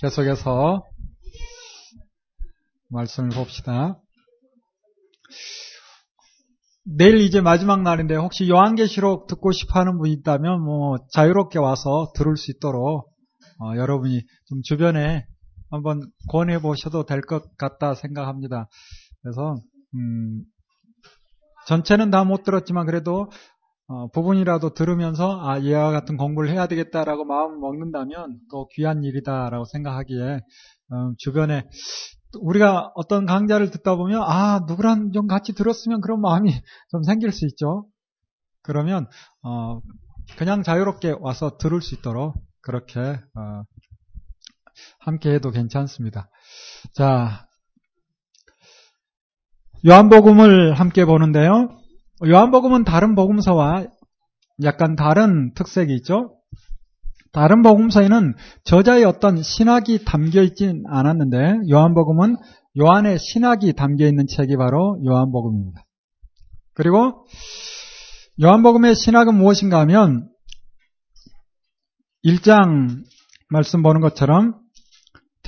계속해서 0.00 0.84
말씀을 2.90 3.30
봅시다. 3.30 4.00
내일 6.84 7.18
이제 7.18 7.40
마지막 7.40 7.82
날인데 7.82 8.14
혹시 8.14 8.48
요한계시록 8.48 9.26
듣고 9.26 9.52
싶어 9.52 9.80
하는 9.80 9.98
분이 9.98 10.12
있다면 10.12 10.62
뭐 10.62 10.96
자유롭게 11.12 11.58
와서 11.58 12.12
들을 12.14 12.36
수 12.36 12.50
있도록 12.52 13.10
어, 13.60 13.76
여러분이 13.76 14.22
좀 14.46 14.62
주변에 14.62 15.26
한번 15.70 16.00
권해 16.30 16.60
보셔도 16.60 17.04
될 17.04 17.20
것 17.20 17.56
같다 17.58 17.94
생각합니다. 17.94 18.68
그래서 19.22 19.56
음, 19.96 20.44
전체는 21.66 22.10
다 22.10 22.24
못 22.24 22.44
들었지만 22.44 22.86
그래도 22.86 23.30
어, 23.90 24.06
부분이라도 24.10 24.74
들으면서 24.74 25.40
아 25.40 25.56
이와 25.56 25.90
같은 25.92 26.18
공부를 26.18 26.50
해야 26.50 26.66
되겠다라고 26.66 27.24
마음 27.24 27.58
먹는다면 27.58 28.38
또 28.50 28.68
귀한 28.74 29.02
일이다라고 29.02 29.64
생각하기에 29.64 30.40
어, 30.90 31.12
주변에 31.16 31.64
우리가 32.38 32.92
어떤 32.94 33.24
강좌를 33.24 33.70
듣다 33.70 33.96
보면 33.96 34.22
아 34.22 34.60
누구랑 34.68 35.12
좀 35.12 35.26
같이 35.26 35.54
들었으면 35.54 36.02
그런 36.02 36.20
마음이 36.20 36.50
좀 36.90 37.02
생길 37.02 37.32
수 37.32 37.46
있죠. 37.46 37.86
그러면 38.62 39.06
어, 39.42 39.80
그냥 40.36 40.62
자유롭게 40.62 41.16
와서 41.20 41.56
들을 41.56 41.80
수 41.80 41.94
있도록 41.94 42.34
그렇게 42.60 43.00
어, 43.00 43.62
함께 45.00 45.32
해도 45.32 45.50
괜찮습니다. 45.50 46.28
자 46.94 47.48
요한복음을 49.86 50.74
함께 50.74 51.06
보는데요. 51.06 51.77
요한복음은 52.26 52.84
다른 52.84 53.14
복음서와 53.14 53.86
약간 54.64 54.96
다른 54.96 55.52
특색이 55.54 55.94
있죠. 55.96 56.34
다른 57.32 57.62
복음서에는 57.62 58.34
저자의 58.64 59.04
어떤 59.04 59.42
신학이 59.42 60.04
담겨 60.04 60.42
있진 60.42 60.82
않았는데 60.88 61.70
요한복음은 61.70 62.36
요한의 62.80 63.18
신학이 63.18 63.74
담겨 63.74 64.06
있는 64.06 64.26
책이 64.26 64.56
바로 64.56 65.00
요한복음입니다. 65.04 65.84
그리고 66.74 67.26
요한복음의 68.42 68.94
신학은 68.94 69.34
무엇인가 69.34 69.80
하면 69.80 70.28
1장 72.24 73.04
말씀 73.50 73.82
보는 73.82 74.00
것처럼 74.00 74.54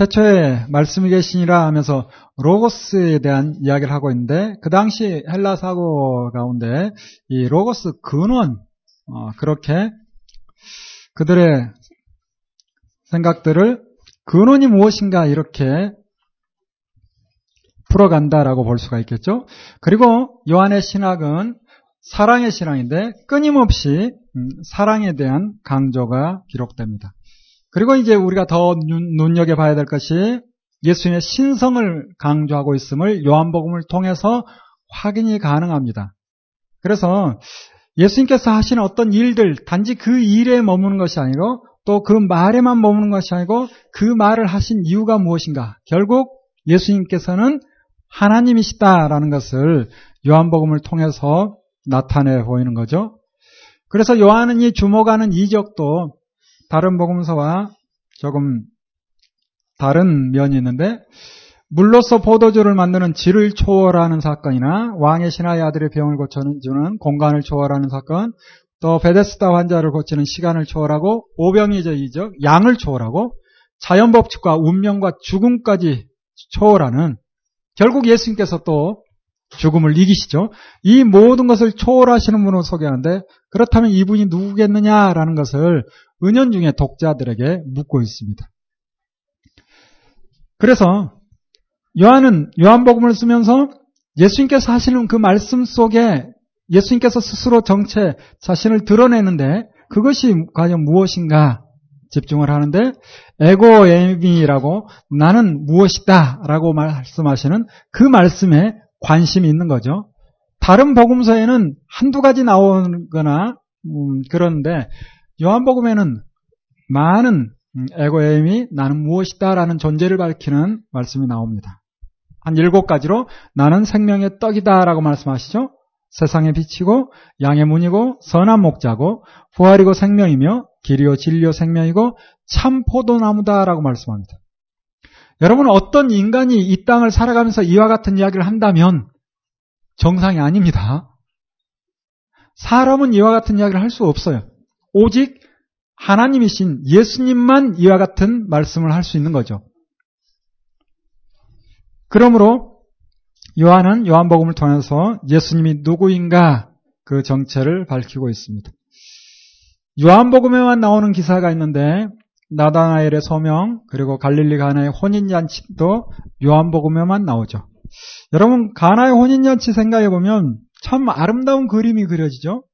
태초에 0.01 0.65
말씀이 0.71 1.11
계시니라 1.11 1.67
하면서 1.67 2.09
로고스에 2.39 3.19
대한 3.19 3.55
이야기를 3.61 3.93
하고 3.93 4.11
있는데 4.11 4.55
그 4.63 4.71
당시 4.71 5.23
헬라 5.29 5.57
사고 5.57 6.31
가운데 6.33 6.91
이 7.29 7.47
로고스 7.47 8.01
근원 8.01 8.57
어, 9.13 9.31
그렇게 9.37 9.91
그들의 11.13 11.71
생각들을 13.11 13.83
근원이 14.25 14.69
무엇인가 14.69 15.27
이렇게 15.27 15.93
풀어간다라고 17.91 18.65
볼 18.65 18.79
수가 18.79 19.01
있겠죠. 19.01 19.45
그리고 19.83 20.41
요한의 20.49 20.81
신학은 20.81 21.59
사랑의 22.01 22.53
신앙인데 22.53 23.13
끊임없이 23.29 24.13
음, 24.35 24.49
사랑에 24.65 25.13
대한 25.13 25.53
강조가 25.63 26.43
기록됩니다. 26.49 27.13
그리고 27.71 27.97
이제 27.97 28.15
우리가 28.15 28.47
더 28.47 28.75
눈여겨봐야 29.17 29.75
될 29.75 29.85
것이 29.85 30.41
예수님의 30.85 31.21
신성을 31.21 32.09
강조하고 32.19 32.75
있음을 32.75 33.25
요한복음을 33.25 33.83
통해서 33.89 34.45
확인이 34.89 35.39
가능합니다. 35.39 36.15
그래서 36.83 37.39
예수님께서 37.97 38.51
하시는 38.51 38.83
어떤 38.83 39.13
일들, 39.13 39.57
단지 39.67 39.95
그 39.95 40.19
일에 40.19 40.63
머무는 40.63 40.97
것이 40.97 41.21
아니고 41.21 41.65
또 41.85 42.03
그 42.03 42.13
말에만 42.13 42.81
머무는 42.81 43.11
것이 43.11 43.35
아니고 43.35 43.67
그 43.93 44.05
말을 44.05 44.47
하신 44.47 44.83
이유가 44.85 45.19
무엇인가. 45.19 45.77
결국 45.87 46.31
예수님께서는 46.67 47.61
하나님이시다라는 48.11 49.31
것을 49.31 49.89
요한복음을 50.27 50.81
통해서 50.81 51.57
나타내 51.87 52.43
보이는 52.43 52.75
거죠. 52.75 53.19
그래서 53.89 54.19
요한은 54.19 54.61
이 54.61 54.73
주목하는 54.73 55.33
이적도 55.33 56.15
다른 56.71 56.97
복음서와 56.97 57.69
조금 58.19 58.63
다른 59.77 60.31
면이 60.31 60.57
있는데 60.57 60.99
물로서 61.69 62.21
포도주를 62.21 62.75
만드는 62.75 63.15
질을 63.15 63.53
초월하는 63.53 64.21
사건이나 64.21 64.95
왕의 64.97 65.31
신하의 65.31 65.63
아들의 65.63 65.91
병을 65.91 66.17
고쳐주는 66.17 66.99
공간을 66.99 67.43
초월하는 67.43 67.89
사건 67.89 68.33
또 68.81 68.99
베데스다 68.99 69.53
환자를 69.55 69.91
고치는 69.91 70.25
시간을 70.25 70.65
초월하고 70.65 71.27
오병이저 71.37 71.93
이적 71.93 72.33
양을 72.43 72.77
초월하고 72.77 73.35
자연 73.79 74.13
법칙과 74.13 74.57
운명과 74.57 75.13
죽음까지 75.23 76.07
초월하는 76.51 77.17
결국 77.75 78.07
예수님께서 78.07 78.59
또 78.65 79.03
죽음을 79.59 79.97
이기시죠. 79.97 80.51
이 80.83 81.05
모든 81.05 81.47
것을 81.47 81.73
초월하시는 81.73 82.45
분을 82.45 82.63
소개하는데 82.63 83.23
그렇다면 83.51 83.91
이분이 83.91 84.27
누구겠느냐라는 84.27 85.35
것을 85.35 85.85
은연중에 86.23 86.73
독자들에게 86.73 87.63
묻고 87.67 88.03
있습니다. 88.03 88.45
그래서 90.59 91.21
요한은 92.01 92.51
요한복음을 92.63 93.15
쓰면서 93.15 93.69
예수님께서 94.19 94.73
하시는 94.73 95.09
그 95.09 95.17
말씀 95.17 95.65
속에 95.65 96.27
예수님께서 96.71 97.21
스스로 97.21 97.63
정체 97.63 98.15
자신을 98.41 98.85
드러내는데 98.85 99.65
그것이 99.89 100.35
과연 100.55 100.85
무엇인가 100.85 101.63
집중을 102.11 102.51
하는데 102.51 102.93
에고 103.41 103.87
에미라고 103.87 104.89
나는 105.17 105.65
무엇이다라고 105.67 106.75
말씀하시는 106.75 107.67
그 107.91 108.05
말씀에 108.05 108.75
관심이 109.01 109.49
있는 109.49 109.69
거죠. 109.69 110.11
다른 110.61 110.95
복음서에는 110.95 111.75
한두 111.89 112.21
가지 112.21 112.45
나오거나 112.45 113.57
음, 113.87 114.23
그런데 114.31 114.89
요한복음에는 115.43 116.23
많은 116.89 117.51
에고엠이 117.93 118.69
나는 118.73 119.03
무엇이다라는 119.03 119.79
존재를 119.79 120.17
밝히는 120.17 120.83
말씀이 120.93 121.27
나옵니다. 121.27 121.81
한 122.41 122.57
일곱 122.57 122.87
가지로 122.87 123.29
나는 123.55 123.85
생명의 123.85 124.39
떡이다라고 124.41 125.01
말씀하시죠. 125.01 125.71
세상에 126.11 126.53
비치고 126.53 127.13
양의 127.41 127.65
문이고 127.67 128.19
선한 128.23 128.61
목자고 128.61 129.25
부활이고 129.55 129.93
생명이며 129.93 130.67
길이요 130.83 131.17
진리요 131.17 131.53
생명이고 131.53 132.19
참 132.47 132.83
포도나무다라고 132.91 133.81
말씀합니다. 133.83 134.39
여러분 135.41 135.71
어떤 135.71 136.11
인간이 136.11 136.61
이 136.61 136.85
땅을 136.85 137.11
살아가면서 137.11 137.63
이와 137.63 137.87
같은 137.87 138.19
이야기를 138.19 138.45
한다면 138.45 139.07
정상이 139.97 140.41
아닙니다. 140.41 141.09
사람은 142.57 143.15
이와 143.15 143.31
같은 143.31 143.59
이야기를 143.59 143.81
할 143.81 143.91
수 143.91 144.05
없어요. 144.05 144.50
오직 144.93 145.41
하나님이신 145.97 146.87
예수님만 146.87 147.77
이와 147.79 147.99
같은 147.99 148.49
말씀을 148.49 148.93
할 148.93 149.03
수 149.03 149.17
있는 149.17 149.33
거죠. 149.33 149.63
그러므로 152.09 152.81
요한은 153.61 154.07
요한복음을 154.07 154.55
통해서 154.55 155.21
예수님이 155.29 155.81
누구인가 155.83 156.71
그 157.05 157.23
정체를 157.23 157.87
밝히고 157.87 158.29
있습니다. 158.31 158.71
요한복음에만 160.03 160.81
나오는 160.81 161.13
기사가 161.13 161.51
있는데 161.51 162.09
나다나엘의 162.51 163.21
소명 163.23 163.83
그리고 163.89 164.19
갈릴리 164.19 164.57
가나의 164.59 164.91
혼인잔치도 164.91 166.11
요한복음에만 166.45 167.25
나오죠. 167.25 167.67
여러분 168.33 168.73
가나의 168.75 169.13
혼인잔치 169.13 169.73
생각해 169.73 170.09
보면 170.09 170.59
참 170.83 171.09
아름다운 171.09 171.69
그림이 171.69 172.07
그려지죠. 172.07 172.65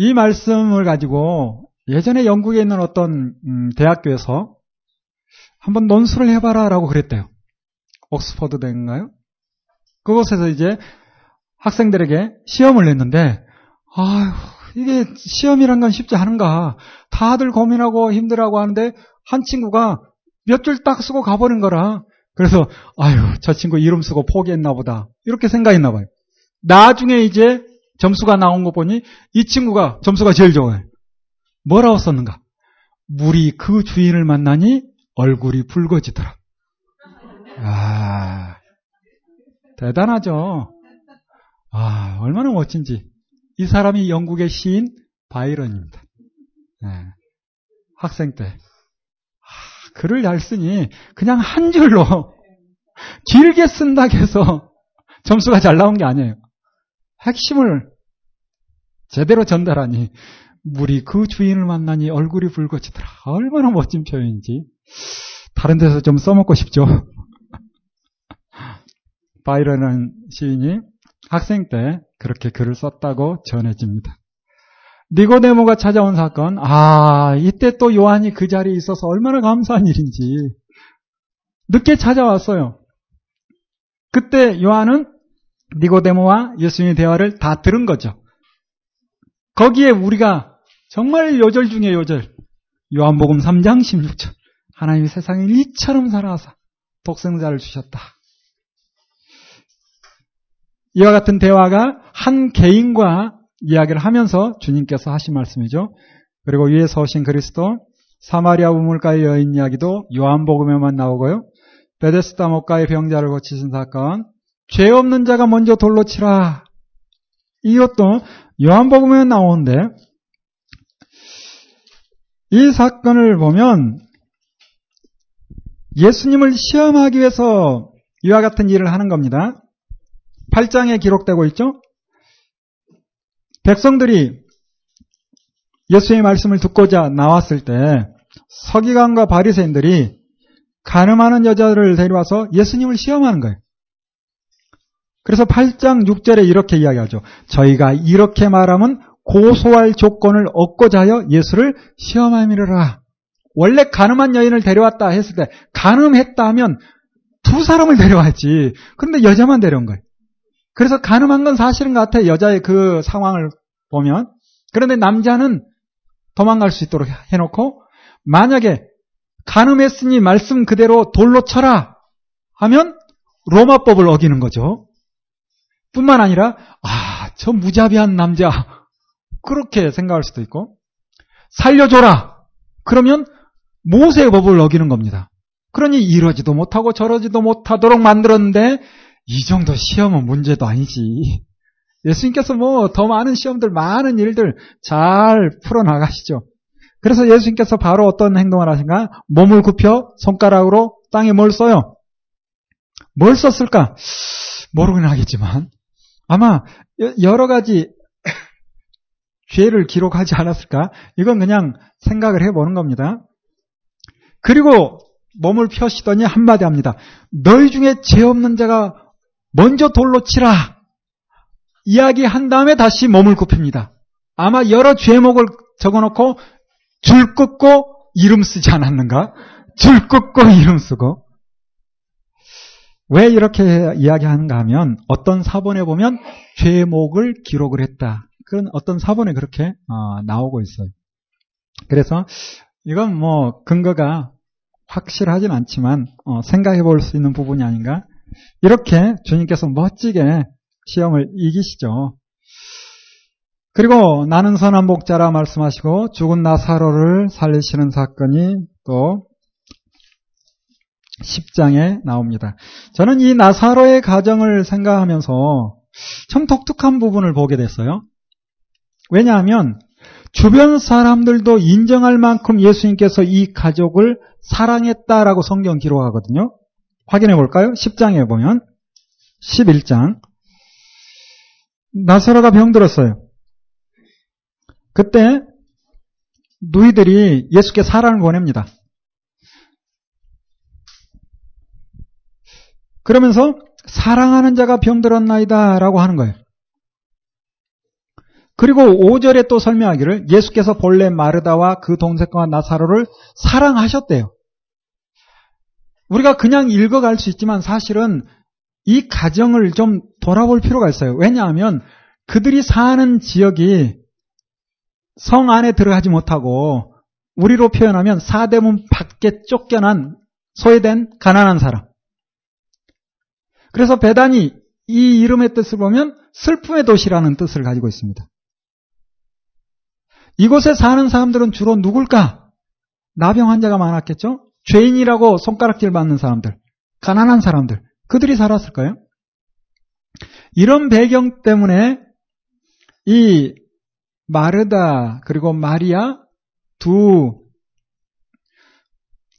이 0.00 0.14
말씀을 0.14 0.84
가지고 0.84 1.70
예전에 1.88 2.24
영국에 2.24 2.60
있는 2.60 2.78
어떤 2.78 3.34
음, 3.44 3.70
대학교에서 3.76 4.54
한번 5.58 5.88
논술을 5.88 6.28
해봐라라고 6.28 6.86
그랬대요. 6.86 7.28
옥스퍼드 8.10 8.60
대인가요? 8.60 9.10
그곳에서 10.04 10.46
이제 10.48 10.78
학생들에게 11.58 12.30
시험을 12.46 12.84
냈는데 12.84 13.42
아휴 13.96 14.32
이게 14.76 15.04
시험이란 15.16 15.80
건 15.80 15.90
쉽지 15.90 16.14
않은가. 16.14 16.76
다들 17.10 17.50
고민하고 17.50 18.12
힘들어하고 18.12 18.60
하는데 18.60 18.92
한 19.26 19.42
친구가 19.44 20.00
몇 20.46 20.62
줄 20.62 20.84
딱 20.84 21.02
쓰고 21.02 21.22
가버린 21.22 21.58
거라. 21.58 22.02
그래서 22.36 22.68
아유 22.96 23.16
저 23.42 23.52
친구 23.52 23.80
이름 23.80 24.00
쓰고 24.02 24.26
포기했나 24.32 24.74
보다. 24.74 25.08
이렇게 25.24 25.48
생각했나 25.48 25.90
봐요. 25.90 26.04
나중에 26.62 27.18
이제 27.18 27.64
점수가 27.98 28.36
나온 28.36 28.64
거 28.64 28.70
보니 28.70 29.02
이 29.34 29.44
친구가 29.44 30.00
점수가 30.02 30.32
제일 30.32 30.52
좋아요. 30.52 30.82
뭐라고 31.64 31.98
썼는가? 31.98 32.40
물이 33.08 33.52
그 33.52 33.84
주인을 33.84 34.24
만나니 34.24 34.82
얼굴이 35.14 35.66
붉어지더라. 35.66 36.34
아, 37.60 38.56
대단하죠? 39.76 40.72
아, 41.72 42.18
얼마나 42.20 42.50
멋진지. 42.50 43.04
이 43.58 43.66
사람이 43.66 44.08
영국의 44.08 44.48
시인 44.48 44.94
바이런입니다. 45.28 46.02
네. 46.82 46.88
학생 47.96 48.34
때. 48.34 48.44
아, 48.44 49.92
글을 49.94 50.22
잘 50.22 50.40
쓰니 50.40 50.88
그냥 51.14 51.38
한 51.40 51.72
줄로 51.72 52.04
길게 53.30 53.66
쓴다 53.66 54.04
해서 54.04 54.70
점수가 55.24 55.60
잘 55.60 55.76
나온 55.76 55.96
게 55.96 56.04
아니에요. 56.04 56.36
핵심을 57.22 57.90
제대로 59.08 59.44
전달하니 59.44 60.10
물이 60.62 61.04
그 61.04 61.26
주인을 61.26 61.64
만나니 61.64 62.10
얼굴이 62.10 62.50
붉어지더라. 62.50 63.06
얼마나 63.26 63.70
멋진 63.70 64.04
표현인지. 64.04 64.64
다른 65.54 65.78
데서 65.78 66.00
좀 66.00 66.18
써먹고 66.18 66.54
싶죠. 66.54 66.86
바이런은 69.44 70.12
시인이 70.30 70.80
학생 71.30 71.68
때 71.68 72.00
그렇게 72.18 72.50
글을 72.50 72.74
썼다고 72.74 73.42
전해집니다. 73.46 74.18
니고데모가 75.10 75.76
찾아온 75.76 76.16
사건, 76.16 76.58
아, 76.58 77.34
이때 77.38 77.78
또 77.78 77.94
요한이 77.94 78.34
그 78.34 78.46
자리에 78.46 78.74
있어서 78.74 79.06
얼마나 79.06 79.40
감사한 79.40 79.86
일인지. 79.86 80.50
늦게 81.70 81.96
찾아왔어요. 81.96 82.78
그때 84.12 84.62
요한은 84.62 85.06
니고데모와 85.76 86.54
예수님의 86.58 86.94
대화를 86.94 87.38
다 87.38 87.60
들은 87.60 87.86
거죠. 87.86 88.22
거기에 89.54 89.90
우리가 89.90 90.56
정말 90.88 91.38
요절 91.38 91.68
중에 91.68 91.92
요절. 91.92 92.34
요한복음 92.96 93.38
3장 93.38 93.80
16절. 93.80 94.32
하나님이 94.76 95.08
세상을 95.08 95.50
이처럼 95.50 96.08
사랑하사 96.08 96.54
독생자를 97.04 97.58
주셨다. 97.58 98.00
이와 100.94 101.12
같은 101.12 101.38
대화가 101.38 101.98
한 102.12 102.52
개인과 102.52 103.34
이야기를 103.60 104.00
하면서 104.00 104.54
주님께서 104.60 105.12
하신 105.12 105.34
말씀이죠. 105.34 105.94
그리고 106.44 106.68
위에 106.68 106.86
서신 106.86 107.24
그리스도, 107.24 107.78
사마리아 108.20 108.70
우물가의 108.70 109.24
여인 109.24 109.54
이야기도 109.54 110.08
요한복음에만 110.16 110.96
나오고요. 110.96 111.44
베데스다 112.00 112.48
목가의 112.48 112.86
병자를 112.86 113.28
고치신 113.28 113.70
사건, 113.70 114.24
죄 114.68 114.90
없는 114.90 115.24
자가 115.24 115.46
먼저 115.46 115.74
돌로 115.74 116.04
치라. 116.04 116.64
이것도 117.62 118.20
요한복음에 118.62 119.24
나오는데 119.24 119.72
이 122.50 122.72
사건을 122.72 123.36
보면 123.38 123.98
예수님을 125.96 126.54
시험하기 126.56 127.18
위해서 127.18 127.92
이와 128.22 128.40
같은 128.40 128.68
일을 128.68 128.92
하는 128.92 129.08
겁니다. 129.08 129.62
8장에 130.52 131.00
기록되고 131.00 131.44
있죠. 131.46 131.80
백성들이 133.64 134.40
예수의 135.90 136.22
말씀을 136.22 136.58
듣고자 136.58 137.08
나왔을 137.08 137.64
때 137.64 137.74
서기관과 138.48 139.26
바리새인들이 139.26 140.18
가늠하는 140.84 141.44
여자를 141.44 141.96
데려와서 141.96 142.48
예수님을 142.52 142.96
시험하는 142.96 143.40
거예요. 143.40 143.56
그래서 145.22 145.44
8장 145.44 146.06
6절에 146.06 146.46
이렇게 146.46 146.76
이야기하죠. 146.78 147.22
저희가 147.48 147.92
이렇게 147.92 148.48
말하면 148.48 149.00
고소할 149.24 149.94
조건을 149.94 150.46
얻고자 150.54 151.00
하여 151.00 151.26
예수를 151.30 151.74
시험함이라. 151.98 153.00
원래 153.54 153.84
가늠한 153.84 154.34
여인을 154.34 154.62
데려왔다 154.62 155.08
했을 155.08 155.34
때 155.34 155.48
가늠했다 155.74 156.46
하면 156.48 156.78
두 157.42 157.62
사람을 157.62 157.96
데려왔지. 157.96 158.74
그런데 158.96 159.22
여자만 159.22 159.60
데려온 159.60 159.84
거예요. 159.84 160.00
그래서 160.74 161.00
가늠한 161.00 161.44
건 161.44 161.56
사실인 161.56 161.92
것 161.92 162.00
같아요. 162.00 162.26
여자의 162.26 162.60
그 162.60 163.02
상황을 163.02 163.50
보면. 163.90 164.28
그런데 164.72 164.96
남자는 164.96 165.62
도망갈 166.34 166.70
수 166.70 166.84
있도록 166.84 167.08
해놓고 167.32 167.82
만약에 168.24 168.84
가늠했으니 169.44 170.20
말씀 170.20 170.64
그대로 170.64 171.10
돌로 171.12 171.42
쳐라 171.42 171.96
하면 172.56 172.96
로마법을 173.50 174.08
어기는 174.08 174.40
거죠. 174.40 174.87
뿐만 175.92 176.20
아니라 176.20 176.56
아, 176.82 177.30
저 177.36 177.52
무자비한 177.52 178.16
남자 178.16 178.50
그렇게 179.42 179.90
생각할 179.90 180.22
수도 180.22 180.40
있고 180.42 180.76
살려줘라 181.50 182.36
그러면 182.84 183.24
모세의 183.84 184.30
법을 184.30 184.58
어기는 184.60 184.88
겁니다. 184.88 185.30
그러니 185.72 186.02
이러지도 186.02 186.54
못하고 186.54 186.92
저러지도 186.92 187.40
못하도록 187.40 188.00
만들었는데 188.00 188.80
이 189.26 189.44
정도 189.44 189.74
시험은 189.74 190.26
문제도 190.26 190.66
아니지. 190.66 191.42
예수님께서 192.04 192.54
뭐 192.54 192.88
더 192.88 193.06
많은 193.06 193.34
시험들, 193.34 193.70
많은 193.70 194.18
일들 194.18 194.56
잘 194.82 195.50
풀어나가시죠. 195.64 196.44
그래서 197.00 197.28
예수님께서 197.28 197.76
바로 197.76 198.06
어떤 198.06 198.36
행동을 198.36 198.68
하신가? 198.68 199.10
몸을 199.28 199.62
굽혀 199.62 200.08
손가락으로 200.18 200.96
땅에 201.12 201.32
뭘 201.32 201.52
써요? 201.52 201.94
뭘 203.14 203.36
썼을까? 203.36 203.94
모르긴 204.72 205.04
하겠지만 205.04 205.68
아마 206.28 206.62
여러 207.22 207.46
가지 207.46 207.90
죄를 209.50 209.86
기록하지 209.86 210.34
않았을까? 210.36 210.90
이건 211.16 211.38
그냥 211.38 211.72
생각을 212.00 212.42
해보는 212.46 212.74
겁니다. 212.74 213.22
그리고 214.40 214.98
몸을 215.40 215.68
펴시더니 215.68 216.24
한마디 216.24 216.64
합니다. 216.64 216.94
너희 217.30 217.70
중에 217.70 217.96
죄 218.02 218.22
없는 218.22 218.56
자가 218.56 218.94
먼저 219.52 219.88
돌로 219.88 220.20
치라. 220.20 220.76
이야기한 221.84 222.48
다음에 222.48 222.74
다시 222.74 223.08
몸을 223.08 223.34
굽힙니다. 223.34 223.92
아마 224.36 224.62
여러 224.68 224.94
죄목을 224.94 225.46
적어놓고 225.80 226.38
줄 227.00 227.34
긋고 227.34 227.94
이름 228.14 228.42
쓰지 228.42 228.70
않았는가? 228.70 229.32
줄 229.76 230.08
긋고 230.08 230.42
이름 230.42 230.78
쓰고. 230.78 231.24
왜 233.10 233.26
이렇게 233.28 233.94
이야기하는가 233.96 234.58
하면 234.58 234.96
어떤 235.08 235.42
사본에 235.42 235.82
보면 235.82 236.18
죄목을 236.58 237.42
기록을 237.44 237.80
했다. 237.80 238.28
그런 238.46 238.66
어떤 238.72 238.98
사본에 238.98 239.32
그렇게 239.32 239.74
어, 239.88 240.22
나오고 240.24 240.60
있어요. 240.60 240.88
그래서 241.88 242.26
이건 242.84 243.14
뭐 243.16 243.62
근거가 243.64 244.30
확실하진 244.86 245.50
않지만 245.50 246.06
어, 246.24 246.42
생각해 246.42 246.82
볼 246.82 247.00
수 247.00 247.16
있는 247.16 247.32
부분이 247.32 247.62
아닌가. 247.62 248.04
이렇게 248.62 249.14
주님께서 249.24 249.68
멋지게 249.68 250.44
시험을 250.86 251.28
이기시죠. 251.34 252.16
그리고 253.74 254.26
나는 254.26 254.56
선한 254.56 254.86
목자라 254.86 255.30
말씀하시고 255.30 256.10
죽은 256.12 256.42
나사로를 256.42 257.28
살리시는 257.30 257.90
사건이 257.90 258.56
또 258.84 259.27
10장에 261.22 262.04
나옵니다. 262.04 262.56
저는 262.94 263.20
이 263.20 263.34
나사로의 263.34 264.00
가정을 264.00 264.64
생각하면서 264.64 265.76
참 266.30 266.46
독특한 266.46 266.98
부분을 266.98 267.32
보게 267.32 267.56
됐어요. 267.56 268.02
왜냐하면 269.10 269.78
주변 270.32 270.78
사람들도 270.78 271.58
인정할 271.58 272.18
만큼 272.18 272.60
예수님께서 272.60 273.22
이 273.22 273.52
가족을 273.52 274.18
사랑했다라고 274.42 275.42
성경 275.42 275.78
기록하거든요. 275.78 276.54
확인해 277.06 277.34
볼까요? 277.34 277.72
10장에 277.72 278.28
보면 278.28 278.60
11장 279.42 280.20
나사로가 281.92 282.50
병들었어요. 282.50 283.22
그때 284.92 285.40
누이들이 286.60 287.48
예수께 287.50 287.82
사랑을 287.82 288.20
보냅니다. 288.20 288.66
그러면서 293.08 293.54
사랑하는 293.86 294.54
자가 294.54 294.80
병들었나이다 294.80 295.78
라고 295.78 295.98
하는 295.98 296.16
거예요. 296.16 296.34
그리고 298.54 298.82
5절에 298.82 299.48
또 299.48 299.58
설명하기를 299.58 300.28
예수께서 300.28 300.74
본래 300.74 301.08
마르다와 301.08 301.76
그 301.76 301.96
동생과 301.96 302.44
나사로를 302.46 303.06
사랑하셨대요. 303.34 304.30
우리가 306.10 306.36
그냥 306.36 306.70
읽어갈 306.70 307.18
수 307.18 307.30
있지만 307.30 307.62
사실은 307.62 308.24
이 308.84 309.08
가정을 309.08 309.72
좀 309.72 310.02
돌아볼 310.20 310.60
필요가 310.60 310.90
있어요. 310.90 311.14
왜냐하면 311.14 311.80
그들이 312.26 312.62
사는 312.62 313.20
지역이 313.20 314.02
성 315.16 315.50
안에 315.50 315.72
들어가지 315.72 316.10
못하고 316.10 316.94
우리로 317.36 317.70
표현하면 317.70 318.20
사대문 318.20 318.84
밖에 318.90 319.40
쫓겨난 319.48 320.18
소외된 320.56 321.08
가난한 321.20 321.58
사람. 321.58 321.88
그래서 323.72 323.98
배단이 323.98 324.54
이 324.86 325.20
이름의 325.20 325.54
뜻을 325.54 325.78
보면 325.78 326.16
슬픔의 326.32 326.84
도시라는 326.84 327.36
뜻을 327.36 327.62
가지고 327.62 327.88
있습니다. 327.88 328.26
이곳에 330.38 330.74
사는 330.74 331.08
사람들은 331.08 331.52
주로 331.52 331.76
누굴까? 331.76 332.48
나병 333.14 333.50
환자가 333.50 333.76
많았겠죠? 333.76 334.48
죄인이라고 334.72 335.38
손가락질 335.38 335.90
받는 335.90 336.18
사람들, 336.18 336.56
가난한 337.00 337.40
사람들, 337.40 337.82
그들이 338.06 338.36
살았을까요? 338.36 338.96
이런 340.52 340.88
배경 340.88 341.42
때문에 341.42 342.00
이 343.06 343.54
마르다 344.26 345.20
그리고 345.24 345.52
마리아 345.52 346.18
두 346.78 347.40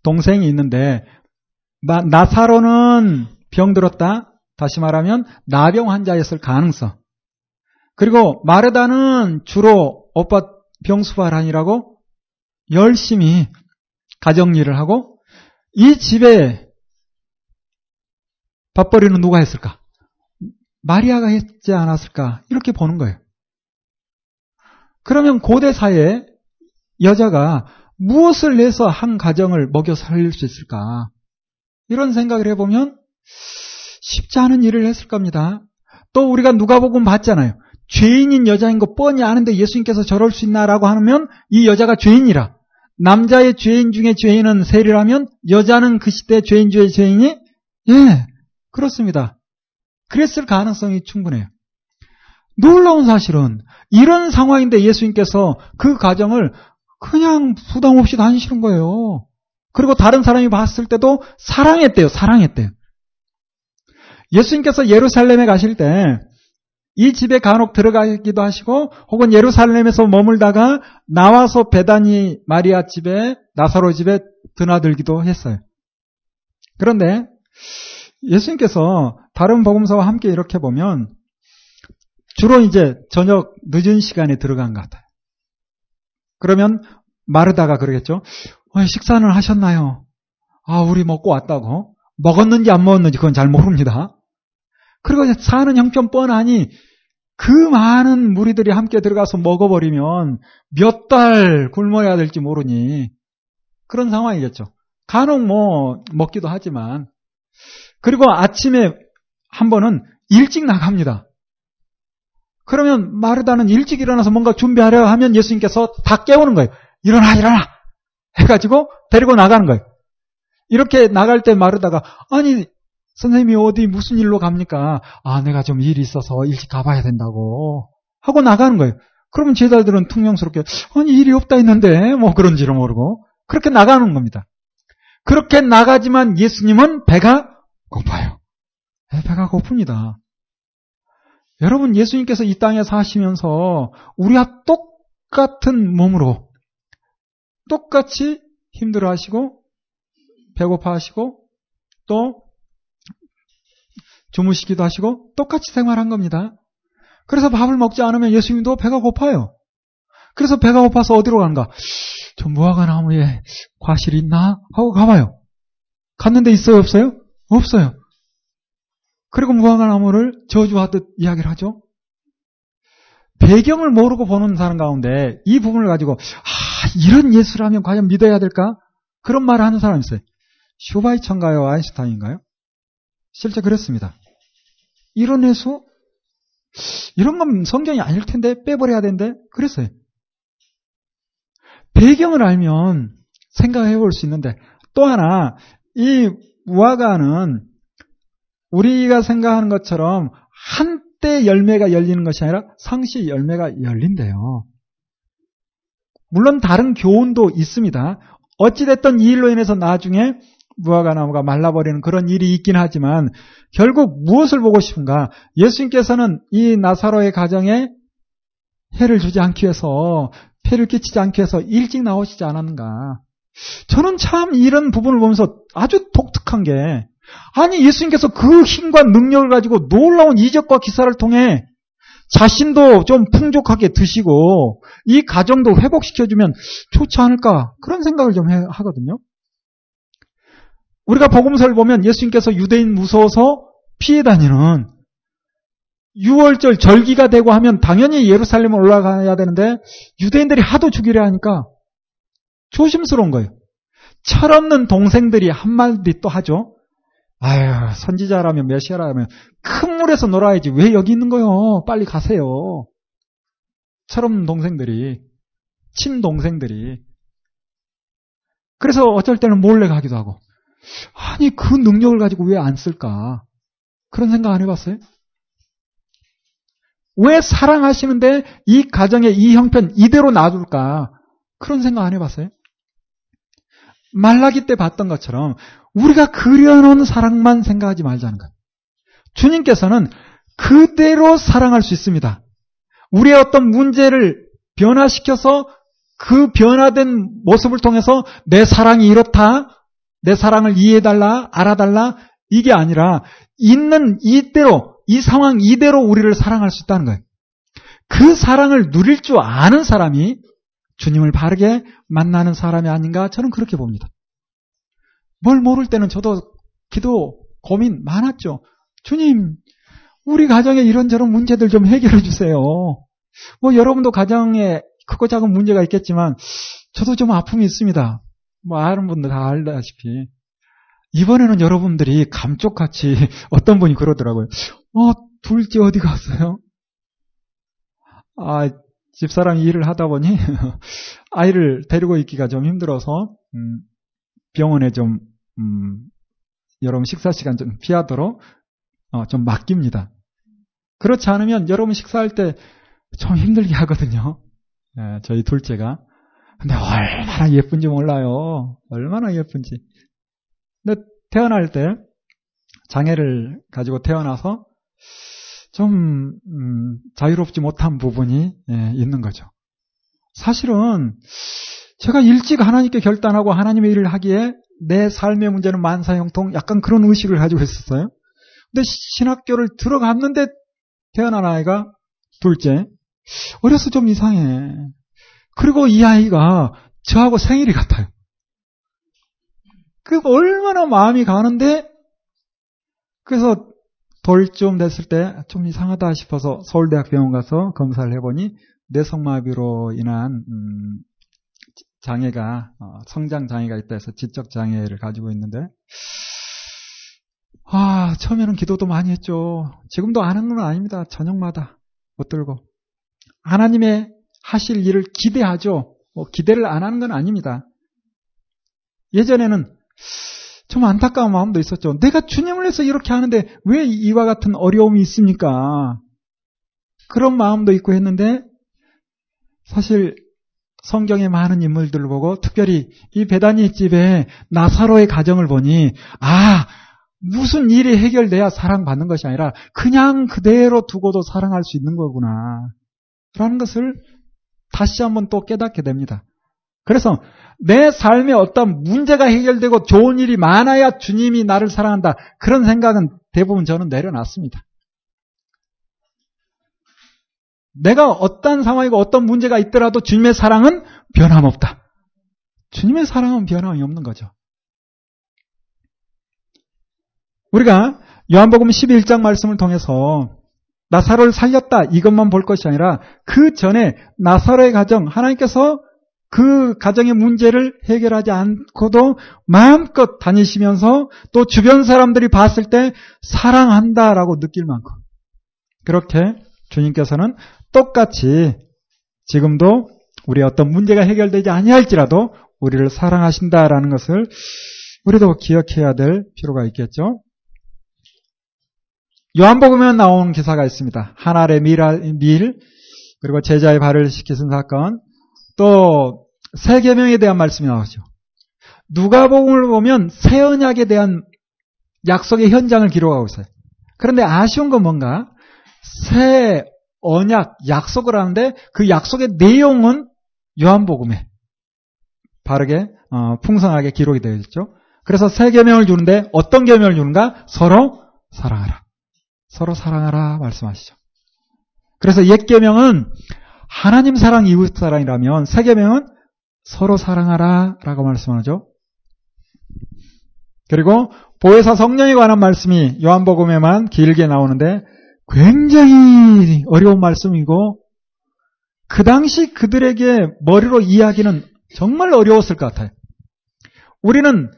동생이 0.03 0.47
있는데 0.49 1.05
나사로는 1.81 3.27
병들었다. 3.59 4.31
다시 4.55 4.79
말하면 4.79 5.25
나병 5.45 5.89
환자였을 5.89 6.37
가능성. 6.39 6.97
그리고 7.95 8.41
마르다는 8.45 9.41
주로 9.43 10.09
오빠 10.13 10.47
병수발하니라고 10.85 11.97
열심히 12.71 13.47
가정일을 14.21 14.77
하고 14.77 15.19
이 15.73 15.97
집에 15.97 16.67
밥벌이는 18.73 19.19
누가 19.19 19.39
했을까? 19.39 19.81
마리아가 20.81 21.27
했지 21.27 21.73
않았을까? 21.73 22.41
이렇게 22.49 22.71
보는 22.71 22.97
거예요. 22.97 23.17
그러면 25.03 25.39
고대 25.39 25.73
사회에 25.73 26.25
여자가 27.01 27.65
무엇을 27.97 28.55
내서 28.55 28.87
한 28.87 29.17
가정을 29.17 29.69
먹여 29.71 29.95
살릴 29.95 30.31
수 30.31 30.45
있을까? 30.45 31.09
이런 31.89 32.13
생각을 32.13 32.47
해보면 32.47 32.98
쉽지 34.01 34.39
않은 34.39 34.63
일을 34.63 34.85
했을 34.85 35.07
겁니다. 35.07 35.61
또 36.13 36.31
우리가 36.31 36.51
누가복음 36.53 37.03
봤잖아요. 37.03 37.53
죄인인 37.87 38.47
여자인 38.47 38.79
거 38.79 38.93
뻔히 38.95 39.23
아는데 39.23 39.55
예수님께서 39.55 40.03
저럴 40.03 40.31
수 40.31 40.45
있나라고 40.45 40.87
하면 40.87 41.27
이 41.49 41.67
여자가 41.67 41.95
죄인이라. 41.95 42.55
남자의 42.97 43.55
죄인 43.55 43.91
중에 43.91 44.13
죄인은 44.15 44.63
세리라면 44.63 45.27
여자는 45.49 45.99
그 45.99 46.11
시대 46.11 46.41
죄인 46.41 46.69
중에 46.69 46.87
죄인이 46.87 47.37
예 47.89 48.27
그렇습니다. 48.71 49.37
그랬을 50.09 50.45
가능성이 50.45 51.01
충분해요. 51.03 51.47
놀라운 52.57 53.05
사실은 53.05 53.61
이런 53.89 54.31
상황인데 54.31 54.81
예수님께서 54.81 55.57
그 55.77 55.97
가정을 55.97 56.51
그냥 56.99 57.55
부담 57.71 57.97
없이 57.97 58.17
다니시는 58.17 58.59
거예요. 58.59 59.25
그리고 59.71 59.93
다른 59.93 60.23
사람이 60.23 60.49
봤을 60.49 60.85
때도 60.85 61.23
사랑했대요. 61.37 62.09
사랑했대요. 62.09 62.69
예수님께서 64.31 64.87
예루살렘에 64.87 65.45
가실 65.45 65.75
때 65.75 66.19
이 67.01 67.13
집에 67.13 67.39
간혹 67.39 67.71
들어가기도 67.71 68.41
하시고 68.41 68.91
혹은 69.09 69.31
예루살렘에서 69.31 70.05
머물다가 70.05 70.81
나와서 71.07 71.69
베다니 71.69 72.39
마리아 72.45 72.87
집에 72.87 73.37
나사로 73.55 73.93
집에 73.93 74.19
드나들기도 74.57 75.23
했어요. 75.23 75.59
그런데 76.77 77.25
예수님께서 78.23 79.17
다른 79.33 79.63
복음서와 79.63 80.05
함께 80.05 80.27
이렇게 80.27 80.57
보면 80.57 81.13
주로 82.35 82.59
이제 82.59 82.95
저녁 83.11 83.55
늦은 83.71 84.01
시간에 84.01 84.35
들어간 84.37 84.73
것 84.73 84.81
같아요. 84.81 85.03
그러면 86.39 86.81
마르다가 87.25 87.77
그러겠죠. 87.77 88.23
어, 88.73 88.85
식사는 88.85 89.25
하셨나요? 89.31 90.05
아, 90.65 90.81
우리 90.81 91.05
먹고 91.05 91.29
왔다고. 91.29 91.95
먹었는지 92.17 92.71
안 92.71 92.83
먹었는지 92.83 93.17
그건 93.17 93.33
잘 93.33 93.47
모릅니다. 93.47 94.18
그리고 95.09 95.33
사는 95.33 95.75
형편 95.75 96.11
뻔하니 96.11 96.69
그 97.35 97.51
많은 97.51 98.31
무리들이 98.31 98.69
함께 98.69 98.99
들어가서 98.99 99.39
먹어버리면 99.39 100.37
몇 100.79 101.07
달 101.09 101.71
굶어야 101.71 102.15
될지 102.15 102.39
모르니 102.39 103.09
그런 103.87 104.11
상황이겠죠. 104.11 104.65
간혹 105.07 105.47
뭐 105.47 106.03
먹기도 106.13 106.47
하지만 106.47 107.07
그리고 108.01 108.31
아침에 108.31 108.93
한 109.49 109.71
번은 109.71 110.03
일찍 110.29 110.65
나갑니다. 110.65 111.25
그러면 112.65 113.19
마르다는 113.19 113.67
일찍 113.67 114.01
일어나서 114.01 114.29
뭔가 114.29 114.53
준비하려 114.53 115.07
하면 115.07 115.35
예수님께서 115.35 115.91
다 116.05 116.23
깨우는 116.23 116.53
거예요. 116.53 116.69
일어나, 117.01 117.33
일어나! 117.33 117.57
해가지고 118.37 118.91
데리고 119.09 119.33
나가는 119.33 119.65
거예요. 119.65 119.81
이렇게 120.67 121.07
나갈 121.07 121.41
때 121.41 121.55
마르다가, 121.55 122.03
아니, 122.29 122.67
선생님이 123.19 123.55
어디 123.55 123.85
무슨 123.85 124.17
일로 124.17 124.39
갑니까? 124.39 125.01
아, 125.25 125.41
내가 125.41 125.61
좀 125.61 125.81
일이 125.81 125.99
있어서 125.99 126.45
일찍 126.45 126.69
가봐야 126.69 127.01
된다고. 127.01 127.89
하고 128.21 128.41
나가는 128.41 128.77
거예요. 128.77 128.97
그러면 129.31 129.55
제자들은 129.55 130.07
퉁명스럽게, 130.07 130.63
아니, 130.95 131.11
일이 131.11 131.33
없다 131.33 131.57
했는데, 131.57 132.15
뭐 132.15 132.33
그런지를 132.33 132.73
모르고. 132.73 133.25
그렇게 133.45 133.69
나가는 133.69 134.13
겁니다. 134.13 134.47
그렇게 135.25 135.59
나가지만 135.59 136.39
예수님은 136.39 137.05
배가 137.05 137.49
고파요. 137.89 138.39
네, 139.11 139.21
배가 139.23 139.49
고픕니다. 139.49 140.15
여러분, 141.61 141.97
예수님께서 141.97 142.45
이 142.45 142.55
땅에 142.55 142.83
사시면서 142.83 143.91
우리와 144.15 144.63
똑같은 144.65 145.93
몸으로 145.93 146.47
똑같이 147.67 148.41
힘들어 148.71 149.09
하시고, 149.09 149.61
배고파 150.55 150.93
하시고, 150.93 151.41
또 152.07 152.48
주무시기도 154.31 154.83
하시고, 154.83 155.31
똑같이 155.35 155.71
생활한 155.71 156.09
겁니다. 156.09 156.53
그래서 157.27 157.49
밥을 157.49 157.77
먹지 157.77 158.01
않으면 158.01 158.31
예수님도 158.31 158.75
배가 158.75 158.99
고파요. 158.99 159.55
그래서 160.35 160.57
배가 160.57 160.81
고파서 160.81 161.15
어디로 161.15 161.37
가는가? 161.37 161.69
저 162.37 162.49
무화과 162.49 162.85
나무에 162.85 163.41
과실이 163.79 164.17
있나? 164.19 164.59
하고 164.73 164.91
가봐요. 164.93 165.37
갔는데 166.17 166.51
있어요, 166.51 166.77
없어요? 166.77 167.19
없어요. 167.49 167.93
그리고 169.31 169.53
무화과 169.53 169.87
나무를 169.87 170.33
저주하듯 170.49 171.07
이야기를 171.17 171.49
하죠. 171.51 171.81
배경을 173.39 173.89
모르고 173.91 174.25
보는 174.25 174.55
사람 174.55 174.77
가운데 174.77 175.39
이 175.45 175.59
부분을 175.59 175.87
가지고 175.87 176.13
아 176.13 177.07
이런 177.07 177.33
예수라면 177.33 177.83
과연 177.83 178.07
믿어야 178.07 178.39
될까? 178.39 178.75
그런 179.21 179.43
말을 179.43 179.63
하는 179.63 179.79
사람이 179.79 180.01
있어요. 180.01 180.19
슈바이처인가요? 180.79 181.65
아인슈타인인가요? 181.65 182.39
실제 183.31 183.61
그랬습니다. 183.61 184.13
이런 185.19 185.43
예수? 185.43 185.83
이런 187.17 187.39
건 187.39 187.65
성경이 187.65 187.99
아닐 187.99 188.25
텐데 188.25 188.55
빼버려야 188.63 189.01
되는데 189.01 189.33
그랬어요. 189.51 189.87
배경을 191.93 192.41
알면 192.41 193.13
생각해 193.49 193.97
볼 193.97 194.11
수 194.13 194.25
있는데 194.25 194.55
또 194.93 195.05
하나 195.05 195.57
이 195.95 196.29
무화과는 196.65 197.65
우리가 198.71 199.21
생각하는 199.21 199.67
것처럼 199.67 200.29
한때 200.71 201.45
열매가 201.45 201.91
열리는 201.91 202.23
것이 202.23 202.43
아니라 202.43 202.63
상시 202.77 203.27
열매가 203.27 203.81
열린대요. 203.81 204.63
물론 206.29 206.61
다른 206.61 206.93
교훈도 206.93 207.49
있습니다. 207.55 208.19
어찌됐든 208.57 209.19
이 209.19 209.25
일로 209.25 209.49
인해서 209.49 209.75
나중에 209.75 210.35
무화과 210.81 211.13
나무가 211.13 211.43
말라버리는 211.43 212.01
그런 212.01 212.29
일이 212.29 212.53
있긴 212.53 212.75
하지만 212.75 213.29
결국 213.73 214.23
무엇을 214.23 214.59
보고 214.59 214.79
싶은가? 214.79 215.29
예수님께서는 215.57 216.41
이 216.51 216.77
나사로의 216.77 217.31
가정에 217.31 217.89
해를 218.95 219.19
주지 219.19 219.39
않기 219.39 219.65
위해서 219.65 220.31
폐를 220.63 220.87
끼치지 220.87 221.19
않기 221.19 221.41
위해서 221.41 221.61
일찍 221.61 222.03
나오시지 222.03 222.43
않았는가? 222.43 223.19
저는 223.87 224.17
참 224.17 224.53
이런 224.53 224.91
부분을 224.91 225.19
보면서 225.19 225.55
아주 225.73 226.09
독특한 226.13 226.63
게 226.63 227.07
아니 227.55 227.85
예수님께서 227.85 228.29
그 228.29 228.63
힘과 228.63 229.03
능력을 229.03 229.49
가지고 229.49 229.87
놀라운 229.87 230.37
이적과 230.37 230.79
기사를 230.79 231.11
통해 231.15 231.65
자신도 232.31 233.05
좀 233.05 233.25
풍족하게 233.31 233.89
드시고 233.89 234.83
이 235.05 235.23
가정도 235.23 235.75
회복시켜주면 235.75 236.53
좋지 236.91 237.19
않을까 237.19 237.73
그런 237.81 238.03
생각을 238.03 238.33
좀 238.33 238.49
하거든요. 238.49 239.17
우리가 241.09 241.27
복음서를 241.27 241.73
보면 241.73 242.05
예수님께서 242.05 242.53
유대인 242.53 242.93
무서워서 242.93 243.67
피해 243.97 244.21
다니는 244.21 244.87
6월절 246.15 246.79
절기가 246.79 247.29
되고 247.29 247.51
하면 247.51 247.79
당연히 247.79 248.29
예루살렘에 248.29 248.71
올라가야 248.75 249.35
되는데 249.35 249.77
유대인들이 250.21 250.61
하도 250.61 250.91
죽이려 250.91 251.23
하니까 251.25 251.65
조심스러운 252.69 253.31
거예요. 253.31 253.49
철없는 254.23 254.87
동생들이 254.87 255.49
한마디 255.49 256.19
또 256.21 256.29
하죠. 256.29 256.75
아유, 257.39 257.91
선지자라면 257.95 258.67
메시아라면 258.67 259.27
큰 259.61 259.97
물에서 259.97 260.27
놀아야지. 260.27 260.69
왜 260.69 260.93
여기 260.93 261.13
있는 261.13 261.29
거요? 261.29 261.83
빨리 261.87 262.05
가세요. 262.05 262.85
철없는 264.07 264.45
동생들이, 264.45 265.21
친동생들이. 265.93 266.99
그래서 268.77 269.05
어쩔 269.05 269.37
때는 269.37 269.59
몰래 269.61 269.87
가기도 269.87 270.15
하고. 270.15 270.37
아니, 271.13 271.49
그 271.55 271.75
능력을 271.75 272.17
가지고 272.19 272.45
왜 272.45 272.57
안 272.57 272.75
쓸까? 272.75 273.43
그런 274.11 274.31
생각 274.31 274.51
안 274.53 274.61
해봤어요? 274.61 274.97
왜 277.15 277.41
사랑하시는데 277.41 278.43
이 278.65 278.83
가정의 278.83 279.37
이 279.37 279.55
형편 279.55 279.91
이대로 279.95 280.31
놔둘까? 280.31 281.11
그런 281.59 281.81
생각 281.81 282.03
안 282.05 282.13
해봤어요? 282.13 282.49
말라기 284.13 284.65
때 284.65 284.75
봤던 284.75 285.07
것처럼 285.09 285.55
우리가 285.93 286.27
그려놓은 286.31 287.03
사랑만 287.05 287.61
생각하지 287.63 288.03
말자는 288.03 288.37
것. 288.37 288.49
주님께서는 289.33 290.09
그대로 290.57 291.37
사랑할 291.37 291.81
수 291.81 291.93
있습니다. 291.93 292.41
우리의 293.11 293.35
어떤 293.35 293.69
문제를 293.69 294.47
변화시켜서 294.75 295.67
그 296.17 296.51
변화된 296.51 297.43
모습을 297.45 297.79
통해서 297.79 298.23
내 298.45 298.65
사랑이 298.65 299.07
이렇다, 299.07 299.69
내 300.21 300.35
사랑을 300.35 300.77
이해해달라, 300.77 301.49
알아달라, 301.51 302.17
이게 302.49 302.73
아니라 302.73 303.23
있는 303.57 304.17
이대로, 304.21 304.97
이 305.07 305.21
상황 305.21 305.59
이대로 305.61 306.01
우리를 306.01 306.33
사랑할 306.33 306.71
수 306.71 306.83
있다는 306.83 307.05
거예요. 307.05 307.19
그 308.07 308.35
사랑을 308.35 308.89
누릴 308.91 309.21
줄 309.21 309.39
아는 309.39 309.83
사람이 309.83 310.37
주님을 310.97 311.31
바르게 311.31 311.83
만나는 312.07 312.53
사람이 312.53 312.89
아닌가 312.89 313.29
저는 313.29 313.49
그렇게 313.49 313.77
봅니다. 313.77 314.07
뭘 315.41 315.61
모를 315.61 315.85
때는 315.85 316.09
저도 316.09 316.41
기도 316.89 317.39
고민 317.61 318.03
많았죠. 318.03 318.63
주님, 319.03 319.55
우리 320.25 320.47
가정에 320.47 320.81
이런저런 320.81 321.31
문제들 321.31 321.69
좀 321.69 321.85
해결해 321.85 322.21
주세요. 322.21 322.57
뭐 323.61 323.75
여러분도 323.75 324.11
가정에 324.11 324.81
크고 325.07 325.27
작은 325.27 325.51
문제가 325.51 325.81
있겠지만 325.83 326.35
저도 326.93 327.15
좀 327.15 327.31
아픔이 327.31 327.63
있습니다. 327.65 328.21
뭐 328.63 328.79
아는 328.79 329.07
분들 329.07 329.29
다 329.29 329.47
알다시피 329.47 330.27
이번에는 331.13 331.61
여러분들이 331.61 332.29
감쪽같이 332.29 333.15
어떤 333.51 333.79
분이 333.79 333.95
그러더라고요. 333.95 334.47
어 334.93 335.11
둘째 335.41 335.79
어디 335.79 335.99
갔어요? 335.99 336.59
아 338.37 338.69
집사람 339.13 339.57
일을 339.57 339.87
하다 339.87 340.07
보니 340.07 340.27
아이를 341.31 341.83
데리고 341.89 342.17
있기가 342.17 342.47
좀 342.47 342.65
힘들어서 342.65 343.35
음, 343.55 343.81
병원에 344.53 344.91
좀 344.91 345.19
음, 345.57 346.03
여러분 346.81 347.05
식사 347.05 347.31
시간 347.31 347.57
좀 347.57 347.77
피하도록 347.81 348.41
어, 349.11 349.25
좀 349.25 349.43
맡깁니다. 349.43 350.11
그렇지 350.99 351.29
않으면 351.29 351.69
여러분 351.69 351.93
식사할 351.93 352.29
때 352.35 352.53
좀 353.17 353.35
힘들게 353.35 353.73
하거든요. 353.75 354.39
예, 354.97 355.19
저희 355.23 355.43
둘째가. 355.43 355.99
근데 356.59 356.75
얼마나 356.75 357.51
예쁜지 357.51 357.87
몰라요. 357.87 358.77
얼마나 358.89 359.33
예쁜지. 359.33 359.81
근데 360.83 361.01
태어날 361.29 361.71
때 361.71 361.95
장애를 362.89 363.61
가지고 363.71 364.01
태어나서 364.01 364.65
좀 365.71 366.33
음, 366.47 366.99
자유롭지 367.15 367.61
못한 367.61 367.97
부분이 367.97 368.53
예, 368.71 368.91
있는 368.95 369.21
거죠. 369.21 369.49
사실은 370.33 371.15
제가 371.99 372.21
일찍 372.21 372.61
하나님께 372.61 372.99
결단하고 372.99 373.53
하나님의 373.53 373.91
일을 373.91 374.07
하기에 374.07 374.53
내 374.81 375.09
삶의 375.09 375.51
문제는 375.51 375.81
만사형통 375.81 376.53
약간 376.53 376.81
그런 376.81 377.03
의식을 377.03 377.37
가지고 377.37 377.61
있었어요. 377.61 378.09
근데 378.71 378.83
신학교를 378.85 379.69
들어갔는데 379.77 380.47
태어난 381.13 381.45
아이가 381.45 381.91
둘째. 382.41 382.85
어려서 383.61 383.89
좀 383.89 384.07
이상해. 384.07 384.73
그리고 385.55 385.87
이 385.87 386.03
아이가 386.03 386.73
저하고 387.03 387.37
생일이 387.37 387.73
같아요. 387.73 388.07
그 390.03 390.19
얼마나 390.23 390.85
마음이 390.85 391.25
가는데 391.25 391.89
그래서 393.23 393.67
돌쯤 394.23 394.77
됐을 394.77 395.05
때 395.05 395.33
좀 395.47 395.67
이상하다 395.67 396.13
싶어서 396.13 396.61
서울대학 396.65 397.09
병원 397.09 397.31
가서 397.31 397.71
검사를 397.73 398.11
해보니 398.13 398.55
뇌성마비로 398.89 399.93
인한 399.93 400.43
음, 400.49 400.99
장애가 402.01 402.71
어, 402.79 402.99
성장 403.07 403.47
장애가 403.47 403.77
있다 403.77 403.95
해서 403.95 404.11
지적 404.11 404.49
장애를 404.49 404.97
가지고 404.97 405.31
있는데 405.31 405.67
아 407.63 408.15
처음에는 408.19 408.55
기도도 408.55 408.87
많이 408.87 409.11
했죠. 409.11 409.71
지금도 409.89 410.23
안 410.23 410.37
하는 410.37 410.49
건 410.49 410.59
아닙니다. 410.65 411.03
저녁마다 411.05 411.77
못 412.17 412.29
들고 412.29 412.57
하나님의 413.43 414.11
하실 414.43 414.85
일을 414.85 415.03
기대하죠. 415.13 415.95
뭐 416.13 416.25
기대를 416.31 416.65
안 416.65 416.83
하는 416.83 416.99
건 416.99 417.11
아닙니다. 417.11 417.65
예전에는 419.13 419.65
좀 420.67 420.85
안타까운 420.85 421.31
마음도 421.31 421.59
있었죠. 421.59 421.99
내가 421.99 422.21
주님을 422.21 422.61
위해서 422.61 422.83
이렇게 422.83 423.13
하는데 423.13 423.57
왜 423.65 423.83
이와 423.83 424.25
같은 424.25 424.55
어려움이 424.55 425.01
있습니까? 425.01 425.99
그런 427.07 427.37
마음도 427.37 427.71
있고 427.71 427.93
했는데 427.93 428.43
사실 429.65 430.15
성경의 430.83 431.29
많은 431.29 431.61
인물들을 431.61 432.07
보고 432.07 432.39
특별히 432.39 432.89
이 433.11 433.25
베다니 433.25 433.73
집에 433.73 434.27
나사로의 434.49 435.07
가정을 435.07 435.47
보니 435.47 435.93
아 436.19 436.67
무슨 437.19 437.69
일이 437.69 437.97
해결돼야 437.97 438.49
사랑받는 438.49 439.07
것이 439.07 439.27
아니라 439.27 439.53
그냥 439.73 440.27
그대로 440.27 440.85
두고도 440.85 441.21
사랑할 441.21 441.63
수 441.63 441.77
있는 441.77 441.95
거구나 441.95 442.69
라는 443.37 443.57
것을 443.57 443.95
다시 444.71 445.03
한번 445.03 445.27
또 445.29 445.45
깨닫게 445.45 445.81
됩니다. 445.81 446.23
그래서 446.83 447.21
내 447.59 447.91
삶에 447.91 448.33
어떤 448.33 448.83
문제가 448.83 449.25
해결되고 449.25 449.83
좋은 449.83 450.17
일이 450.17 450.37
많아야 450.37 450.97
주님이 450.97 451.43
나를 451.43 451.69
사랑한다. 451.69 452.15
그런 452.39 452.65
생각은 452.65 453.17
대부분 453.31 453.65
저는 453.65 453.89
내려놨습니다. 453.89 454.63
내가 457.73 458.11
어떤 458.11 458.63
상황이고 458.63 458.97
어떤 458.97 459.25
문제가 459.25 459.59
있더라도 459.59 459.99
주님의 459.99 460.33
사랑은 460.33 460.83
변함없다. 461.13 461.83
주님의 462.71 463.05
사랑은 463.05 463.45
변함이 463.45 463.81
없는 463.81 464.03
거죠. 464.03 464.31
우리가 467.51 467.99
요한복음 468.31 468.67
11장 468.67 469.21
말씀을 469.21 469.57
통해서 469.57 470.38
나사로를 470.89 471.31
살렸다 471.31 471.83
이것만 471.85 472.29
볼 472.29 472.43
것이 472.43 472.67
아니라 472.67 472.99
그 473.25 473.53
전에 473.53 473.95
나사로의 474.17 474.71
가정 474.71 475.07
하나님께서 475.07 475.79
그 476.31 476.77
가정의 476.77 477.13
문제를 477.13 477.73
해결하지 477.85 478.31
않고도 478.31 479.17
마음껏 479.47 480.19
다니시면서 480.19 481.09
또 481.33 481.45
주변 481.45 481.83
사람들이 481.83 482.27
봤을 482.27 482.65
때 482.65 482.93
사랑한다라고 483.21 484.39
느낄 484.39 484.65
만큼 484.65 484.91
그렇게 485.85 486.35
주님께서는 486.69 487.35
똑같이 487.71 488.55
지금도 489.25 489.89
우리 490.27 490.43
어떤 490.43 490.71
문제가 490.71 491.01
해결되지 491.01 491.49
아니할지라도 491.49 492.33
우리를 492.59 492.89
사랑하신다라는 492.89 493.89
것을 493.89 494.27
우리도 495.05 495.37
기억해야 495.37 495.93
될 495.93 496.25
필요가 496.35 496.65
있겠죠. 496.65 497.21
요한복음에 499.37 499.93
나온 499.93 500.31
기사가 500.31 500.65
있습니다. 500.65 501.13
하나의 501.15 501.61
밀, 501.61 502.59
그리고 503.21 503.41
제자의 503.41 503.79
발을 503.79 504.09
시키신 504.09 504.49
사건, 504.49 504.99
또 505.55 506.25
세계명에 506.57 507.17
대한 507.17 507.37
말씀이 507.37 507.67
나오죠. 507.67 508.01
누가복음을 508.89 509.67
보면 509.67 510.09
새 510.09 510.41
언약에 510.41 510.85
대한 510.85 511.21
약속의 512.07 512.49
현장을 512.49 512.87
기록하고 512.87 513.27
있어요. 513.27 513.45
그런데 513.97 514.23
아쉬운 514.23 514.69
건 514.69 514.81
뭔가 514.81 515.29
새 516.07 516.63
언약 517.01 517.57
약속을 517.67 518.15
하는데 518.15 518.53
그 518.73 518.89
약속의 518.89 519.29
내용은 519.37 520.07
요한복음에 520.61 521.27
바르게 522.43 522.87
어, 523.11 523.39
풍성하게 523.41 523.91
기록이 523.91 524.21
되어 524.21 524.33
있죠. 524.35 524.73
그래서 525.03 525.29
새 525.29 525.51
계명을 525.51 525.85
주는데 525.85 526.25
어떤 526.33 526.65
계명을 526.65 526.95
주는가? 526.95 527.45
서로 527.47 528.03
사랑하라. 528.31 528.88
서로 529.49 529.73
사랑하라 529.73 530.37
말씀하시죠. 530.37 530.95
그래서 531.99 532.25
옛 532.27 532.45
계명은 532.45 533.11
하나님 533.67 534.15
사랑 534.15 534.47
이웃 534.47 534.75
사랑이라면 534.75 535.45
새 535.45 535.63
계명은 535.63 536.05
서로 536.63 536.97
사랑하라라고 536.97 538.03
말씀하죠. 538.03 538.67
그리고 540.69 541.11
보혜사 541.39 541.75
성령에 541.75 542.13
관한 542.13 542.39
말씀이 542.39 542.99
요한복음에만 543.03 543.89
길게 543.89 544.27
나오는데 544.27 544.83
굉장히 545.31 546.63
어려운 546.67 546.99
말씀이고 546.99 547.79
그 548.87 549.03
당시 549.03 549.53
그들에게 549.53 550.29
머리로 550.41 550.81
이야기는 550.81 551.43
정말 551.75 552.13
어려웠을 552.13 552.55
것 552.55 552.67
같아요. 552.67 552.89
우리는 554.01 554.49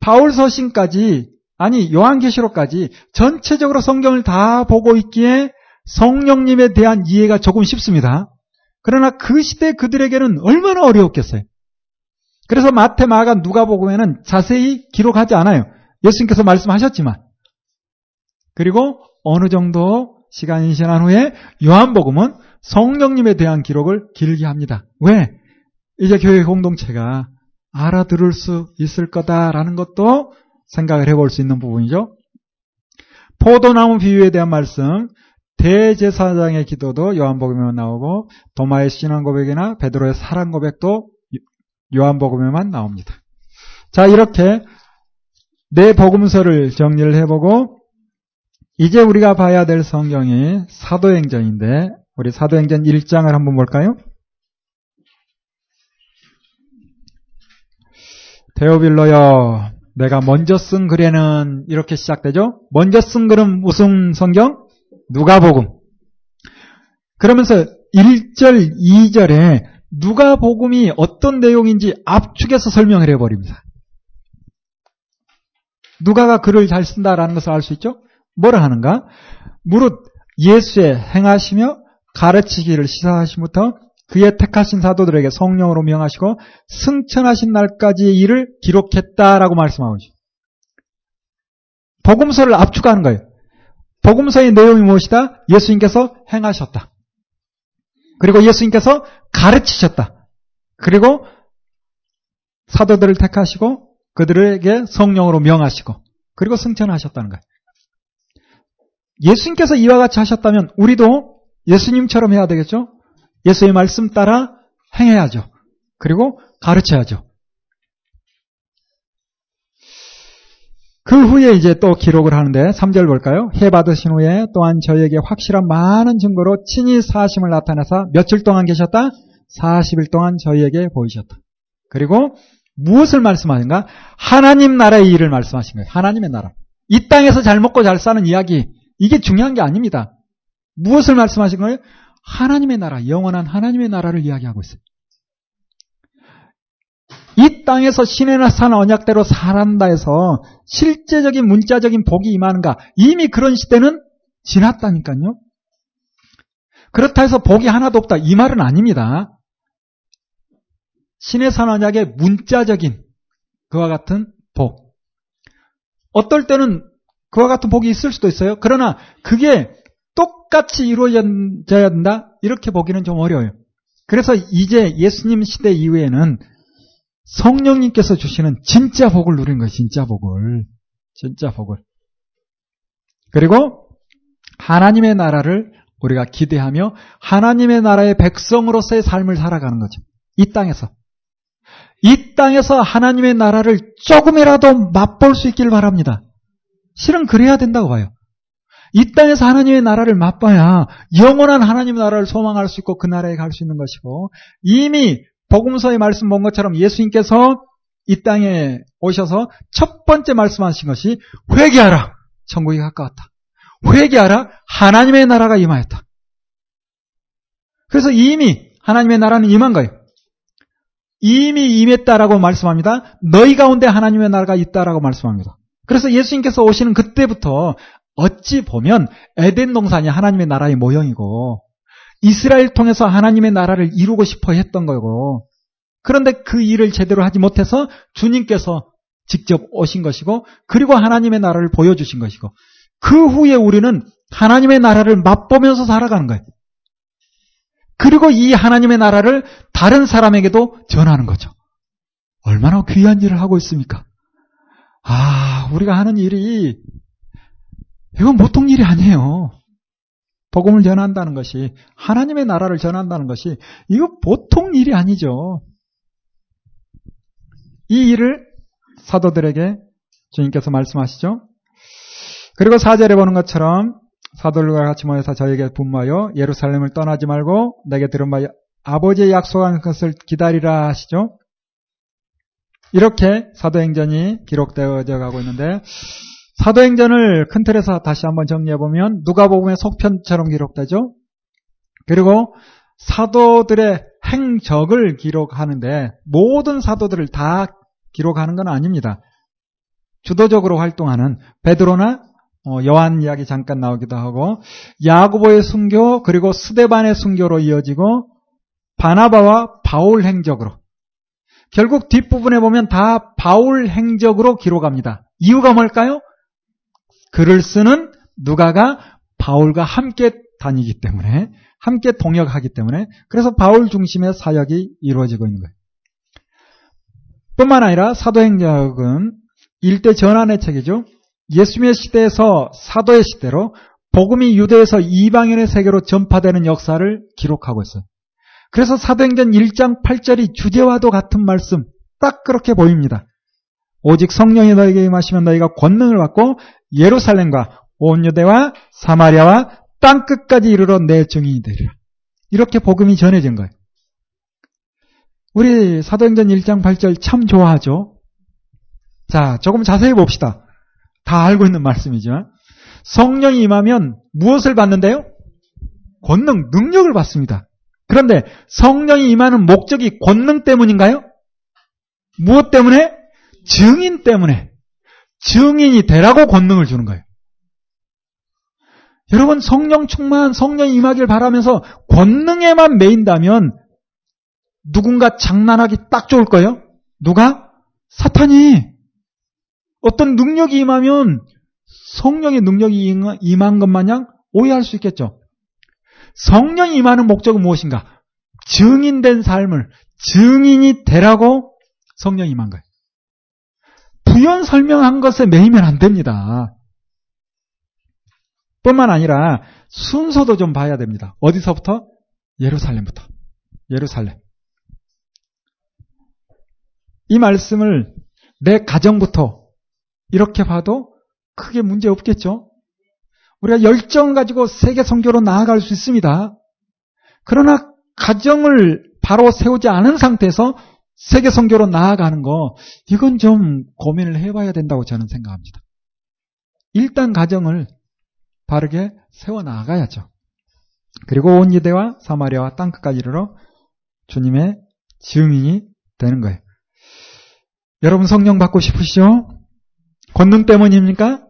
바울 0.00 0.32
서신까지 0.32 1.30
아니 1.60 1.92
요한계시록까지 1.92 2.88
전체적으로 3.12 3.82
성경을 3.82 4.22
다 4.22 4.64
보고 4.64 4.96
있기에 4.96 5.52
성령님에 5.84 6.72
대한 6.72 7.04
이해가 7.06 7.36
조금 7.36 7.64
쉽습니다. 7.64 8.30
그러나 8.82 9.10
그 9.10 9.42
시대 9.42 9.74
그들에게는 9.74 10.38
얼마나 10.40 10.82
어려웠겠어요. 10.86 11.42
그래서 12.48 12.72
마태, 12.72 13.04
마가, 13.04 13.34
누가복음에는 13.34 14.22
자세히 14.24 14.88
기록하지 14.94 15.34
않아요. 15.34 15.66
예수님께서 16.02 16.44
말씀하셨지만 16.44 17.20
그리고 18.54 18.98
어느 19.22 19.50
정도 19.50 20.16
시간이 20.30 20.74
지난 20.74 21.02
후에 21.02 21.34
요한복음은 21.62 22.36
성령님에 22.62 23.34
대한 23.34 23.62
기록을 23.62 24.08
길게 24.14 24.46
합니다. 24.46 24.86
왜? 24.98 25.28
이제 25.98 26.16
교회 26.16 26.42
공동체가 26.42 27.28
알아들을 27.72 28.32
수 28.32 28.72
있을 28.78 29.10
거다라는 29.10 29.76
것도 29.76 30.32
생각을 30.70 31.08
해볼 31.08 31.30
수 31.30 31.40
있는 31.40 31.58
부분이죠. 31.58 32.16
포도나무 33.38 33.98
비유에 33.98 34.30
대한 34.30 34.48
말씀, 34.48 35.08
대제사장의 35.56 36.64
기도도 36.64 37.16
요한복음에만 37.16 37.74
나오고 37.74 38.30
도마의 38.54 38.88
신앙 38.90 39.22
고백이나 39.22 39.76
베드로의 39.76 40.14
사랑 40.14 40.50
고백도 40.50 41.08
요한복음에만 41.94 42.70
나옵니다. 42.70 43.14
자 43.92 44.06
이렇게 44.06 44.62
내 45.70 45.92
복음서를 45.92 46.70
정리를 46.70 47.14
해보고 47.14 47.78
이제 48.78 49.02
우리가 49.02 49.34
봐야 49.34 49.66
될 49.66 49.84
성경이 49.84 50.62
사도행전인데 50.68 51.90
우리 52.16 52.30
사도행전 52.30 52.84
1장을 52.84 53.30
한번 53.30 53.56
볼까요? 53.56 53.96
데오빌로여 58.54 59.79
내가 60.00 60.20
먼저 60.22 60.56
쓴 60.56 60.88
글에는 60.88 61.66
이렇게 61.68 61.94
시작되죠. 61.94 62.60
먼저 62.70 63.02
쓴 63.02 63.28
글은 63.28 63.60
무슨 63.60 64.14
성경? 64.14 64.66
누가복음. 65.10 65.68
그러면서 67.18 67.66
1절, 67.94 68.72
2절에 68.80 69.62
누가복음이 69.90 70.92
어떤 70.96 71.40
내용인지 71.40 71.94
압축해서 72.06 72.70
설명을 72.70 73.10
해버립니다. 73.10 73.62
누가가 76.02 76.38
글을 76.38 76.66
잘 76.66 76.86
쓴다라는 76.86 77.34
것을 77.34 77.52
알 77.52 77.60
수 77.60 77.74
있죠? 77.74 78.00
뭐를 78.36 78.62
하는가? 78.62 79.04
무릇 79.62 79.92
예수의 80.38 80.96
행하시며 80.96 81.76
가르치기를 82.14 82.88
시사하심부터 82.88 83.74
그의 84.10 84.36
택하신 84.38 84.80
사도들에게 84.80 85.30
성령으로 85.30 85.82
명하시고 85.82 86.38
승천하신 86.68 87.52
날까지의 87.52 88.16
일을 88.16 88.48
기록했다라고 88.62 89.54
말씀하고 89.54 89.96
있죠. 89.96 90.12
복음서를 92.02 92.54
압축하는 92.54 93.02
거예요. 93.02 93.20
복음서의 94.02 94.52
내용이 94.52 94.82
무엇이다? 94.82 95.44
예수님께서 95.48 96.14
행하셨다. 96.32 96.90
그리고 98.18 98.42
예수님께서 98.42 99.04
가르치셨다. 99.32 100.26
그리고 100.76 101.24
사도들을 102.66 103.14
택하시고 103.14 103.94
그들에게 104.14 104.86
성령으로 104.86 105.40
명하시고 105.40 106.02
그리고 106.34 106.56
승천하셨다는 106.56 107.30
거예요. 107.30 107.40
예수님께서 109.22 109.76
이와 109.76 109.98
같이 109.98 110.18
하셨다면 110.18 110.70
우리도 110.76 111.38
예수님처럼 111.66 112.32
해야 112.32 112.46
되겠죠? 112.46 112.88
예수의 113.46 113.72
말씀 113.72 114.10
따라 114.10 114.52
행해야죠. 114.98 115.50
그리고 115.98 116.40
가르쳐야죠. 116.60 117.24
그 121.02 121.16
후에 121.26 121.54
이제 121.54 121.74
또 121.74 121.94
기록을 121.94 122.34
하는데 122.34 122.70
3절 122.70 123.06
볼까요? 123.06 123.50
해 123.56 123.70
받으신 123.70 124.12
후에 124.12 124.46
또한 124.54 124.78
저에게 124.84 125.16
확실한 125.24 125.66
많은 125.66 126.18
증거로 126.18 126.62
친히 126.64 127.02
사심을 127.02 127.50
나타내사 127.50 128.06
며칠 128.12 128.44
동안 128.44 128.64
계셨다? 128.66 129.10
40일 129.58 130.10
동안 130.12 130.36
저희에게 130.42 130.88
보이셨다. 130.94 131.36
그리고 131.88 132.36
무엇을 132.76 133.20
말씀하신가? 133.20 133.86
하나님 134.16 134.76
나라의 134.76 135.10
일을 135.10 135.30
말씀하신 135.30 135.74
거예요. 135.74 135.86
하나님의 135.90 136.30
나라. 136.30 136.52
이 136.88 137.08
땅에서 137.08 137.42
잘 137.42 137.60
먹고 137.60 137.82
잘 137.82 137.98
사는 137.98 138.24
이야기. 138.26 138.68
이게 138.98 139.20
중요한 139.20 139.54
게 139.54 139.62
아닙니다. 139.62 140.12
무엇을 140.76 141.14
말씀하신 141.14 141.58
거예요? 141.58 141.78
하나님의 142.30 142.78
나라, 142.78 143.06
영원한 143.08 143.46
하나님의 143.46 143.88
나라를 143.88 144.24
이야기하고 144.24 144.60
있어요. 144.60 144.80
이 147.36 147.64
땅에서 147.64 148.04
신의 148.04 148.38
산 148.50 148.72
언약대로 148.72 149.24
살한다 149.24 149.86
해서 149.86 150.42
실제적인 150.66 151.46
문자적인 151.46 152.04
복이 152.04 152.30
임하는가? 152.30 152.76
이미 152.96 153.28
그런 153.28 153.56
시대는 153.56 154.00
지났다니까요. 154.44 155.38
그렇다 156.92 157.22
해서 157.22 157.38
복이 157.38 157.66
하나도 157.66 157.98
없다. 157.98 158.16
이 158.16 158.34
말은 158.34 158.60
아닙니다. 158.60 159.38
신의 161.20 161.50
산 161.50 161.68
언약의 161.68 162.14
문자적인 162.16 163.02
그와 163.68 163.88
같은 163.88 164.32
복. 164.54 164.94
어떨 166.12 166.46
때는 166.46 166.84
그와 167.30 167.48
같은 167.48 167.70
복이 167.70 167.88
있을 167.88 168.12
수도 168.12 168.28
있어요. 168.28 168.56
그러나 168.60 168.98
그게 169.22 169.70
똑같이 170.14 170.86
이루어져야 170.86 171.90
된다? 171.90 172.36
이렇게 172.42 172.70
보기는 172.70 173.04
좀 173.04 173.18
어려워요. 173.18 173.52
그래서 174.06 174.34
이제 174.34 174.96
예수님 174.96 175.44
시대 175.44 175.72
이후에는 175.72 176.38
성령님께서 177.24 178.16
주시는 178.16 178.60
진짜 178.64 179.08
복을 179.08 179.36
누린 179.36 179.58
거예요. 179.58 179.68
진짜 179.68 180.04
복을. 180.04 180.64
진짜 181.14 181.52
복을. 181.52 181.78
그리고 183.30 183.88
하나님의 184.58 185.14
나라를 185.14 185.72
우리가 186.00 186.24
기대하며 186.24 186.94
하나님의 187.20 187.82
나라의 187.82 188.16
백성으로서의 188.16 189.02
삶을 189.02 189.36
살아가는 189.36 189.78
거죠. 189.78 190.00
이 190.36 190.50
땅에서. 190.50 190.90
이 192.02 192.34
땅에서 192.34 192.80
하나님의 192.80 193.34
나라를 193.34 193.92
조금이라도 194.02 194.90
맛볼 194.90 195.34
수 195.34 195.48
있길 195.48 195.70
바랍니다. 195.70 196.22
실은 196.94 197.26
그래야 197.26 197.56
된다고 197.56 197.88
봐요. 197.88 198.12
이 198.92 199.12
땅에서 199.12 199.44
하나님의 199.46 199.82
나라를 199.82 200.14
맛봐야 200.14 200.86
영원한 201.18 201.62
하나님의 201.62 202.02
나라를 202.02 202.26
소망할 202.26 202.68
수 202.68 202.80
있고 202.80 202.98
그 202.98 203.06
나라에 203.06 203.36
갈 203.36 203.52
수 203.52 203.62
있는 203.64 203.76
것이고 203.76 204.30
이미 204.62 205.20
복음서의 205.48 205.98
말씀 205.98 206.28
본 206.28 206.42
것처럼 206.42 206.76
예수님께서 206.76 207.62
이 208.06 208.22
땅에 208.22 208.78
오셔서 209.00 209.50
첫 209.70 210.04
번째 210.04 210.34
말씀하신 210.34 210.88
것이 210.88 211.20
회개하라. 211.52 212.14
천국이 212.46 212.78
가까웠다. 212.78 213.26
회개하라. 213.86 214.50
하나님의 214.66 215.26
나라가 215.26 215.56
임하였다. 215.56 216.02
그래서 217.88 218.10
이미 218.10 218.70
하나님의 218.82 219.18
나라는 219.18 219.50
임한 219.50 219.72
거예요. 219.72 219.90
이미 221.20 221.80
임했다라고 221.80 222.38
말씀합니다. 222.38 223.18
너희 223.22 223.56
가운데 223.56 223.86
하나님의 223.86 224.30
나라가 224.30 224.54
있다라고 224.54 225.00
말씀합니다. 225.00 225.56
그래서 225.86 226.10
예수님께서 226.12 226.62
오시는 226.62 226.94
그때부터 226.94 227.76
어찌 228.16 228.64
보면 228.64 229.08
에덴 229.36 229.72
동산이 229.72 230.08
하나님의 230.08 230.46
나라의 230.46 230.76
모형이고 230.76 231.62
이스라엘 232.22 232.74
통해서 232.74 233.06
하나님의 233.06 233.52
나라를 233.52 233.90
이루고 233.94 234.24
싶어 234.24 234.52
했던 234.52 234.86
거고 234.86 235.46
그런데 236.02 236.32
그 236.44 236.62
일을 236.62 236.92
제대로 236.92 237.22
하지 237.22 237.38
못해서 237.38 237.88
주님께서 238.14 238.86
직접 239.26 239.62
오신 239.70 240.02
것이고 240.02 240.46
그리고 240.66 240.94
하나님의 240.94 241.40
나라를 241.40 241.70
보여주신 241.70 242.18
것이고 242.18 242.52
그 243.00 243.26
후에 243.26 243.54
우리는 243.54 244.02
하나님의 244.30 244.80
나라를 244.80 245.16
맛보면서 245.16 245.84
살아가는 245.86 246.26
거예요. 246.26 246.42
그리고 247.96 248.30
이 248.30 248.52
하나님의 248.52 248.98
나라를 248.98 249.44
다른 249.72 250.06
사람에게도 250.06 250.86
전하는 250.88 251.26
거죠. 251.26 251.50
얼마나 252.42 252.82
귀한 252.88 253.20
일을 253.20 253.40
하고 253.40 253.56
있습니까? 253.58 254.04
아, 255.02 255.68
우리가 255.72 255.96
하는 255.96 256.16
일이 256.16 256.78
이건 258.20 258.36
보통 258.36 258.68
일이 258.68 258.84
아니에요. 258.84 259.50
복음을 260.50 260.82
전한다는 260.82 261.34
것이 261.34 261.74
하나님의 261.96 262.44
나라를 262.44 262.76
전한다는 262.76 263.26
것이 263.26 263.56
이거 263.88 264.18
보통 264.22 264.74
일이 264.74 264.94
아니죠. 264.94 265.62
이 267.88 268.10
일을 268.10 268.46
사도들에게 268.98 269.78
주님께서 270.32 270.70
말씀하시죠. 270.70 271.40
그리고 272.56 272.78
사절에 272.78 273.14
보는 273.14 273.32
것처럼 273.32 273.98
사도들과 274.36 274.84
같이 274.84 275.06
모여서 275.06 275.34
저에게 275.34 275.70
분모하여 275.72 276.32
예루살렘을 276.36 276.90
떠나지 276.90 277.26
말고 277.26 277.82
내게 277.88 278.08
들은 278.08 278.30
바 278.30 278.40
아버지의 278.82 279.30
약속한 279.30 279.80
것을 279.80 280.12
기다리라 280.26 280.88
하시죠. 280.88 281.38
이렇게 282.92 283.46
사도행전이 283.54 284.46
기록되어져 284.46 285.18
가고 285.18 285.40
있는데 285.40 285.80
사도행전을 286.62 287.48
큰 287.48 287.64
틀에서 287.64 288.00
다시 288.00 288.26
한번 288.26 288.46
정리해보면 288.46 289.22
누가복음의 289.24 289.76
속편처럼 289.78 290.50
기록되죠. 290.50 291.14
그리고 292.06 292.54
사도들의 292.98 294.04
행적을 294.30 295.16
기록하는데 295.16 296.10
모든 296.24 296.80
사도들을 296.80 297.28
다 297.28 297.66
기록하는 298.12 298.56
건 298.56 298.68
아닙니다. 298.68 299.20
주도적으로 300.22 300.78
활동하는 300.78 301.38
베드로나 301.62 302.20
어, 302.66 302.84
요한 302.84 303.22
이야기 303.22 303.46
잠깐 303.46 303.80
나오기도 303.80 304.16
하고 304.16 304.60
야구보의 305.02 305.62
순교 305.62 306.22
그리고 306.22 306.52
스데반의 306.52 307.14
순교로 307.14 307.60
이어지고 307.60 308.28
바나바와 308.98 309.80
바울 309.82 310.24
행적으로 310.24 310.72
결국 311.72 312.10
뒷부분에 312.10 312.60
보면 312.60 312.88
다 312.88 313.32
바울 313.38 313.88
행적으로 313.88 314.56
기록합니다. 314.56 315.22
이유가 315.38 315.72
뭘까요? 315.72 316.20
글을 317.30 317.62
쓰는 317.62 318.12
누가가 318.36 318.98
바울과 319.38 319.84
함께 319.84 320.32
다니기 320.58 321.00
때문에 321.00 321.50
함께 321.80 322.12
동역하기 322.12 322.70
때문에 322.70 323.06
그래서 323.28 323.54
바울 323.54 323.88
중심의 323.88 324.34
사역이 324.34 324.90
이루어지고 325.00 325.46
있는 325.46 325.60
거예요. 325.60 325.74
뿐만 327.56 327.82
아니라 327.82 328.14
사도행적은 328.14 329.32
일대 329.80 330.14
전환의 330.14 330.60
책이죠. 330.60 331.04
예수님의 331.54 331.94
시대에서 331.94 332.70
사도의 332.74 333.22
시대로 333.24 333.74
복음이 334.12 334.58
유대에서 334.58 335.00
이방인의 335.00 335.66
세계로 335.66 336.00
전파되는 336.00 336.66
역사를 336.66 337.22
기록하고 337.36 337.82
있어요. 337.82 338.04
그래서 338.70 338.96
사도행전 338.96 339.50
1장 339.50 340.02
8절이 340.02 340.54
주제와도 340.54 341.10
같은 341.10 341.44
말씀 341.44 341.84
딱 342.18 342.44
그렇게 342.44 342.74
보입니다. 342.74 343.26
오직 344.02 344.32
성령이 344.32 344.74
너에게 344.74 345.04
임하시면 345.04 345.44
너희가 345.44 345.74
권능을 345.74 346.16
받고 346.16 346.58
예루살렘과 346.92 347.82
온 347.98 348.24
유대와 348.24 348.72
사마리아와 348.92 349.80
땅 350.00 350.24
끝까지 350.26 350.70
이르러 350.70 350.98
내 350.98 351.24
증인이 351.24 351.62
되리라. 351.62 351.92
이렇게 352.50 352.78
복음이 352.78 353.16
전해진 353.16 353.54
거예요. 353.54 353.70
우리 355.52 356.02
사도행전 356.02 356.48
1장 356.48 356.82
8절 356.82 357.20
참 357.20 357.46
좋아하죠. 357.46 358.16
자, 359.28 359.58
조금 359.58 359.82
자세히 359.82 360.14
봅시다. 360.14 360.64
다 361.24 361.44
알고 361.44 361.66
있는 361.66 361.82
말씀이지만 361.82 362.46
성령이 363.04 363.62
임하면 363.62 364.16
무엇을 364.32 364.74
받는데요? 364.74 365.26
권능, 366.22 366.70
능력을 366.72 367.12
받습니다. 367.12 367.68
그런데 368.08 368.42
성령이 368.68 369.30
임하는 369.30 369.66
목적이 369.66 370.18
권능 370.18 370.64
때문인가요? 370.64 371.22
무엇 372.38 372.70
때문에? 372.70 373.12
증인 373.66 374.22
때문에. 374.22 374.69
증인이 375.40 376.02
되라고 376.06 376.46
권능을 376.46 376.86
주는 376.86 377.04
거예요. 377.04 377.22
여러분 379.32 379.60
성령 379.60 380.06
충만 380.06 380.52
성령이 380.52 380.94
임하길 380.94 381.26
바라면서 381.26 381.82
권능에만 382.08 382.98
매인다면 382.98 383.76
누군가 384.84 385.36
장난하기 385.36 385.96
딱 386.10 386.28
좋을 386.28 386.44
거예요. 386.44 386.82
누가? 387.20 387.70
사탄이 388.08 388.88
어떤 390.00 390.34
능력이 390.34 390.78
임하면 390.78 391.40
성령의 392.14 392.62
능력이 392.62 393.14
임한 393.40 393.78
것 393.78 393.86
마냥 393.86 394.26
오해할 394.52 394.82
수 394.82 394.96
있겠죠. 394.96 395.40
성령이 396.34 396.96
임하는 396.96 397.26
목적은 397.26 397.60
무엇인가? 397.60 398.20
증인된 398.66 399.42
삶을 399.42 399.90
증인이 400.18 401.04
되라고 401.04 401.74
성령이 402.16 402.50
임한 402.50 402.70
거예요. 402.70 402.82
부연 404.24 404.64
설명한 404.64 405.20
것에 405.20 405.46
매이면 405.46 405.84
안 405.84 405.98
됩니다. 405.98 406.74
뿐만 408.82 409.10
아니라 409.10 409.62
순서도 409.88 410.56
좀 410.56 410.72
봐야 410.72 410.96
됩니다. 410.96 411.34
어디서부터? 411.40 412.06
예루살렘부터. 412.60 413.22
예루살렘. 413.90 414.38
이 417.28 417.38
말씀을 417.38 418.14
내 418.60 418.84
가정부터 418.84 419.62
이렇게 420.32 420.64
봐도 420.64 421.14
크게 421.54 421.82
문제 421.82 422.08
없겠죠? 422.08 422.70
우리가 423.60 423.82
열정 423.82 424.34
가지고 424.34 424.66
세계 424.66 425.02
선교로 425.02 425.40
나아갈 425.40 425.80
수 425.80 425.92
있습니다. 425.92 426.54
그러나 427.44 427.92
가정을 428.16 429.10
바로 429.22 429.50
세우지 429.50 429.88
않은 429.88 430.16
상태에서 430.16 430.76
세계 431.20 431.50
선교로 431.50 431.86
나아가는 431.86 432.40
거 432.40 432.76
이건 433.10 433.36
좀 433.36 433.84
고민을 433.96 434.36
해봐야 434.36 434.72
된다고 434.72 435.04
저는 435.04 435.28
생각합니다. 435.28 435.80
일단 436.94 437.34
가정을 437.34 437.86
바르게 438.66 439.12
세워 439.30 439.62
나가야죠. 439.62 440.30
그리고 441.26 441.60
온 441.60 441.74
유대와 441.74 442.16
사마리아와 442.22 442.74
땅끝까지 442.76 443.18
이르러 443.18 443.54
주님의 444.28 444.76
증인이 445.18 445.82
되는 446.16 446.40
거예요. 446.40 446.58
여러분 448.02 448.26
성령 448.26 448.58
받고 448.58 448.80
싶으시죠? 448.80 449.46
권능 450.32 450.64
때문입니까? 450.64 451.44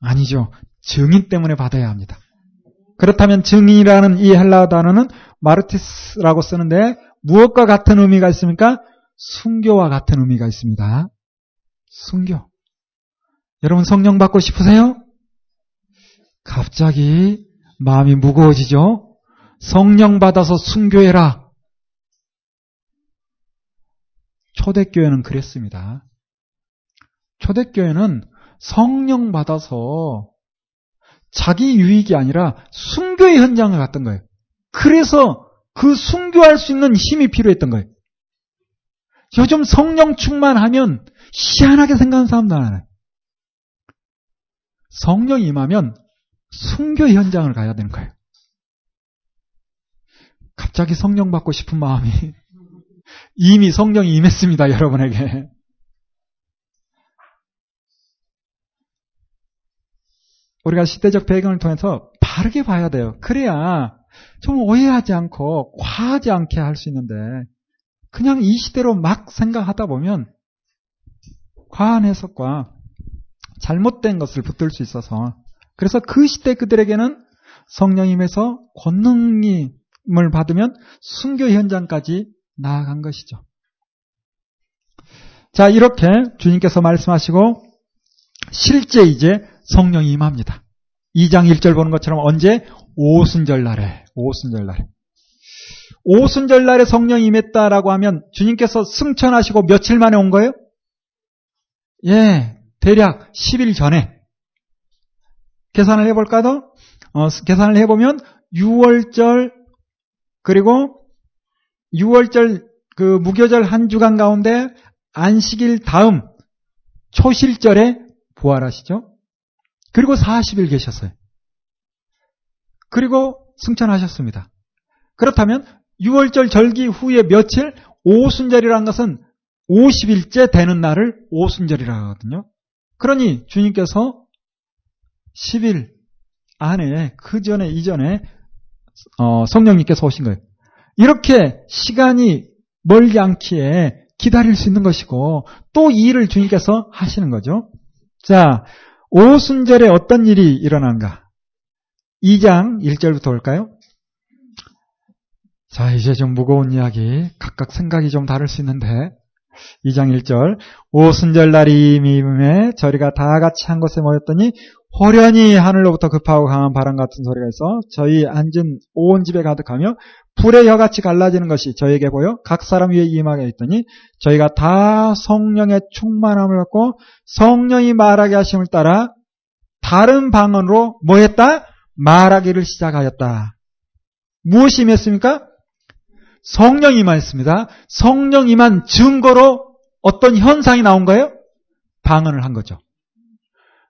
아니죠. 0.00 0.52
증인 0.82 1.28
때문에 1.28 1.56
받아야 1.56 1.90
합니다. 1.90 2.16
그렇다면 2.96 3.42
증인이라는 3.42 4.18
이 4.18 4.36
헬라어 4.36 4.68
단어는 4.68 5.08
마르티스라고 5.40 6.42
쓰는데 6.42 6.96
무엇과 7.22 7.66
같은 7.66 7.98
의미가 7.98 8.28
있습니까? 8.28 8.78
순교와 9.20 9.90
같은 9.90 10.18
의미가 10.18 10.46
있습니다. 10.46 11.08
순교. 11.90 12.50
여러분 13.62 13.84
성령 13.84 14.16
받고 14.16 14.40
싶으세요? 14.40 14.96
갑자기 16.42 17.44
마음이 17.78 18.14
무거워지죠? 18.14 19.14
성령 19.60 20.20
받아서 20.20 20.56
순교해라. 20.56 21.46
초대교회는 24.54 25.22
그랬습니다. 25.22 26.06
초대교회는 27.40 28.24
성령 28.58 29.32
받아서 29.32 30.30
자기 31.30 31.78
유익이 31.78 32.16
아니라 32.16 32.56
순교의 32.72 33.36
현장을 33.36 33.78
갔던 33.78 34.04
거예요. 34.04 34.20
그래서 34.72 35.46
그 35.74 35.94
순교할 35.94 36.56
수 36.56 36.72
있는 36.72 36.96
힘이 36.96 37.28
필요했던 37.28 37.68
거예요. 37.68 37.86
요즘 39.38 39.62
성령 39.64 40.16
충만하면 40.16 41.06
희한하게 41.32 41.96
생각하는 41.96 42.26
사람도 42.26 42.58
많아요. 42.58 42.86
성령 44.90 45.40
임하면 45.40 45.94
순교 46.50 47.08
현장을 47.08 47.52
가야 47.52 47.74
되는 47.74 47.90
거예요. 47.90 48.10
갑자기 50.56 50.94
성령 50.94 51.30
받고 51.30 51.52
싶은 51.52 51.78
마음이 51.78 52.10
이미 53.36 53.70
성령이 53.70 54.14
임했습니다, 54.16 54.70
여러분에게. 54.70 55.48
우리가 60.64 60.84
시대적 60.84 61.26
배경을 61.26 61.58
통해서 61.58 62.10
바르게 62.20 62.64
봐야 62.64 62.88
돼요. 62.90 63.16
그래야 63.20 63.96
좀 64.42 64.58
오해하지 64.58 65.12
않고 65.12 65.76
과하지 65.78 66.30
않게 66.30 66.60
할 66.60 66.76
수 66.76 66.88
있는데 66.88 67.14
그냥 68.10 68.42
이 68.42 68.56
시대로 68.58 68.94
막 68.94 69.30
생각하다 69.30 69.86
보면 69.86 70.26
과한 71.70 72.04
해석과 72.04 72.72
잘못된 73.60 74.18
것을 74.18 74.42
붙들 74.42 74.70
수 74.70 74.82
있어서 74.82 75.36
그래서 75.76 76.00
그 76.00 76.26
시대 76.26 76.54
그들에게는 76.54 77.24
성령임에서 77.68 78.60
권능임을 78.76 80.30
받으면 80.32 80.74
순교 81.00 81.50
현장까지 81.50 82.26
나아간 82.56 83.00
것이죠. 83.00 83.42
자, 85.52 85.68
이렇게 85.68 86.06
주님께서 86.38 86.80
말씀하시고 86.80 87.64
실제 88.52 89.02
이제 89.02 89.40
성령이 89.74 90.10
임합니다. 90.12 90.62
2장 91.16 91.50
1절 91.52 91.74
보는 91.74 91.90
것처럼 91.90 92.20
언제? 92.22 92.66
오순절 92.96 93.64
날에. 93.64 94.04
오순절 94.14 94.66
날에. 94.66 94.86
오순절 96.04 96.64
날에 96.64 96.84
성령이 96.84 97.24
임했다라고 97.26 97.92
하면 97.92 98.24
주님께서 98.32 98.84
승천하시고 98.84 99.66
며칠 99.66 99.98
만에 99.98 100.16
온 100.16 100.30
거예요? 100.30 100.52
예, 102.06 102.58
대략 102.80 103.32
10일 103.32 103.76
전에. 103.76 104.18
계산을 105.72 106.06
해볼까도? 106.08 106.72
어, 107.12 107.28
계산을 107.46 107.76
해보면 107.76 108.20
6월절 108.54 109.52
그리고 110.42 111.06
6월절 111.94 112.66
그 112.96 113.18
무교절 113.18 113.62
한 113.62 113.88
주간 113.88 114.16
가운데 114.16 114.68
안식일 115.12 115.80
다음 115.80 116.22
초실절에 117.12 117.98
부활하시죠? 118.36 119.12
그리고 119.92 120.14
40일 120.14 120.70
계셨어요. 120.70 121.10
그리고 122.88 123.54
승천하셨습니다. 123.58 124.50
그렇다면 125.16 125.64
6월절 126.00 126.50
절기 126.50 126.86
후에 126.86 127.22
며칠 127.24 127.74
오순절이라는 128.04 128.84
것은 128.84 129.18
50일째 129.68 130.50
되는 130.50 130.80
날을 130.80 131.16
오순절이라 131.30 131.94
하거든요. 131.94 132.44
그러니 132.98 133.46
주님께서 133.46 134.24
10일 135.36 135.90
안에 136.58 137.14
그 137.16 137.40
전에 137.42 137.68
이전에 137.68 138.22
어, 139.18 139.46
성령님께서 139.46 140.06
오신 140.06 140.24
거예요. 140.24 140.38
이렇게 140.96 141.60
시간이 141.68 142.44
멀지 142.82 143.18
않기에 143.18 144.06
기다릴 144.18 144.54
수 144.54 144.68
있는 144.68 144.82
것이고 144.82 145.46
또 145.72 145.90
이 145.90 146.02
일을 146.02 146.28
주님께서 146.28 146.88
하시는 146.92 147.30
거죠. 147.30 147.70
자, 148.22 148.64
오순절에 149.10 149.88
어떤 149.88 150.26
일이 150.26 150.54
일어난가? 150.56 151.24
2장 152.22 152.82
1절부터 152.82 153.24
볼까요? 153.24 153.70
자, 155.70 155.92
이제 155.92 156.14
좀 156.14 156.34
무거운 156.34 156.72
이야기, 156.72 157.28
각각 157.38 157.72
생각이 157.72 158.10
좀 158.10 158.26
다를 158.26 158.48
수 158.48 158.60
있는데, 158.60 158.86
2장 159.84 160.10
1절, 160.18 160.58
오순절 160.90 161.52
날이 161.52 161.96
임임에 161.96 162.72
저리가 162.76 163.12
다 163.14 163.38
같이 163.38 163.66
한 163.66 163.78
곳에 163.78 164.00
모였더니, 164.00 164.52
호련히 164.98 165.54
하늘로부터 165.54 166.08
급하고 166.08 166.46
강한 166.46 166.72
바람 166.72 166.96
같은 166.96 167.22
소리가 167.22 167.46
있어 167.48 167.80
저희 167.92 168.26
앉은 168.26 168.80
온 168.94 169.22
집에 169.22 169.42
가득하며 169.42 169.94
불의 170.34 170.66
혀같이 170.66 171.00
갈라지는 171.00 171.46
것이 171.46 171.76
저에게 171.76 172.10
보여 172.10 172.38
각 172.44 172.64
사람 172.64 172.90
위에 172.90 173.04
임하게 173.04 173.46
있더니 173.50 173.84
저희가 174.18 174.48
다 174.48 175.14
성령의 175.14 175.82
충만함을 175.92 176.58
갖고 176.58 176.98
성령이 177.26 177.94
말하게 177.94 178.34
하심을 178.34 178.66
따라 178.66 179.14
다른 179.80 180.32
방언으로 180.32 180.98
뭐 181.06 181.18
했다? 181.18 181.66
말하기를 181.94 182.64
시작하였다. 182.64 183.54
무엇이 184.42 184.82
임했습니까? 184.82 185.49
성령이 186.42 186.98
임했습니다. 187.00 187.68
성령이만 187.88 188.84
증거로 188.84 189.76
어떤 190.02 190.36
현상이 190.36 190.82
나온 190.82 191.04
거예요? 191.04 191.32
방언을 192.02 192.44
한 192.44 192.52
거죠. 192.52 192.78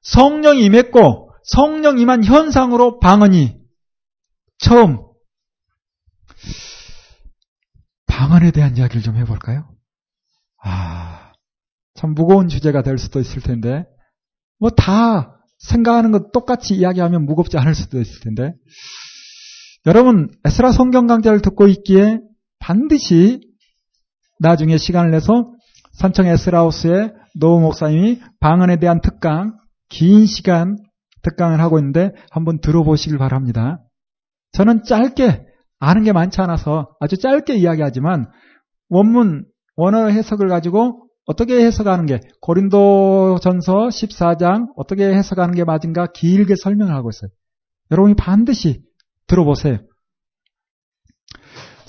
성령이 0.03 0.65
임했고 0.65 1.31
성령 1.45 1.99
임한 1.99 2.25
현상으로 2.25 2.99
방언이 3.01 3.59
처음 4.59 4.99
방언에 8.07 8.51
대한 8.51 8.77
이야기를 8.77 9.03
좀 9.03 9.17
해볼까요? 9.17 9.69
아, 10.63 11.33
참 11.95 12.15
무거운 12.15 12.49
주제가 12.49 12.83
될 12.83 12.99
수도 12.99 13.19
있을 13.21 13.41
텐데, 13.41 13.85
뭐 14.59 14.71
다 14.71 15.41
생각하는 15.59 16.13
것 16.13 16.33
똑같이 16.33 16.75
이야기하면 16.75 17.25
무겁지 17.25 17.57
않을 17.57 17.75
수도 17.75 18.01
있을 18.01 18.21
텐데, 18.21 18.53
여러분, 19.87 20.31
에스라 20.45 20.73
성경 20.73 21.07
강좌를 21.07 21.41
듣고 21.41 21.67
있기에 21.69 22.21
반드시 22.61 23.41
나중에 24.39 24.77
시간을 24.77 25.11
내서 25.11 25.53
산청 25.93 26.27
에스라우스의 26.27 27.13
노우 27.39 27.61
목사님이 27.61 28.21
방언에 28.39 28.77
대한 28.77 29.01
특강, 29.01 29.57
긴 29.89 30.27
시간 30.27 30.77
특강을 31.23 31.61
하고 31.61 31.79
있는데 31.79 32.13
한번 32.31 32.61
들어보시길 32.61 33.19
바랍니다. 33.19 33.81
저는 34.53 34.85
짧게 34.85 35.47
아는 35.79 36.05
게 36.05 36.13
많지 36.13 36.41
않아서 36.41 36.95
아주 37.01 37.17
짧게 37.17 37.55
이야기하지만 37.57 38.29
원문 38.89 39.45
원어 39.77 40.09
해석을 40.09 40.49
가지고 40.49 41.07
어떻게 41.27 41.65
해석하는 41.65 42.07
게 42.07 42.21
고린도 42.41 43.39
전서 43.41 43.89
14장 43.89 44.69
어떻게 44.77 45.05
해석하는 45.05 45.55
게 45.55 45.65
맞은가 45.65 46.09
길게 46.13 46.55
설명을 46.57 46.95
하고 46.95 47.11
있어요. 47.11 47.31
여러분이 47.91 48.15
반드시 48.15 48.83
들어보세요. 49.27 49.79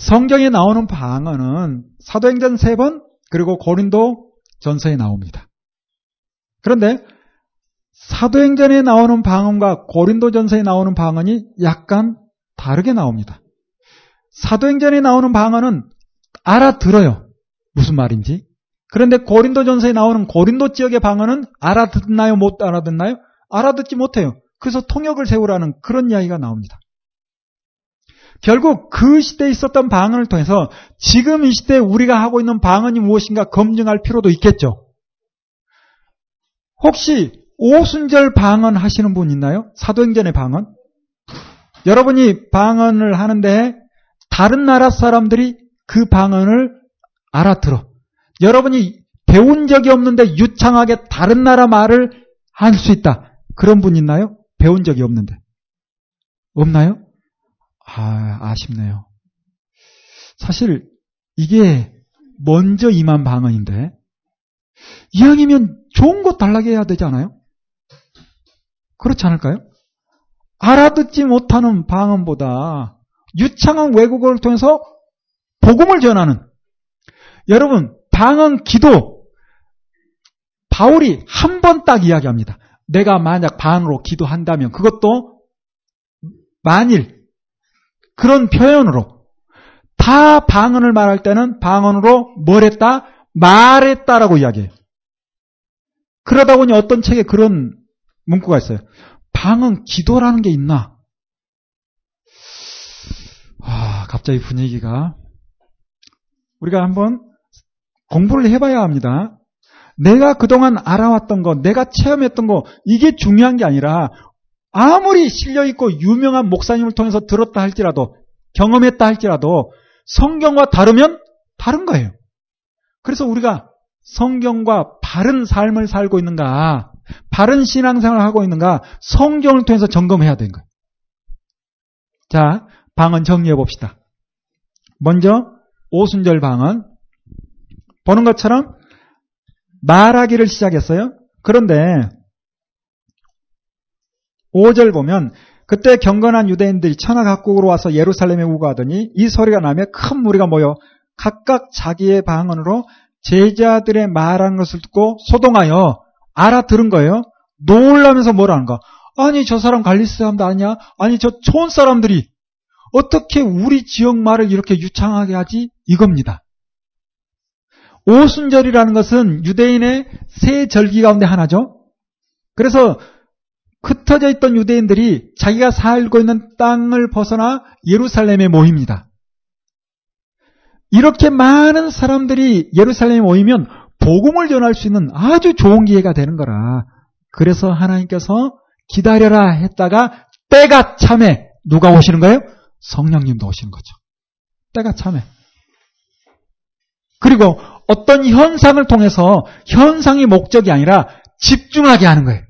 성경에 0.02 0.50
나오는 0.50 0.88
방언은 0.88 1.84
사도행전 2.00 2.56
3번 2.56 3.04
그리고 3.30 3.58
고린도 3.58 4.32
전서에 4.60 4.96
나옵니다. 4.96 5.48
그런데 6.64 7.06
사도행전에 7.94 8.82
나오는 8.82 9.22
방언과 9.22 9.86
고린도 9.86 10.32
전서에 10.32 10.64
나오는 10.64 10.96
방언이 10.96 11.46
약간 11.62 12.18
다르게 12.58 12.94
나옵니다. 12.94 13.42
사도행전에 14.32 15.02
나오는 15.02 15.32
방언은 15.34 15.84
알아들어요. 16.44 17.28
무슨 17.74 17.96
말인지. 17.96 18.48
그런데 18.92 19.18
고린도 19.18 19.66
전서에 19.66 19.94
나오는 19.94 20.26
고린도 20.26 20.74
지역의 20.74 21.00
방언은 21.00 21.46
알아듣나요? 21.60 22.38
못 22.38 22.62
알아듣나요? 22.62 23.18
알아듣지 23.52 23.96
못해요. 23.96 24.40
그래서 24.60 24.82
통역을 24.82 25.28
세우라는 25.28 25.76
그런 25.84 26.10
이야기가 26.10 26.40
나옵니다. 26.40 26.80
결국 28.42 28.90
그 28.90 29.22
시대에 29.22 29.50
있었던 29.50 29.90
방언을 29.90 30.26
통해서 30.26 30.70
지금 30.98 31.46
이 31.46 31.52
시대에 31.52 31.78
우리가 31.78 32.22
하고 32.22 32.40
있는 32.40 32.60
방언이 32.60 33.00
무엇인가 33.00 33.46
검증할 33.46 34.02
필요도 34.02 34.30
있겠죠. 34.30 34.88
혹시 36.82 37.32
오순절 37.58 38.34
방언 38.34 38.76
하시는 38.76 39.14
분 39.14 39.30
있나요? 39.30 39.72
사도행전의 39.76 40.34
방언? 40.34 40.74
여러분이 41.86 42.50
방언을 42.50 43.20
하는데 43.20 43.76
다른 44.30 44.66
나라 44.66 44.90
사람들이 44.90 45.58
그 45.86 46.06
방언을 46.06 46.72
알아들어. 47.32 47.86
여러분이 48.42 49.00
배운 49.28 49.68
적이 49.68 49.90
없는데 49.92 50.36
유창하게 50.38 51.04
다른 51.10 51.44
나라 51.44 51.68
말을 51.68 52.10
할 52.54 52.74
수 52.74 52.92
있다. 52.92 53.32
그런 53.56 53.82
분 53.82 53.96
있나요? 53.96 54.38
배운 54.58 54.84
적이 54.84 55.04
없는데. 55.04 55.36
없나요? 56.54 56.98
아, 57.96 58.38
아쉽네요. 58.42 59.06
사실 60.38 60.88
이게 61.36 61.94
먼저 62.44 62.90
임한 62.90 63.24
방언인데 63.24 63.92
이왕이면 65.14 65.84
좋은 65.94 66.24
것 66.24 66.38
달라게 66.38 66.72
해야 66.72 66.84
되지 66.84 67.04
않아요? 67.04 67.36
그렇지 68.98 69.26
않을까요? 69.28 69.60
알아듣지 70.60 71.26
못하는 71.26 71.86
방언보다 71.88 72.98
유창한 73.40 73.94
외국어를 73.96 74.40
통해서 74.40 74.80
복음을 75.60 76.00
전하는 76.00 76.40
여러분 77.50 77.96
방언 78.12 78.64
기도 78.64 79.26
바울이 80.70 81.24
한 81.28 81.62
번 81.62 81.84
딱 81.86 82.06
이야기합니다. 82.06 82.58
내가 82.88 83.20
만약 83.20 83.58
방언으로 83.58 84.02
기도한다면 84.04 84.72
그것도 84.72 85.42
만일 86.64 87.21
그런 88.22 88.52
표현으로 88.52 89.26
다 89.98 90.42
방언을 90.46 90.94
말할 90.94 91.24
때는 91.24 91.60
방언으로 91.60 92.36
뭘 92.46 92.64
했다? 92.64 93.08
말했다라고 93.34 94.38
이야기해요. 94.38 94.70
그러다 96.24 96.56
보니 96.56 96.72
어떤 96.72 97.02
책에 97.02 97.24
그런 97.24 97.76
문구가 98.28 98.60
있어요. 98.60 98.78
방언 99.34 99.86
기도라는 99.86 100.44
게 100.44 100.52
있나? 100.52 100.96
아, 103.64 104.06
갑자기 104.08 104.40
분위기가 104.40 105.16
우리가 106.60 106.80
한번 106.84 107.22
공부를 108.08 108.52
해봐야 108.52 108.82
합니다. 108.82 109.40
내가 109.98 110.36
그동안 110.36 110.78
알아왔던 110.78 111.42
거, 111.42 111.56
내가 111.56 111.86
체험했던 111.86 112.46
거, 112.46 112.66
이게 112.86 113.16
중요한 113.16 113.58
게 113.58 113.66
아니라 113.66 114.10
아무리 114.72 115.30
실려있고 115.30 116.00
유명한 116.00 116.50
목사님을 116.50 116.94
통해서 116.94 117.22
들었다 117.22 117.62
할지라도, 117.62 118.16
경험했다 118.54 119.06
할지라도 119.06 119.72
성경과 120.06 120.66
다르면 120.66 121.20
다른 121.58 121.86
거예요. 121.86 122.12
그래서 123.04 123.26
우리가 123.26 123.70
성경과 124.04 125.00
바른 125.02 125.46
삶을 125.46 125.88
살고 125.88 126.20
있는가, 126.20 126.92
바른 127.30 127.64
신앙생활을 127.64 128.24
하고 128.24 128.44
있는가, 128.44 128.82
성경을 129.02 129.66
통해서 129.66 129.88
점검해야 129.88 130.36
되는 130.36 130.52
거예요. 130.52 130.66
자, 132.30 132.68
방언 132.96 133.24
정리해 133.24 133.56
봅시다. 133.56 133.98
먼저 135.00 135.48
오순절 135.90 136.40
방언 136.40 136.86
보는 138.06 138.24
것처럼 138.24 138.76
말하기를 139.82 140.48
시작했어요. 140.48 141.14
그런데 141.42 142.10
5절 144.54 144.94
보면 144.94 145.34
그때 145.66 145.96
경건한 145.98 146.50
유대인들이 146.50 146.98
천하 146.98 147.24
각국으로 147.24 147.68
와서 147.68 147.94
예루살렘에 147.94 148.44
우거하더니 148.44 149.12
이 149.16 149.30
소리가 149.30 149.60
나며 149.60 149.86
큰 149.94 150.22
무리가 150.22 150.48
모여 150.48 150.76
각각 151.16 151.72
자기의 151.74 152.24
방언으로 152.24 152.86
제자들의 153.24 154.08
말하는 154.08 154.58
것을 154.58 154.82
듣고 154.82 155.18
소동하여 155.30 156.02
알아들은 156.34 156.90
거예요. 156.90 157.22
놀라면서 157.66 158.34
뭐라는가? 158.34 158.80
아니 159.18 159.46
저 159.46 159.60
사람 159.60 159.84
갈리스 159.84 160.18
사람도 160.18 160.44
아니야? 160.44 160.78
아니 160.98 161.20
저 161.20 161.40
촌 161.42 161.70
사람들이 161.70 162.28
어떻게 162.92 163.42
우리 163.42 163.86
지역 163.86 164.18
말을 164.18 164.52
이렇게 164.52 164.76
유창하게 164.76 165.36
하지? 165.36 165.70
이겁니다. 165.86 166.44
오순절이라는 168.06 168.94
것은 168.94 169.46
유대인의 169.46 170.08
세 170.28 170.68
절기 170.68 171.02
가운데 171.02 171.26
하나죠. 171.26 171.78
그래서 172.56 173.00
흩어져 173.84 174.30
있던 174.30 174.56
유대인들이 174.56 175.32
자기가 175.38 175.72
살고 175.72 176.20
있는 176.20 176.50
땅을 176.58 177.10
벗어나 177.10 177.64
예루살렘에 177.88 178.48
모입니다. 178.48 179.08
이렇게 180.92 181.30
많은 181.30 181.90
사람들이 181.90 182.72
예루살렘에 182.76 183.22
모이면 183.22 183.68
복음을 184.00 184.50
전할 184.50 184.74
수 184.74 184.88
있는 184.88 185.10
아주 185.14 185.54
좋은 185.56 185.86
기회가 185.86 186.14
되는 186.14 186.36
거라. 186.36 186.86
그래서 187.32 187.72
하나님께서 187.72 188.54
기다려라 188.88 189.52
했다가 189.52 190.28
때가 190.50 190.98
참에 190.98 191.48
누가 191.64 191.92
오시는 191.92 192.20
거예요? 192.20 192.40
성령님도 192.82 193.48
오시는 193.48 193.72
거죠. 193.72 193.96
때가 194.74 194.94
참에. 194.94 195.24
그리고 197.20 197.60
어떤 197.88 198.26
현상을 198.26 198.84
통해서 198.88 199.46
현상이 199.68 200.26
목적이 200.26 200.72
아니라 200.72 201.08
집중하게 201.40 202.06
하는 202.06 202.26
거예요. 202.26 202.42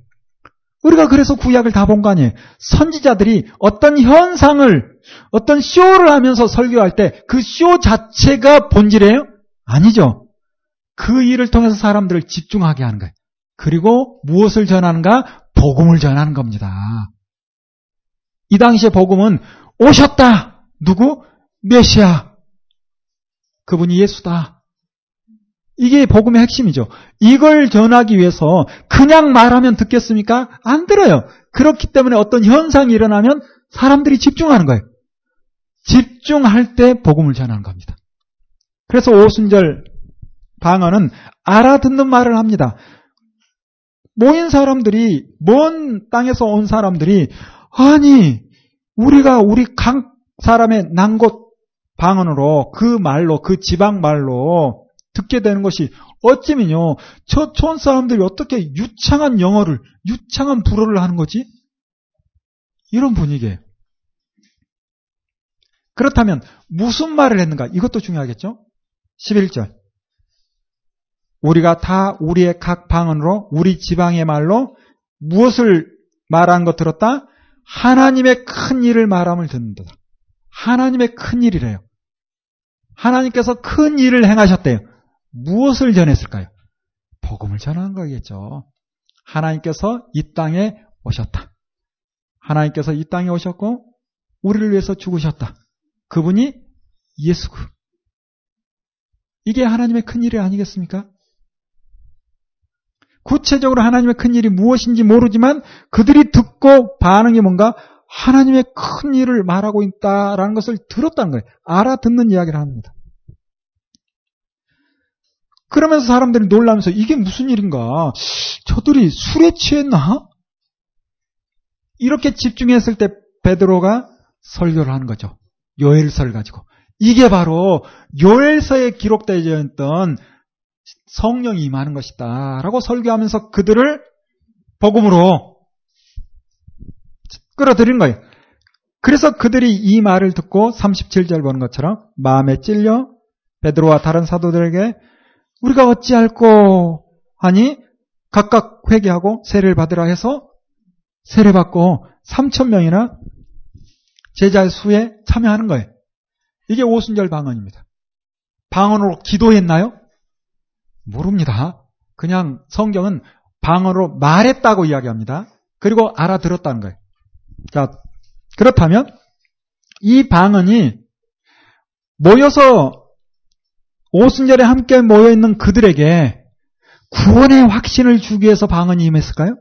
우리가 0.83 1.07
그래서 1.07 1.35
구약을 1.35 1.71
다 1.71 1.85
본 1.85 2.01
거 2.01 2.09
아니에요. 2.09 2.31
선지자들이 2.59 3.49
어떤 3.59 3.99
현상을, 3.99 4.91
어떤 5.31 5.61
쇼를 5.61 6.09
하면서 6.09 6.47
설교할 6.47 6.95
때 6.95 7.21
그 7.27 7.41
쇼 7.41 7.79
자체가 7.79 8.69
본질이에요? 8.69 9.25
아니죠. 9.65 10.27
그 10.95 11.23
일을 11.23 11.49
통해서 11.49 11.75
사람들을 11.75 12.23
집중하게 12.23 12.83
하는 12.83 12.99
거예요. 12.99 13.11
그리고 13.57 14.19
무엇을 14.23 14.65
전하는가? 14.65 15.43
복음을 15.53 15.99
전하는 15.99 16.33
겁니다. 16.33 16.71
이 18.49 18.57
당시에 18.57 18.89
복음은 18.89 19.39
오셨다. 19.79 20.63
누구? 20.79 21.23
메시아. 21.61 22.31
그분이 23.65 23.99
예수다. 23.99 24.60
이게 25.81 26.05
복음의 26.05 26.39
핵심이죠. 26.43 26.87
이걸 27.19 27.71
전하기 27.71 28.15
위해서 28.15 28.67
그냥 28.87 29.33
말하면 29.33 29.77
듣겠습니까? 29.77 30.47
안 30.63 30.85
들어요. 30.85 31.23
그렇기 31.53 31.87
때문에 31.87 32.15
어떤 32.15 32.45
현상이 32.45 32.93
일어나면 32.93 33.41
사람들이 33.71 34.19
집중하는 34.19 34.67
거예요. 34.67 34.81
집중할 35.85 36.75
때 36.75 37.01
복음을 37.01 37.33
전하는 37.33 37.63
겁니다. 37.63 37.95
그래서 38.87 39.11
오순절 39.11 39.85
방언은 40.59 41.09
알아듣는 41.45 42.07
말을 42.07 42.37
합니다. 42.37 42.75
모인 44.13 44.51
사람들이, 44.51 45.25
먼 45.39 46.09
땅에서 46.11 46.45
온 46.45 46.67
사람들이, 46.67 47.29
아니, 47.71 48.41
우리가 48.95 49.39
우리 49.39 49.65
각 49.75 50.11
사람의 50.43 50.89
난 50.93 51.17
곳 51.17 51.49
방언으로 51.97 52.69
그 52.71 52.85
말로, 52.85 53.41
그 53.41 53.59
지방 53.59 53.99
말로 53.99 54.80
듣게 55.13 55.41
되는 55.41 55.61
것이 55.61 55.89
어찌면요, 56.23 56.95
저촌 57.25 57.77
사람들이 57.77 58.21
어떻게 58.21 58.73
유창한 58.73 59.39
영어를, 59.39 59.79
유창한 60.07 60.63
불어를 60.63 61.01
하는 61.01 61.15
거지? 61.15 61.45
이런 62.91 63.13
분위기예요. 63.13 63.57
그렇다면 65.93 66.41
무슨 66.67 67.15
말을 67.15 67.39
했는가? 67.39 67.67
이것도 67.67 67.99
중요하겠죠? 67.99 68.65
11절. 69.27 69.73
우리가 71.41 71.77
다 71.77 72.17
우리의 72.19 72.59
각 72.59 72.87
방언으로 72.87 73.49
우리 73.51 73.79
지방의 73.79 74.25
말로 74.25 74.75
무엇을 75.19 75.87
말한 76.29 76.65
것 76.65 76.75
들었다? 76.75 77.27
하나님의 77.65 78.45
큰 78.45 78.83
일을 78.83 79.07
말함을 79.07 79.47
듣는다. 79.47 79.83
하나님의 80.49 81.15
큰 81.15 81.43
일이래요. 81.43 81.83
하나님께서 82.95 83.55
큰 83.61 83.99
일을 83.99 84.25
행하셨대요. 84.25 84.79
무엇을 85.31 85.93
전했을까요? 85.93 86.47
복음을 87.21 87.57
전하는 87.57 87.93
거겠죠. 87.93 88.65
하나님께서 89.25 90.05
이 90.13 90.33
땅에 90.33 90.75
오셨다. 91.03 91.51
하나님께서 92.39 92.93
이 92.93 93.05
땅에 93.05 93.29
오셨고 93.29 93.85
우리를 94.41 94.71
위해서 94.71 94.93
죽으셨다. 94.93 95.55
그분이 96.09 96.53
예수구. 97.19 97.57
이게 99.45 99.63
하나님의 99.63 100.03
큰 100.03 100.23
일이 100.23 100.37
아니겠습니까? 100.39 101.07
구체적으로 103.23 103.81
하나님의 103.81 104.15
큰 104.15 104.35
일이 104.35 104.49
무엇인지 104.49 105.03
모르지만 105.03 105.61
그들이 105.89 106.31
듣고 106.31 106.97
반응이 106.97 107.41
뭔가 107.41 107.75
하나님의 108.07 108.65
큰 108.75 109.13
일을 109.13 109.43
말하고 109.43 109.83
있다라는 109.83 110.53
것을 110.53 110.77
들었다는 110.89 111.31
거예요. 111.31 111.43
알아듣는 111.63 112.31
이야기를 112.31 112.59
합니다. 112.59 112.93
그러면서 115.71 116.05
사람들이 116.05 116.47
놀라면서 116.47 116.91
이게 116.91 117.15
무슨 117.15 117.49
일인가? 117.49 118.11
저들이 118.65 119.09
술에 119.09 119.51
취했나? 119.51 120.27
이렇게 121.97 122.33
집중했을 122.33 122.95
때 122.95 123.09
베드로가 123.41 124.07
설교를 124.41 124.93
하는 124.93 125.07
거죠. 125.07 125.37
요엘서를 125.79 126.33
가지고. 126.33 126.65
이게 126.99 127.29
바로 127.29 127.83
요엘서에 128.21 128.91
기록되어 128.91 129.37
있던 129.37 130.17
성령이 131.07 131.63
임하는 131.63 131.93
것이다. 131.93 132.61
라고 132.61 132.81
설교하면서 132.81 133.51
그들을 133.51 134.01
복음으로 134.79 135.57
끌어들인 137.55 137.97
거예요. 137.97 138.19
그래서 139.01 139.31
그들이 139.31 139.73
이 139.73 140.01
말을 140.01 140.33
듣고 140.33 140.71
37절 140.71 141.41
보는 141.43 141.59
것처럼 141.59 142.03
마음에 142.17 142.59
찔려 142.59 143.07
베드로와 143.61 144.01
다른 144.01 144.25
사도들에게 144.25 144.95
우리가 145.61 145.87
어찌할꼬 145.87 147.05
하니 147.37 147.77
각각 148.31 148.83
회개하고 148.89 149.43
세례를 149.45 149.75
받으라 149.75 150.03
해서 150.03 150.49
세례 151.23 151.51
받고 151.51 152.05
3천 152.27 152.69
명이나 152.69 153.17
제자 154.33 154.67
수에 154.69 155.13
참여하는 155.25 155.67
거예요. 155.67 155.85
이게 156.67 156.81
오순절 156.83 157.29
방언입니다. 157.29 157.85
방언으로 158.69 159.19
기도했나요? 159.19 159.93
모릅니다. 161.03 161.83
그냥 162.15 162.63
성경은 162.69 163.21
방언으로 163.61 164.17
말했다고 164.17 164.85
이야기합니다. 164.85 165.47
그리고 165.79 166.13
알아들었다는 166.15 166.79
거예요. 166.81 166.95
자, 167.71 167.91
그렇다면 168.57 169.07
이 169.99 170.29
방언이 170.29 170.99
모여서 172.17 173.00
오순절에 174.11 174.63
함께 174.63 175.01
모여있는 175.01 175.57
그들에게 175.57 176.41
구원의 177.11 177.67
확신을 177.67 178.19
주기 178.19 178.45
위해서 178.45 178.67
방언이 178.67 179.03
임했을까요? 179.05 179.55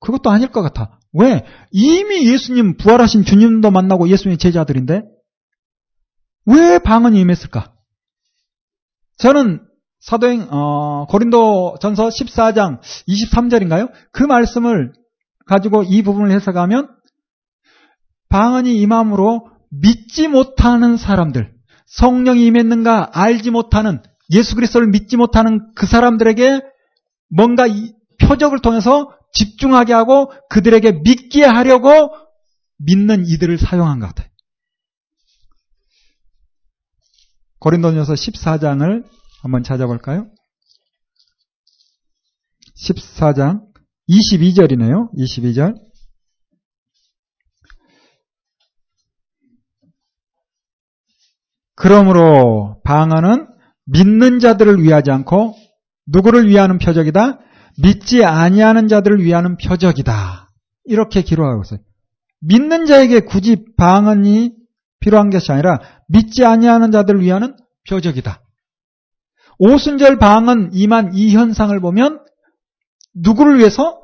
그것도 0.00 0.30
아닐 0.30 0.50
것 0.50 0.62
같아. 0.62 0.98
왜? 1.12 1.44
이미 1.70 2.30
예수님, 2.30 2.76
부활하신 2.76 3.24
주님도 3.24 3.70
만나고 3.70 4.08
예수님의 4.08 4.38
제자들인데, 4.38 5.02
왜 6.46 6.78
방언이 6.78 7.18
임했을까? 7.20 7.74
저는 9.18 9.66
사도행, 10.00 10.48
어, 10.50 11.06
고린도 11.06 11.78
전서 11.80 12.08
14장 12.08 12.80
23절인가요? 13.08 13.90
그 14.12 14.22
말씀을 14.22 14.92
가지고 15.46 15.82
이 15.82 16.02
부분을 16.02 16.30
해석하면, 16.32 16.94
방언이 18.28 18.76
임함으로 18.80 19.48
믿지 19.70 20.28
못하는 20.28 20.96
사람들, 20.96 21.55
성령이 21.86 22.46
임했는가 22.46 23.10
알지 23.12 23.50
못하는 23.50 24.02
예수 24.30 24.54
그리스도를 24.54 24.88
믿지 24.88 25.16
못하는 25.16 25.72
그 25.74 25.86
사람들에게 25.86 26.60
뭔가 27.28 27.66
표적을 28.20 28.60
통해서 28.60 29.10
집중하게 29.32 29.92
하고 29.92 30.32
그들에게 30.50 31.00
믿게 31.04 31.44
하려고 31.44 32.10
믿는 32.78 33.26
이들을 33.26 33.58
사용한 33.58 34.00
것 34.00 34.08
같아요. 34.08 34.28
고린도전서 37.58 38.14
14장을 38.14 39.04
한번 39.42 39.62
찾아볼까요? 39.62 40.28
14장 42.76 43.64
22절이네요. 44.08 45.10
22절. 45.16 45.85
그러므로 51.76 52.80
방언은 52.84 53.46
믿는 53.84 54.40
자들을 54.40 54.82
위하지 54.82 55.10
않고 55.10 55.54
누구를 56.06 56.48
위하는 56.48 56.78
표적이다? 56.78 57.38
믿지 57.82 58.24
아니하는 58.24 58.88
자들을 58.88 59.22
위하는 59.22 59.56
표적이다. 59.56 60.50
이렇게 60.84 61.22
기록하고 61.22 61.62
있어요. 61.62 61.80
믿는 62.40 62.86
자에게 62.86 63.20
굳이 63.20 63.64
방언이 63.76 64.54
필요한 65.00 65.30
것이 65.30 65.52
아니라 65.52 65.80
믿지 66.08 66.44
아니하는 66.44 66.90
자들을 66.90 67.20
위하는 67.20 67.54
표적이다. 67.88 68.40
오순절 69.58 70.18
방언 70.18 70.70
이만 70.72 71.14
이 71.14 71.34
현상을 71.34 71.78
보면 71.80 72.20
누구를 73.14 73.58
위해서 73.58 74.00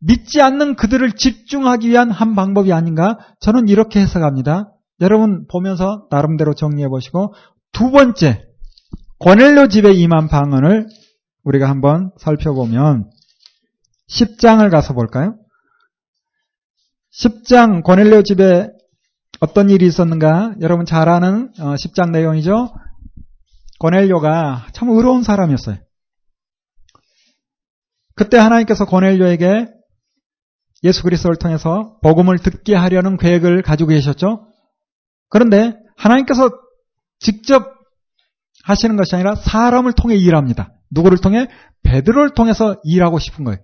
믿지 0.00 0.40
않는 0.40 0.74
그들을 0.74 1.12
집중하기 1.12 1.88
위한 1.88 2.10
한 2.10 2.34
방법이 2.34 2.72
아닌가 2.72 3.18
저는 3.40 3.68
이렇게 3.68 4.00
해석합니다. 4.00 4.71
여러분 5.02 5.46
보면서 5.48 6.06
나름대로 6.10 6.54
정리해 6.54 6.88
보시고 6.88 7.34
두 7.72 7.90
번째 7.90 8.46
고넬료 9.18 9.68
집에 9.68 9.92
임한 9.92 10.28
방언을 10.28 10.86
우리가 11.44 11.68
한번 11.68 12.12
살펴보면 12.18 13.10
10장을 14.08 14.70
가서 14.70 14.94
볼까요? 14.94 15.36
10장 17.12 17.82
고넬료 17.82 18.22
집에 18.22 18.68
어떤 19.40 19.70
일이 19.70 19.86
있었는가? 19.86 20.54
여러분 20.60 20.86
잘 20.86 21.08
아는 21.08 21.52
10장 21.54 22.08
어, 22.08 22.10
내용이죠. 22.10 22.72
고넬료가 23.80 24.68
참 24.72 24.88
의로운 24.90 25.24
사람이었어요. 25.24 25.78
그때 28.14 28.38
하나님께서 28.38 28.86
고넬료에게 28.86 29.66
예수 30.84 31.02
그리스도를 31.02 31.36
통해서 31.36 31.98
복음을 32.02 32.38
듣게 32.38 32.76
하려는 32.76 33.16
계획을 33.16 33.62
가지고 33.62 33.90
계셨죠. 33.90 34.51
그런데 35.32 35.74
하나님께서 35.96 36.50
직접 37.18 37.72
하시는 38.64 38.96
것이 38.96 39.14
아니라 39.14 39.34
사람을 39.34 39.94
통해 39.94 40.14
일합니다. 40.14 40.74
누구를 40.90 41.18
통해? 41.18 41.48
베드로를 41.84 42.34
통해서 42.34 42.76
일하고 42.84 43.18
싶은 43.18 43.44
거예요. 43.44 43.58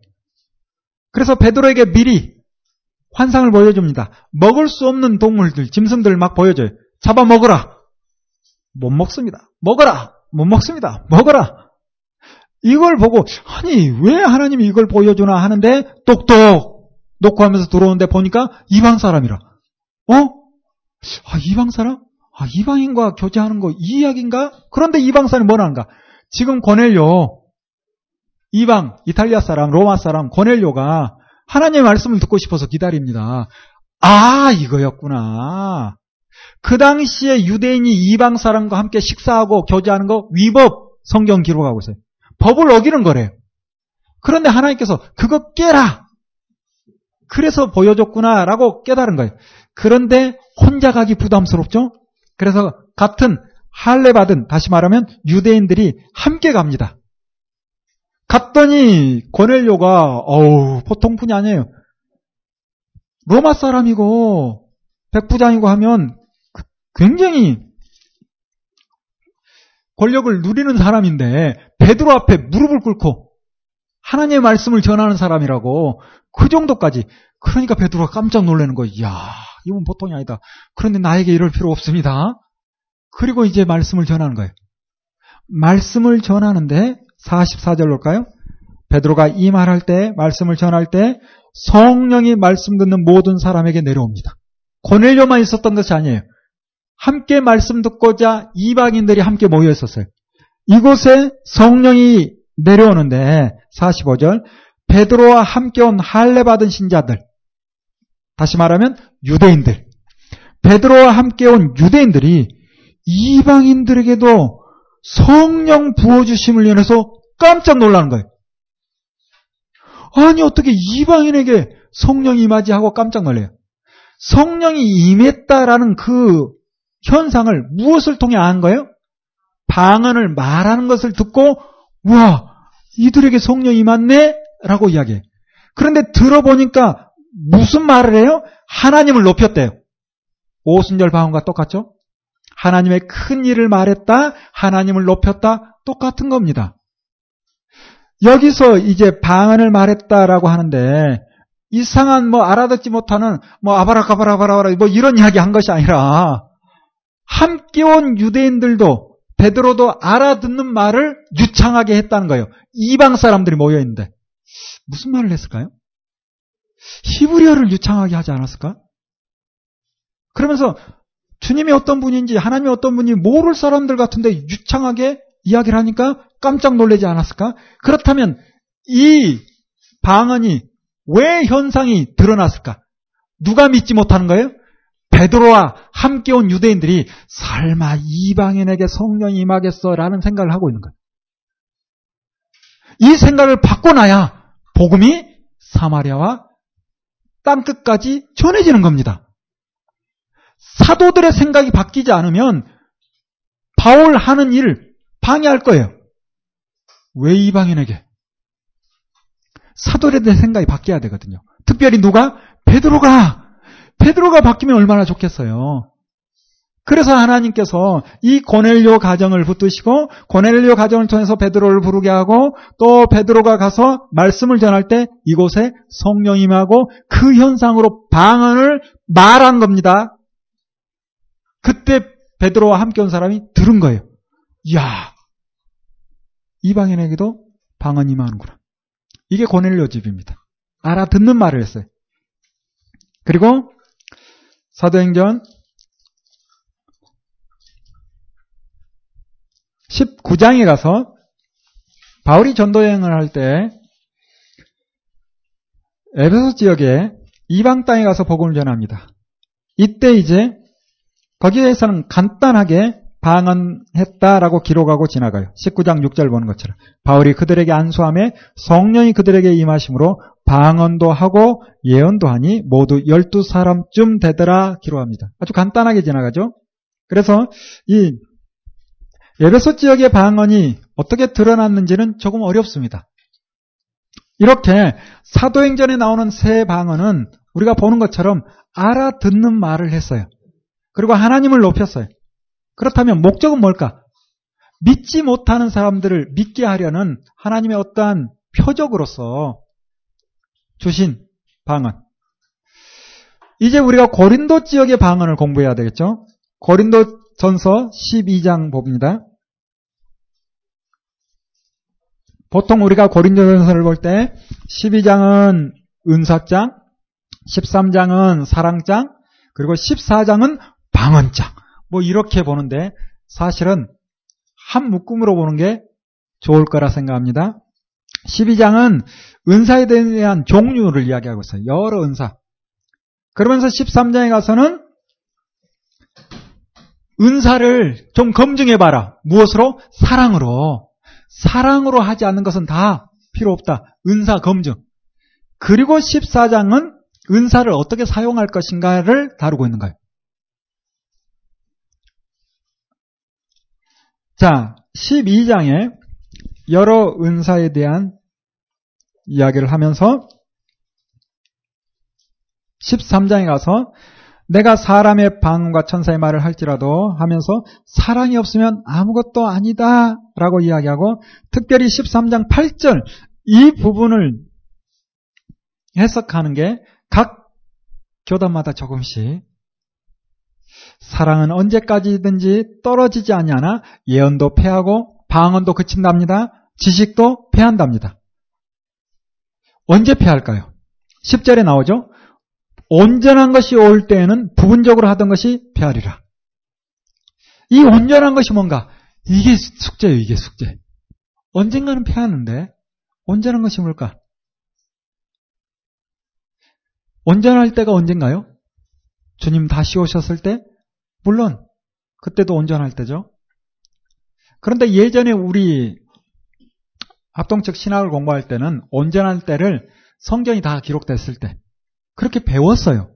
그래서 1.12 1.34
베드로에게 1.34 1.92
미리 1.92 2.32
환상을 3.12 3.50
보여줍니다. 3.50 4.10
먹을 4.32 4.68
수 4.68 4.88
없는 4.88 5.18
동물들, 5.18 5.68
짐승들을 5.70 6.16
막 6.16 6.34
보여줘요. 6.34 6.70
잡아 7.00 7.26
먹어라. 7.26 7.76
못 8.72 8.88
먹습니다. 8.88 9.50
먹어라. 9.60 10.14
못 10.32 10.46
먹습니다. 10.46 11.04
먹어라. 11.10 11.68
이걸 12.62 12.96
보고 12.96 13.26
아니 13.44 13.90
왜 13.90 14.22
하나님이 14.22 14.66
이걸 14.66 14.88
보여주나 14.88 15.36
하는데 15.36 15.84
똑똑 16.06 16.94
놓고 17.20 17.44
하면서 17.44 17.68
들어오는데 17.68 18.06
보니까 18.06 18.62
이방 18.70 18.98
사람이라. 18.98 19.38
어? 20.10 20.37
아 21.26 21.38
이방 21.44 21.70
사람? 21.70 21.98
아 22.36 22.46
이방인과 22.54 23.14
교제하는 23.14 23.60
거 23.60 23.70
이 23.70 24.00
이야기인가? 24.00 24.52
그런데 24.70 24.98
이방 25.00 25.26
사람이 25.28 25.46
뭐라는가? 25.46 25.86
지금 26.30 26.60
고넬료 26.60 27.42
이방 28.52 28.96
이탈리아 29.06 29.40
사람 29.40 29.70
로마 29.70 29.96
사람 29.96 30.28
고넬료가 30.30 31.16
하나님의 31.46 31.82
말씀을 31.82 32.20
듣고 32.20 32.38
싶어서 32.38 32.66
기다립니다. 32.66 33.48
아 34.00 34.52
이거였구나. 34.52 35.96
그 36.62 36.78
당시에 36.78 37.44
유대인이 37.46 37.90
이방 37.90 38.36
사람과 38.36 38.78
함께 38.78 39.00
식사하고 39.00 39.64
교제하는 39.64 40.06
거 40.06 40.28
위법 40.32 40.92
성경 41.04 41.42
기록하고 41.42 41.80
있어요. 41.82 41.96
법을 42.38 42.70
어기는 42.70 43.02
거래요. 43.02 43.30
그런데 44.20 44.48
하나님께서 44.48 45.00
그거 45.16 45.52
깨라! 45.54 46.06
그래서 47.28 47.70
보여줬구나라고 47.70 48.82
깨달은 48.82 49.16
거예요. 49.16 49.32
그런데 49.78 50.36
혼자 50.60 50.90
가기 50.90 51.14
부담스럽죠? 51.14 51.92
그래서 52.36 52.72
같은 52.96 53.38
할례 53.70 54.12
받은 54.12 54.48
다시 54.48 54.70
말하면 54.70 55.06
유대인들이 55.24 56.00
함께 56.14 56.50
갑니다. 56.50 56.96
갔더니 58.26 59.22
고넬료가 59.30 60.18
어우 60.18 60.82
보통 60.84 61.14
분이 61.14 61.32
아니에요. 61.32 61.70
로마 63.26 63.54
사람이고 63.54 64.68
백부장이고 65.12 65.68
하면 65.68 66.18
굉장히 66.96 67.60
권력을 69.94 70.42
누리는 70.42 70.76
사람인데 70.76 71.54
베드로 71.78 72.10
앞에 72.10 72.36
무릎을 72.36 72.80
꿇고 72.80 73.30
하나님의 74.02 74.40
말씀을 74.40 74.82
전하는 74.82 75.16
사람이라고 75.16 76.00
그 76.32 76.48
정도까지 76.48 77.04
그러니까 77.38 77.76
베드로가 77.76 78.10
깜짝 78.10 78.44
놀라는 78.44 78.74
거예요. 78.74 78.92
이야 78.92 79.47
이건 79.68 79.84
보통이 79.84 80.14
아니다. 80.14 80.38
그런데 80.74 80.98
나에게 80.98 81.32
이럴 81.32 81.50
필요 81.50 81.70
없습니다. 81.70 82.34
그리고 83.10 83.44
이제 83.44 83.64
말씀을 83.64 84.04
전하는 84.06 84.34
거예요. 84.34 84.50
말씀을 85.48 86.20
전하는데 86.20 86.96
44절 87.26 87.88
볼까요? 87.88 88.26
베드로가 88.88 89.28
이 89.28 89.50
말할 89.50 89.80
때 89.80 90.12
말씀을 90.16 90.56
전할 90.56 90.86
때 90.86 91.18
성령이 91.54 92.36
말씀 92.36 92.78
듣는 92.78 93.04
모든 93.04 93.38
사람에게 93.38 93.82
내려옵니다. 93.82 94.34
고넬료만 94.82 95.40
있었던 95.40 95.74
것이 95.74 95.92
아니에요. 95.92 96.22
함께 96.96 97.40
말씀 97.40 97.82
듣고자 97.82 98.50
이방인들이 98.54 99.20
함께 99.20 99.46
모여 99.46 99.70
있었어요. 99.70 100.06
이곳에 100.66 101.30
성령이 101.44 102.30
내려오는데 102.56 103.52
45절 103.78 104.42
베드로와 104.88 105.42
함께 105.42 105.82
온 105.82 106.00
할례 106.00 106.42
받은 106.42 106.70
신자들 106.70 107.20
다시 108.36 108.56
말하면 108.56 108.96
유대인들 109.24 109.86
베드로와 110.62 111.10
함께 111.12 111.46
온 111.46 111.74
유대인들이 111.78 112.48
이방인들에게도 113.04 114.60
성령 115.02 115.94
부어주심을 115.94 116.66
인해서 116.66 117.12
깜짝 117.38 117.78
놀라는 117.78 118.08
거예요. 118.10 118.28
아니 120.14 120.42
어떻게 120.42 120.72
이방인에게 120.72 121.68
성령이 121.92 122.42
임하지 122.42 122.72
하고 122.72 122.92
깜짝 122.92 123.22
놀래요. 123.22 123.50
성령이 124.18 124.82
임했다라는 124.82 125.96
그 125.96 126.48
현상을 127.04 127.68
무엇을 127.76 128.18
통해 128.18 128.36
안 128.36 128.60
거예요? 128.60 128.88
방언을 129.68 130.34
말하는 130.34 130.88
것을 130.88 131.12
듣고 131.12 131.60
와 132.04 132.44
이들에게 132.96 133.38
성령이 133.38 133.78
임했네 133.78 134.34
라고 134.64 134.88
이야기해. 134.88 135.22
그런데 135.74 136.10
들어보니까 136.12 137.07
무슨 137.34 137.82
말을 137.84 138.14
해요? 138.14 138.42
하나님을 138.68 139.22
높였대요. 139.22 139.70
오순절 140.64 141.10
방언과 141.10 141.44
똑같죠? 141.44 141.94
하나님의 142.56 143.00
큰 143.08 143.44
일을 143.44 143.68
말했다, 143.68 144.34
하나님을 144.52 145.04
높였다, 145.04 145.78
똑같은 145.84 146.28
겁니다. 146.28 146.76
여기서 148.22 148.78
이제 148.78 149.20
방언을 149.20 149.70
말했다라고 149.70 150.48
하는데 150.48 151.20
이상한 151.70 152.28
뭐 152.28 152.42
알아듣지 152.42 152.90
못하는 152.90 153.38
뭐 153.62 153.76
아바라카바라바라바라 153.76 154.76
뭐 154.76 154.88
이런 154.88 155.18
이야기 155.18 155.38
한 155.38 155.52
것이 155.52 155.70
아니라 155.70 156.44
함께 157.26 157.82
온 157.82 158.18
유대인들도 158.18 159.08
베드로도 159.36 160.00
알아듣는 160.00 160.66
말을 160.66 161.16
유창하게 161.38 161.96
했다는 161.96 162.26
거예요. 162.26 162.46
이방 162.72 163.16
사람들이 163.16 163.54
모여 163.54 163.78
있는데 163.78 164.10
무슨 164.86 165.12
말을 165.12 165.30
했을까요? 165.30 165.70
히브리어를 167.04 167.70
유창하게 167.70 168.14
하지 168.14 168.30
않았을까? 168.30 168.76
그러면서 170.34 170.76
주님이 171.40 171.72
어떤 171.72 172.00
분인지 172.00 172.36
하나님이 172.36 172.70
어떤 172.70 172.96
분인지 172.96 173.20
모를 173.20 173.54
사람들 173.54 173.96
같은데 173.96 174.32
유창하게 174.32 175.20
이야기를 175.44 175.78
하니까 175.78 176.24
깜짝 176.40 176.76
놀라지 176.76 177.06
않았을까? 177.06 177.54
그렇다면 177.82 178.38
이 178.86 179.40
방언이 180.02 180.62
왜 181.06 181.44
현상이 181.44 182.14
드러났을까? 182.16 182.80
누가 183.40 183.68
믿지 183.68 183.94
못하는 183.94 184.26
거예요? 184.26 184.50
베드로와 185.10 185.74
함께 185.92 186.32
온 186.32 186.50
유대인들이 186.50 187.06
설마 187.28 187.96
이방인에게 188.04 188.86
성령이 188.86 189.36
임하겠어라는 189.38 190.20
생각을 190.20 190.52
하고 190.52 190.70
있는 190.70 190.80
거예요. 190.80 190.94
이 193.00 193.16
생각을 193.16 193.60
바꿔놔야 193.60 194.52
복음이 194.74 195.24
사마리아와 195.60 196.47
땅끝까지 197.48 198.26
전해지는 198.36 198.82
겁니다. 198.82 199.26
사도들의 200.58 201.32
생각이 201.32 201.70
바뀌지 201.70 202.12
않으면 202.12 202.66
바울 203.78 204.18
하는 204.18 204.52
일을 204.52 204.92
방해할 205.22 205.60
거예요. 205.60 205.90
왜 207.14 207.34
이방인에게? 207.34 208.04
사도들의 209.76 210.36
생각이 210.36 210.66
바뀌어야 210.66 210.98
되거든요. 210.98 211.42
특별히 211.64 212.02
누가? 212.02 212.36
베드로가! 212.66 213.48
베드로가 213.98 214.42
바뀌면 214.42 214.76
얼마나 214.76 215.06
좋겠어요. 215.06 215.90
그래서 216.88 217.14
하나님께서 217.14 218.02
이 218.22 218.40
고넬료 218.40 218.98
가정을 218.98 219.44
붙드시고 219.44 220.08
고넬료 220.26 220.74
가정을 220.74 221.06
통해서 221.06 221.36
베드로를 221.36 221.82
부르게 221.82 222.08
하고 222.08 222.56
또 222.78 223.04
베드로가 223.06 223.58
가서 223.58 224.08
말씀을 224.10 224.58
전할 224.58 224.88
때 224.88 225.06
이곳에 225.26 225.72
성령 225.90 226.38
임하고 226.38 226.90
그 227.10 227.34
현상으로 227.34 228.08
방언을 228.08 228.80
말한 229.06 229.60
겁니다. 229.60 230.16
그때 231.60 232.00
베드로와 232.38 232.80
함께 232.80 233.02
온 233.02 233.10
사람이 233.10 233.52
들은 233.54 233.80
거예요. 233.80 234.00
이야, 234.64 235.12
이방인에게도 236.62 237.44
방언 237.78 238.08
임하는구나. 238.08 238.56
이게 239.28 239.44
고넬료 239.44 239.88
집입니다. 239.88 240.42
알아듣는 240.80 241.36
말을 241.36 241.60
했어요. 241.60 241.84
그리고 243.24 243.72
사도행전 244.70 245.42
19장에 249.90 250.64
가서 250.64 251.14
바울이 252.24 252.54
전도 252.54 252.84
여행을 252.84 253.12
할 253.12 253.28
때 253.28 253.70
에베소 256.16 256.54
지역에 256.56 257.12
이방 257.48 257.84
땅에 257.84 258.04
가서 258.04 258.24
복음을 258.24 258.54
전합니다. 258.54 259.08
이때 259.76 260.12
이제 260.12 260.52
거기에서는 261.38 262.08
간단하게 262.08 263.00
방언했다라고 263.20 264.62
기록하고 264.62 265.06
지나가요. 265.06 265.52
19장 265.64 266.04
6절 266.06 266.30
보는 266.30 266.46
것처럼. 266.46 266.76
바울이 267.04 267.34
그들에게 267.34 267.70
안수함에 267.72 268.32
성령이 268.56 269.12
그들에게 269.12 269.52
임하심으로 269.52 270.20
방언도 270.44 271.12
하고 271.12 271.62
예언도 271.84 272.28
하니 272.28 272.62
모두 272.62 273.02
12사람쯤 273.04 274.20
되더라 274.20 274.76
기록합니다. 274.82 275.30
아주 275.40 275.52
간단하게 275.52 276.02
지나가죠. 276.02 276.54
그래서 277.08 277.48
이 277.86 278.12
예배소 279.40 279.76
지역의 279.76 280.10
방언이 280.10 280.80
어떻게 280.96 281.28
드러났는지는 281.32 282.18
조금 282.18 282.42
어렵습니다. 282.42 283.08
이렇게 284.38 284.96
사도행전에 285.24 285.96
나오는 285.96 286.30
새 286.30 286.64
방언은 286.64 287.30
우리가 287.54 287.74
보는 287.74 287.98
것처럼 287.98 288.42
알아듣는 288.74 289.58
말을 289.58 289.92
했어요. 289.92 290.28
그리고 290.92 291.14
하나님을 291.14 291.60
높였어요. 291.60 292.06
그렇다면 292.76 293.20
목적은 293.20 293.60
뭘까? 293.60 294.02
믿지 294.80 295.22
못하는 295.22 295.70
사람들을 295.70 296.30
믿게 296.34 296.64
하려는 296.64 297.20
하나님의 297.36 297.76
어떠한 297.76 298.30
표적으로서 298.56 299.60
주신 300.78 301.24
방언. 301.64 302.00
이제 303.60 303.80
우리가 303.80 304.06
고린도 304.10 304.64
지역의 304.64 304.98
방언을 304.98 305.34
공부해야 305.34 305.74
되겠죠? 305.74 306.26
고린도 306.60 307.18
전서 307.38 307.90
12장 307.90 308.70
봅니다. 308.70 309.24
보통 312.50 312.82
우리가 312.82 313.08
고린도 313.08 313.44
전서를 313.44 313.82
볼 313.82 313.96
때 313.96 314.32
12장은 314.68 315.72
은사장, 316.08 316.74
13장은 317.54 318.44
사랑장, 318.44 319.10
그리고 319.54 319.74
14장은 319.74 320.58
방언장. 320.92 321.46
뭐 321.90 322.02
이렇게 322.02 322.42
보는데 322.42 322.92
사실은 323.28 323.88
한 324.70 324.90
묶음으로 324.90 325.34
보는 325.34 325.56
게 325.56 325.82
좋을 326.40 326.64
거라 326.64 326.88
생각합니다. 326.88 327.58
12장은 328.26 329.04
은사에 329.48 329.86
대한 329.86 330.44
종류를 330.44 331.06
이야기하고 331.06 331.40
있어요. 331.40 331.62
여러 331.66 332.02
은사. 332.02 332.36
그러면서 333.34 333.68
13장에 333.68 334.30
가서는 334.30 334.84
은사를 337.20 338.10
좀 338.14 338.32
검증해봐라. 338.32 339.16
무엇으로? 339.24 339.80
사랑으로. 339.92 340.87
사랑으로 341.42 342.00
하지 342.00 342.24
않는 342.24 342.42
것은 342.42 342.66
다 342.66 343.10
필요 343.32 343.52
없다. 343.52 343.96
은사 344.08 344.36
검증. 344.36 344.74
그리고 345.58 345.98
14장은 345.98 346.96
은사를 347.30 347.70
어떻게 347.72 348.04
사용할 348.04 348.46
것인가를 348.46 349.36
다루고 349.38 349.66
있는 349.66 349.78
거예요. 349.78 349.94
자, 354.36 354.76
12장에 354.96 355.92
여러 356.70 357.16
은사에 357.20 357.72
대한 357.72 358.12
이야기를 359.26 359.70
하면서 359.70 360.28
13장에 362.82 363.46
가서 363.46 363.92
내가 364.48 364.76
사람의 364.76 365.40
방언과 365.40 365.82
천사의 365.82 366.18
말을 366.18 366.42
할지라도 366.42 367.14
하면서 367.18 367.64
사랑이 367.86 368.36
없으면 368.36 368.82
아무것도 368.86 369.46
아니다 369.46 370.16
라고 370.36 370.60
이야기하고 370.60 371.22
특별히 371.50 371.86
13장 371.86 372.48
8절 372.48 373.02
이 373.44 373.72
부분을 373.72 374.38
해석하는 375.96 376.54
게 376.54 376.78
각 377.10 377.48
교단마다 378.26 378.72
조금씩 378.72 379.42
사랑은 381.00 381.50
언제까지든지 381.50 382.80
떨어지지 382.82 383.32
않냐나 383.32 383.82
예언도 384.06 384.54
패하고 384.54 385.26
방언도 385.28 385.74
그친답니다. 385.74 386.70
지식도 386.76 387.50
패한답니다. 387.50 388.20
언제 389.86 390.14
패할까요? 390.14 390.72
10절에 391.24 391.64
나오죠. 391.64 392.07
온전한 392.88 393.52
것이 393.52 393.76
올 393.76 394.06
때에는 394.06 394.54
부분적으로 394.54 395.08
하던 395.08 395.28
것이 395.28 395.62
패하리라. 395.74 396.22
이 397.70 397.80
온전한 397.82 398.34
것이 398.34 398.52
뭔가? 398.52 398.88
이게 399.26 399.56
숙제예요, 399.56 400.16
이게 400.16 400.36
숙제. 400.36 400.78
언젠가는 401.52 402.04
패하는데, 402.04 402.70
온전한 403.26 403.62
것이 403.62 403.80
뭘까? 403.80 404.18
온전할 407.24 407.74
때가 407.74 407.92
언젠가요? 407.92 408.46
주님 409.36 409.68
다시 409.68 409.98
오셨을 409.98 410.38
때? 410.38 410.62
물론, 411.24 411.62
그때도 412.22 412.54
온전할 412.54 412.92
때죠. 412.92 413.30
그런데 414.60 414.90
예전에 414.92 415.30
우리 415.32 415.98
합동적 417.32 417.76
신학을 417.76 418.08
공부할 418.10 418.48
때는 418.48 418.82
온전할 418.90 419.40
때를 419.40 419.88
성경이 420.20 420.62
다 420.62 420.80
기록됐을 420.80 421.36
때, 421.36 421.58
그렇게 422.18 422.40
배웠어요. 422.40 423.14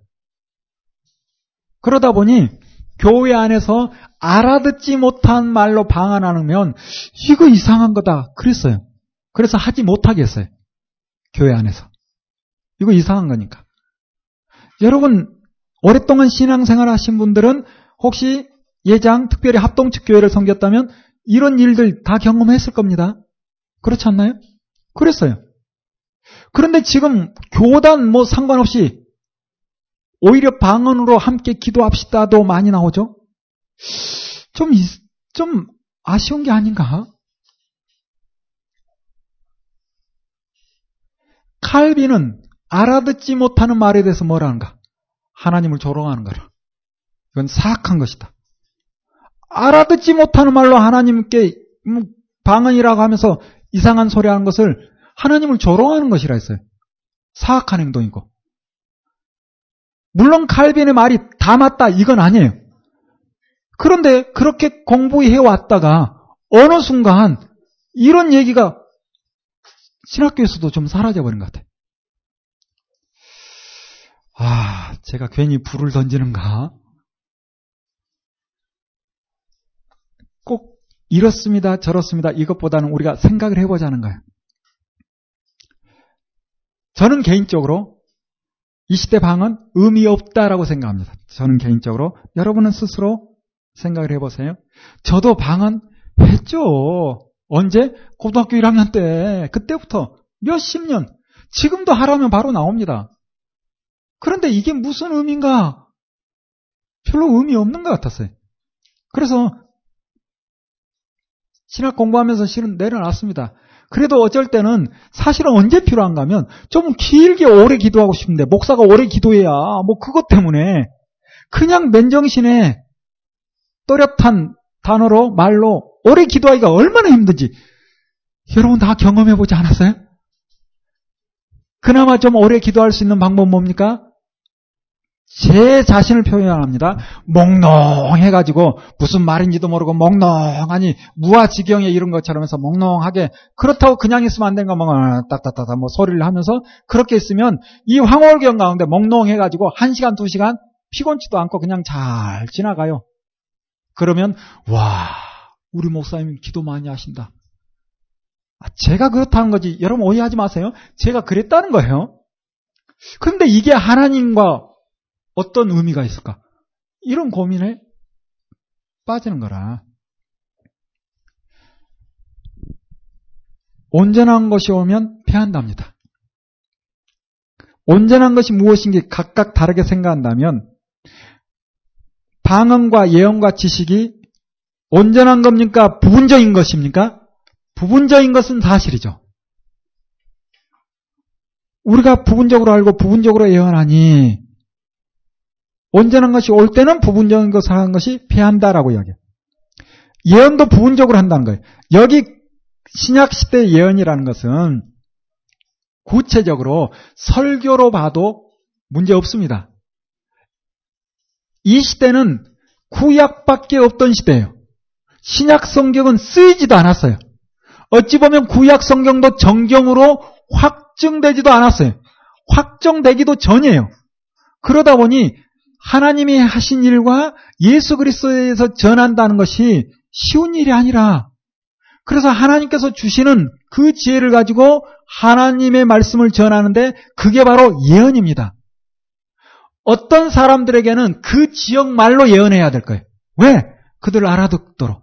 그러다 1.80 2.12
보니 2.12 2.48
교회 3.00 3.34
안에서 3.34 3.90
알아듣지 4.20 4.96
못한 4.96 5.48
말로 5.48 5.88
방언하면 5.88 6.74
이거 7.28 7.48
이상한 7.48 7.94
거다 7.94 8.32
그랬어요. 8.36 8.86
그래서 9.32 9.58
하지 9.58 9.82
못하게 9.82 10.22
했어요. 10.22 10.46
교회 11.34 11.52
안에서. 11.52 11.90
이거 12.80 12.92
이상한 12.92 13.26
거니까. 13.26 13.64
여러분 14.82 15.36
오랫동안 15.82 16.28
신앙생활 16.28 16.88
하신 16.88 17.18
분들은 17.18 17.64
혹시 17.98 18.48
예장 18.84 19.28
특별히 19.28 19.58
합동측 19.58 20.04
교회를 20.06 20.30
섬겼다면 20.30 20.90
이런 21.24 21.58
일들 21.58 22.04
다 22.04 22.18
경험했을 22.18 22.72
겁니다. 22.72 23.16
그렇지 23.80 24.06
않나요? 24.06 24.34
그랬어요. 24.94 25.42
그런데 26.52 26.82
지금 26.82 27.34
교단 27.52 28.06
뭐 28.08 28.24
상관없이 28.24 29.02
오히려 30.20 30.58
방언으로 30.58 31.18
함께 31.18 31.54
기도합시다도 31.54 32.44
많이 32.44 32.70
나오죠? 32.70 33.16
좀, 34.52 34.70
좀 35.32 35.66
아쉬운 36.04 36.42
게 36.42 36.50
아닌가? 36.50 37.06
칼빈은 41.60 42.42
알아듣지 42.68 43.34
못하는 43.34 43.78
말에 43.78 44.02
대해서 44.02 44.24
뭐라는가? 44.24 44.76
하나님을 45.34 45.78
조롱하는 45.78 46.24
거라. 46.24 46.50
이건 47.32 47.46
사악한 47.46 47.98
것이다. 47.98 48.32
알아듣지 49.48 50.14
못하는 50.14 50.52
말로 50.52 50.76
하나님께 50.76 51.54
뭐 51.86 52.02
방언이라고 52.44 53.00
하면서 53.00 53.40
이상한 53.72 54.08
소리 54.08 54.28
하는 54.28 54.44
것을 54.44 54.91
하나님을 55.16 55.58
조롱하는 55.58 56.10
것이라 56.10 56.34
했어요. 56.34 56.58
사악한 57.34 57.80
행동이고. 57.80 58.30
물론 60.12 60.46
칼빈의 60.46 60.92
말이 60.92 61.18
다 61.38 61.56
맞다 61.56 61.88
이건 61.88 62.20
아니에요. 62.20 62.52
그런데 63.78 64.30
그렇게 64.32 64.84
공부해 64.84 65.36
왔다가 65.38 66.18
어느 66.50 66.80
순간 66.80 67.38
이런 67.94 68.32
얘기가 68.32 68.78
신학교에서도 70.08 70.70
좀 70.70 70.86
사라져버린 70.86 71.38
것 71.38 71.46
같아요. 71.46 71.64
아, 74.34 74.96
제가 75.02 75.28
괜히 75.28 75.62
불을 75.62 75.92
던지는가? 75.92 76.72
꼭 80.44 80.80
이렇습니다, 81.08 81.76
저렇습니다. 81.76 82.30
이것보다는 82.30 82.90
우리가 82.90 83.16
생각을 83.16 83.58
해보자는 83.58 84.00
거예요. 84.00 84.18
저는 86.94 87.22
개인적으로 87.22 87.96
이 88.88 88.96
시대 88.96 89.18
방은 89.18 89.58
의미 89.74 90.06
없다라고 90.06 90.64
생각합니다. 90.64 91.14
저는 91.28 91.58
개인적으로 91.58 92.16
여러분은 92.36 92.70
스스로 92.70 93.28
생각을 93.74 94.10
해보세요. 94.12 94.56
저도 95.02 95.36
방은 95.36 95.80
했죠. 96.20 97.30
언제? 97.48 97.94
고등학교 98.18 98.56
1학년 98.56 98.92
때 98.92 99.48
그때부터 99.52 100.16
몇십 100.40 100.86
년 100.86 101.08
지금도 101.52 101.92
하라면 101.92 102.30
바로 102.30 102.52
나옵니다. 102.52 103.10
그런데 104.20 104.48
이게 104.48 104.72
무슨 104.72 105.12
의미인가? 105.12 105.86
별로 107.04 107.38
의미 107.38 107.56
없는 107.56 107.82
것 107.82 107.90
같았어요. 107.90 108.28
그래서 109.12 109.50
신학 111.66 111.96
공부하면서 111.96 112.46
실은 112.46 112.76
내려놨습니다. 112.76 113.54
그래도 113.92 114.20
어쩔 114.22 114.46
때는 114.46 114.86
사실은 115.12 115.52
언제 115.52 115.84
필요한가 115.84 116.22
하면 116.22 116.48
좀 116.70 116.94
길게 116.94 117.44
오래 117.44 117.76
기도하고 117.76 118.14
싶은데 118.14 118.46
목사가 118.46 118.82
오래 118.82 119.06
기도해야 119.06 119.50
뭐 119.86 119.98
그것 120.00 120.26
때문에 120.28 120.86
그냥 121.50 121.90
맨정신에 121.90 122.82
또렷한 123.86 124.54
단어로 124.82 125.34
말로 125.34 125.92
오래 126.04 126.24
기도하기가 126.24 126.72
얼마나 126.72 127.10
힘든지 127.10 127.52
여러분 128.56 128.78
다 128.78 128.94
경험해 128.94 129.36
보지 129.36 129.54
않았어요? 129.54 129.94
그나마 131.80 132.18
좀 132.18 132.36
오래 132.36 132.58
기도할 132.58 132.92
수 132.92 133.04
있는 133.04 133.18
방법 133.18 133.48
뭡니까? 133.48 134.02
제 135.40 135.82
자신을 135.82 136.24
표현합니다. 136.24 136.98
몽롱해가지고 137.26 138.78
무슨 138.98 139.22
말인지도 139.22 139.66
모르고 139.66 139.94
몽롱하니 139.94 140.94
무아지경에 141.16 141.88
이런 141.88 142.10
것처럼 142.10 142.42
해서 142.42 142.58
몽롱하게 142.58 143.30
그렇다고 143.56 143.96
그냥 143.96 144.24
있으면 144.24 144.48
안 144.48 144.54
되는가 144.54 144.74
뭐 144.74 144.94
딱딱딱딱 145.30 145.78
뭐 145.78 145.88
소리를 145.88 146.22
하면서 146.22 146.60
그렇게 146.86 147.16
있으면 147.16 147.60
이 147.86 147.98
황홀경 147.98 148.58
가운데 148.58 148.84
몽롱해가지고 148.84 149.70
한 149.74 149.94
시간 149.94 150.16
두 150.16 150.28
시간 150.28 150.58
피곤치도 150.90 151.38
않고 151.38 151.60
그냥 151.60 151.82
잘 151.82 152.46
지나가요. 152.52 153.02
그러면 153.94 154.34
와 154.68 155.08
우리 155.72 155.88
목사님 155.88 156.36
기도 156.42 156.62
많이 156.62 156.88
하신다. 156.88 157.30
아, 158.60 158.66
제가 158.76 159.08
그렇다는 159.08 159.50
거지 159.50 159.78
여러분 159.80 160.06
오해하지 160.06 160.36
마세요. 160.36 160.72
제가 160.98 161.22
그랬다는 161.22 161.72
거예요. 161.72 162.18
그런데 163.18 163.46
이게 163.46 163.72
하나님과 163.72 164.71
어떤 165.34 165.70
의미가 165.70 166.04
있을까? 166.04 166.40
이런 167.00 167.30
고민에 167.30 167.80
빠지는 169.04 169.40
거라. 169.40 169.82
온전한 173.90 174.48
것이 174.50 174.72
오면 174.72 175.22
패한답니다. 175.26 175.94
온전한 177.84 178.34
것이 178.34 178.52
무엇인지 178.52 179.08
각각 179.08 179.54
다르게 179.54 179.82
생각한다면 179.82 180.70
방언과 182.42 183.12
예언과 183.12 183.52
지식이 183.52 184.22
온전한 184.90 185.42
겁니까? 185.42 185.98
부분적인 186.00 186.52
것입니까? 186.52 187.20
부분적인 187.74 188.32
것은 188.32 188.60
사실이죠. 188.60 189.20
우리가 191.84 192.24
부분적으로 192.24 192.72
알고 192.72 192.96
부분적으로 192.96 193.50
예언하니 193.50 194.41
온전한 195.92 196.32
것이 196.32 196.50
올 196.50 196.70
때는 196.74 197.00
부분적인 197.00 197.50
것을 197.50 197.72
하는 197.72 197.92
것이 197.92 198.26
피한다라고 198.28 198.90
이야기해요. 198.92 199.16
예언도 200.24 200.66
부분적으로 200.66 201.18
한다는 201.18 201.44
거예요. 201.44 201.60
여기 201.92 202.24
신약 202.94 203.32
시대 203.32 203.68
예언이라는 203.68 204.24
것은 204.24 204.82
구체적으로 206.04 206.92
설교로 207.16 207.90
봐도 207.90 208.50
문제 208.88 209.14
없습니다. 209.14 209.70
이 211.64 211.80
시대는 211.80 212.44
구약밖에 212.90 213.78
없던 213.78 214.12
시대예요. 214.12 214.54
신약 215.22 215.66
성경은 215.66 216.16
쓰이지도 216.16 216.74
않았어요. 216.74 217.18
어찌 217.90 218.18
보면 218.18 218.46
구약 218.48 218.82
성경도 218.82 219.36
정경으로 219.36 220.22
확증되지도 220.52 221.50
않았어요. 221.50 222.00
확정되기도 222.48 223.36
전이에요. 223.36 223.88
그러다 224.60 224.96
보니 224.96 225.36
하나님이 225.84 226.38
하신 226.38 226.84
일과 226.84 227.34
예수 227.60 227.96
그리스도에서 227.96 228.74
전한다는 228.74 229.36
것이 229.36 229.88
쉬운 230.10 230.54
일이 230.54 230.72
아니라 230.72 231.28
그래서 232.04 232.28
하나님께서 232.28 232.92
주시는 232.92 233.50
그 233.70 233.92
지혜를 233.92 234.30
가지고 234.30 234.84
하나님의 235.20 235.84
말씀을 235.84 236.30
전하는데 236.30 236.94
그게 237.16 237.44
바로 237.44 237.76
예언입니다. 237.88 238.54
어떤 239.84 240.30
사람들에게는 240.30 241.22
그 241.22 241.52
지역 241.52 241.88
말로 241.88 242.28
예언해야 242.28 242.70
될 242.70 242.82
거예요. 242.82 243.02
왜? 243.36 243.64
그들을 244.00 244.26
알아듣도록. 244.28 245.02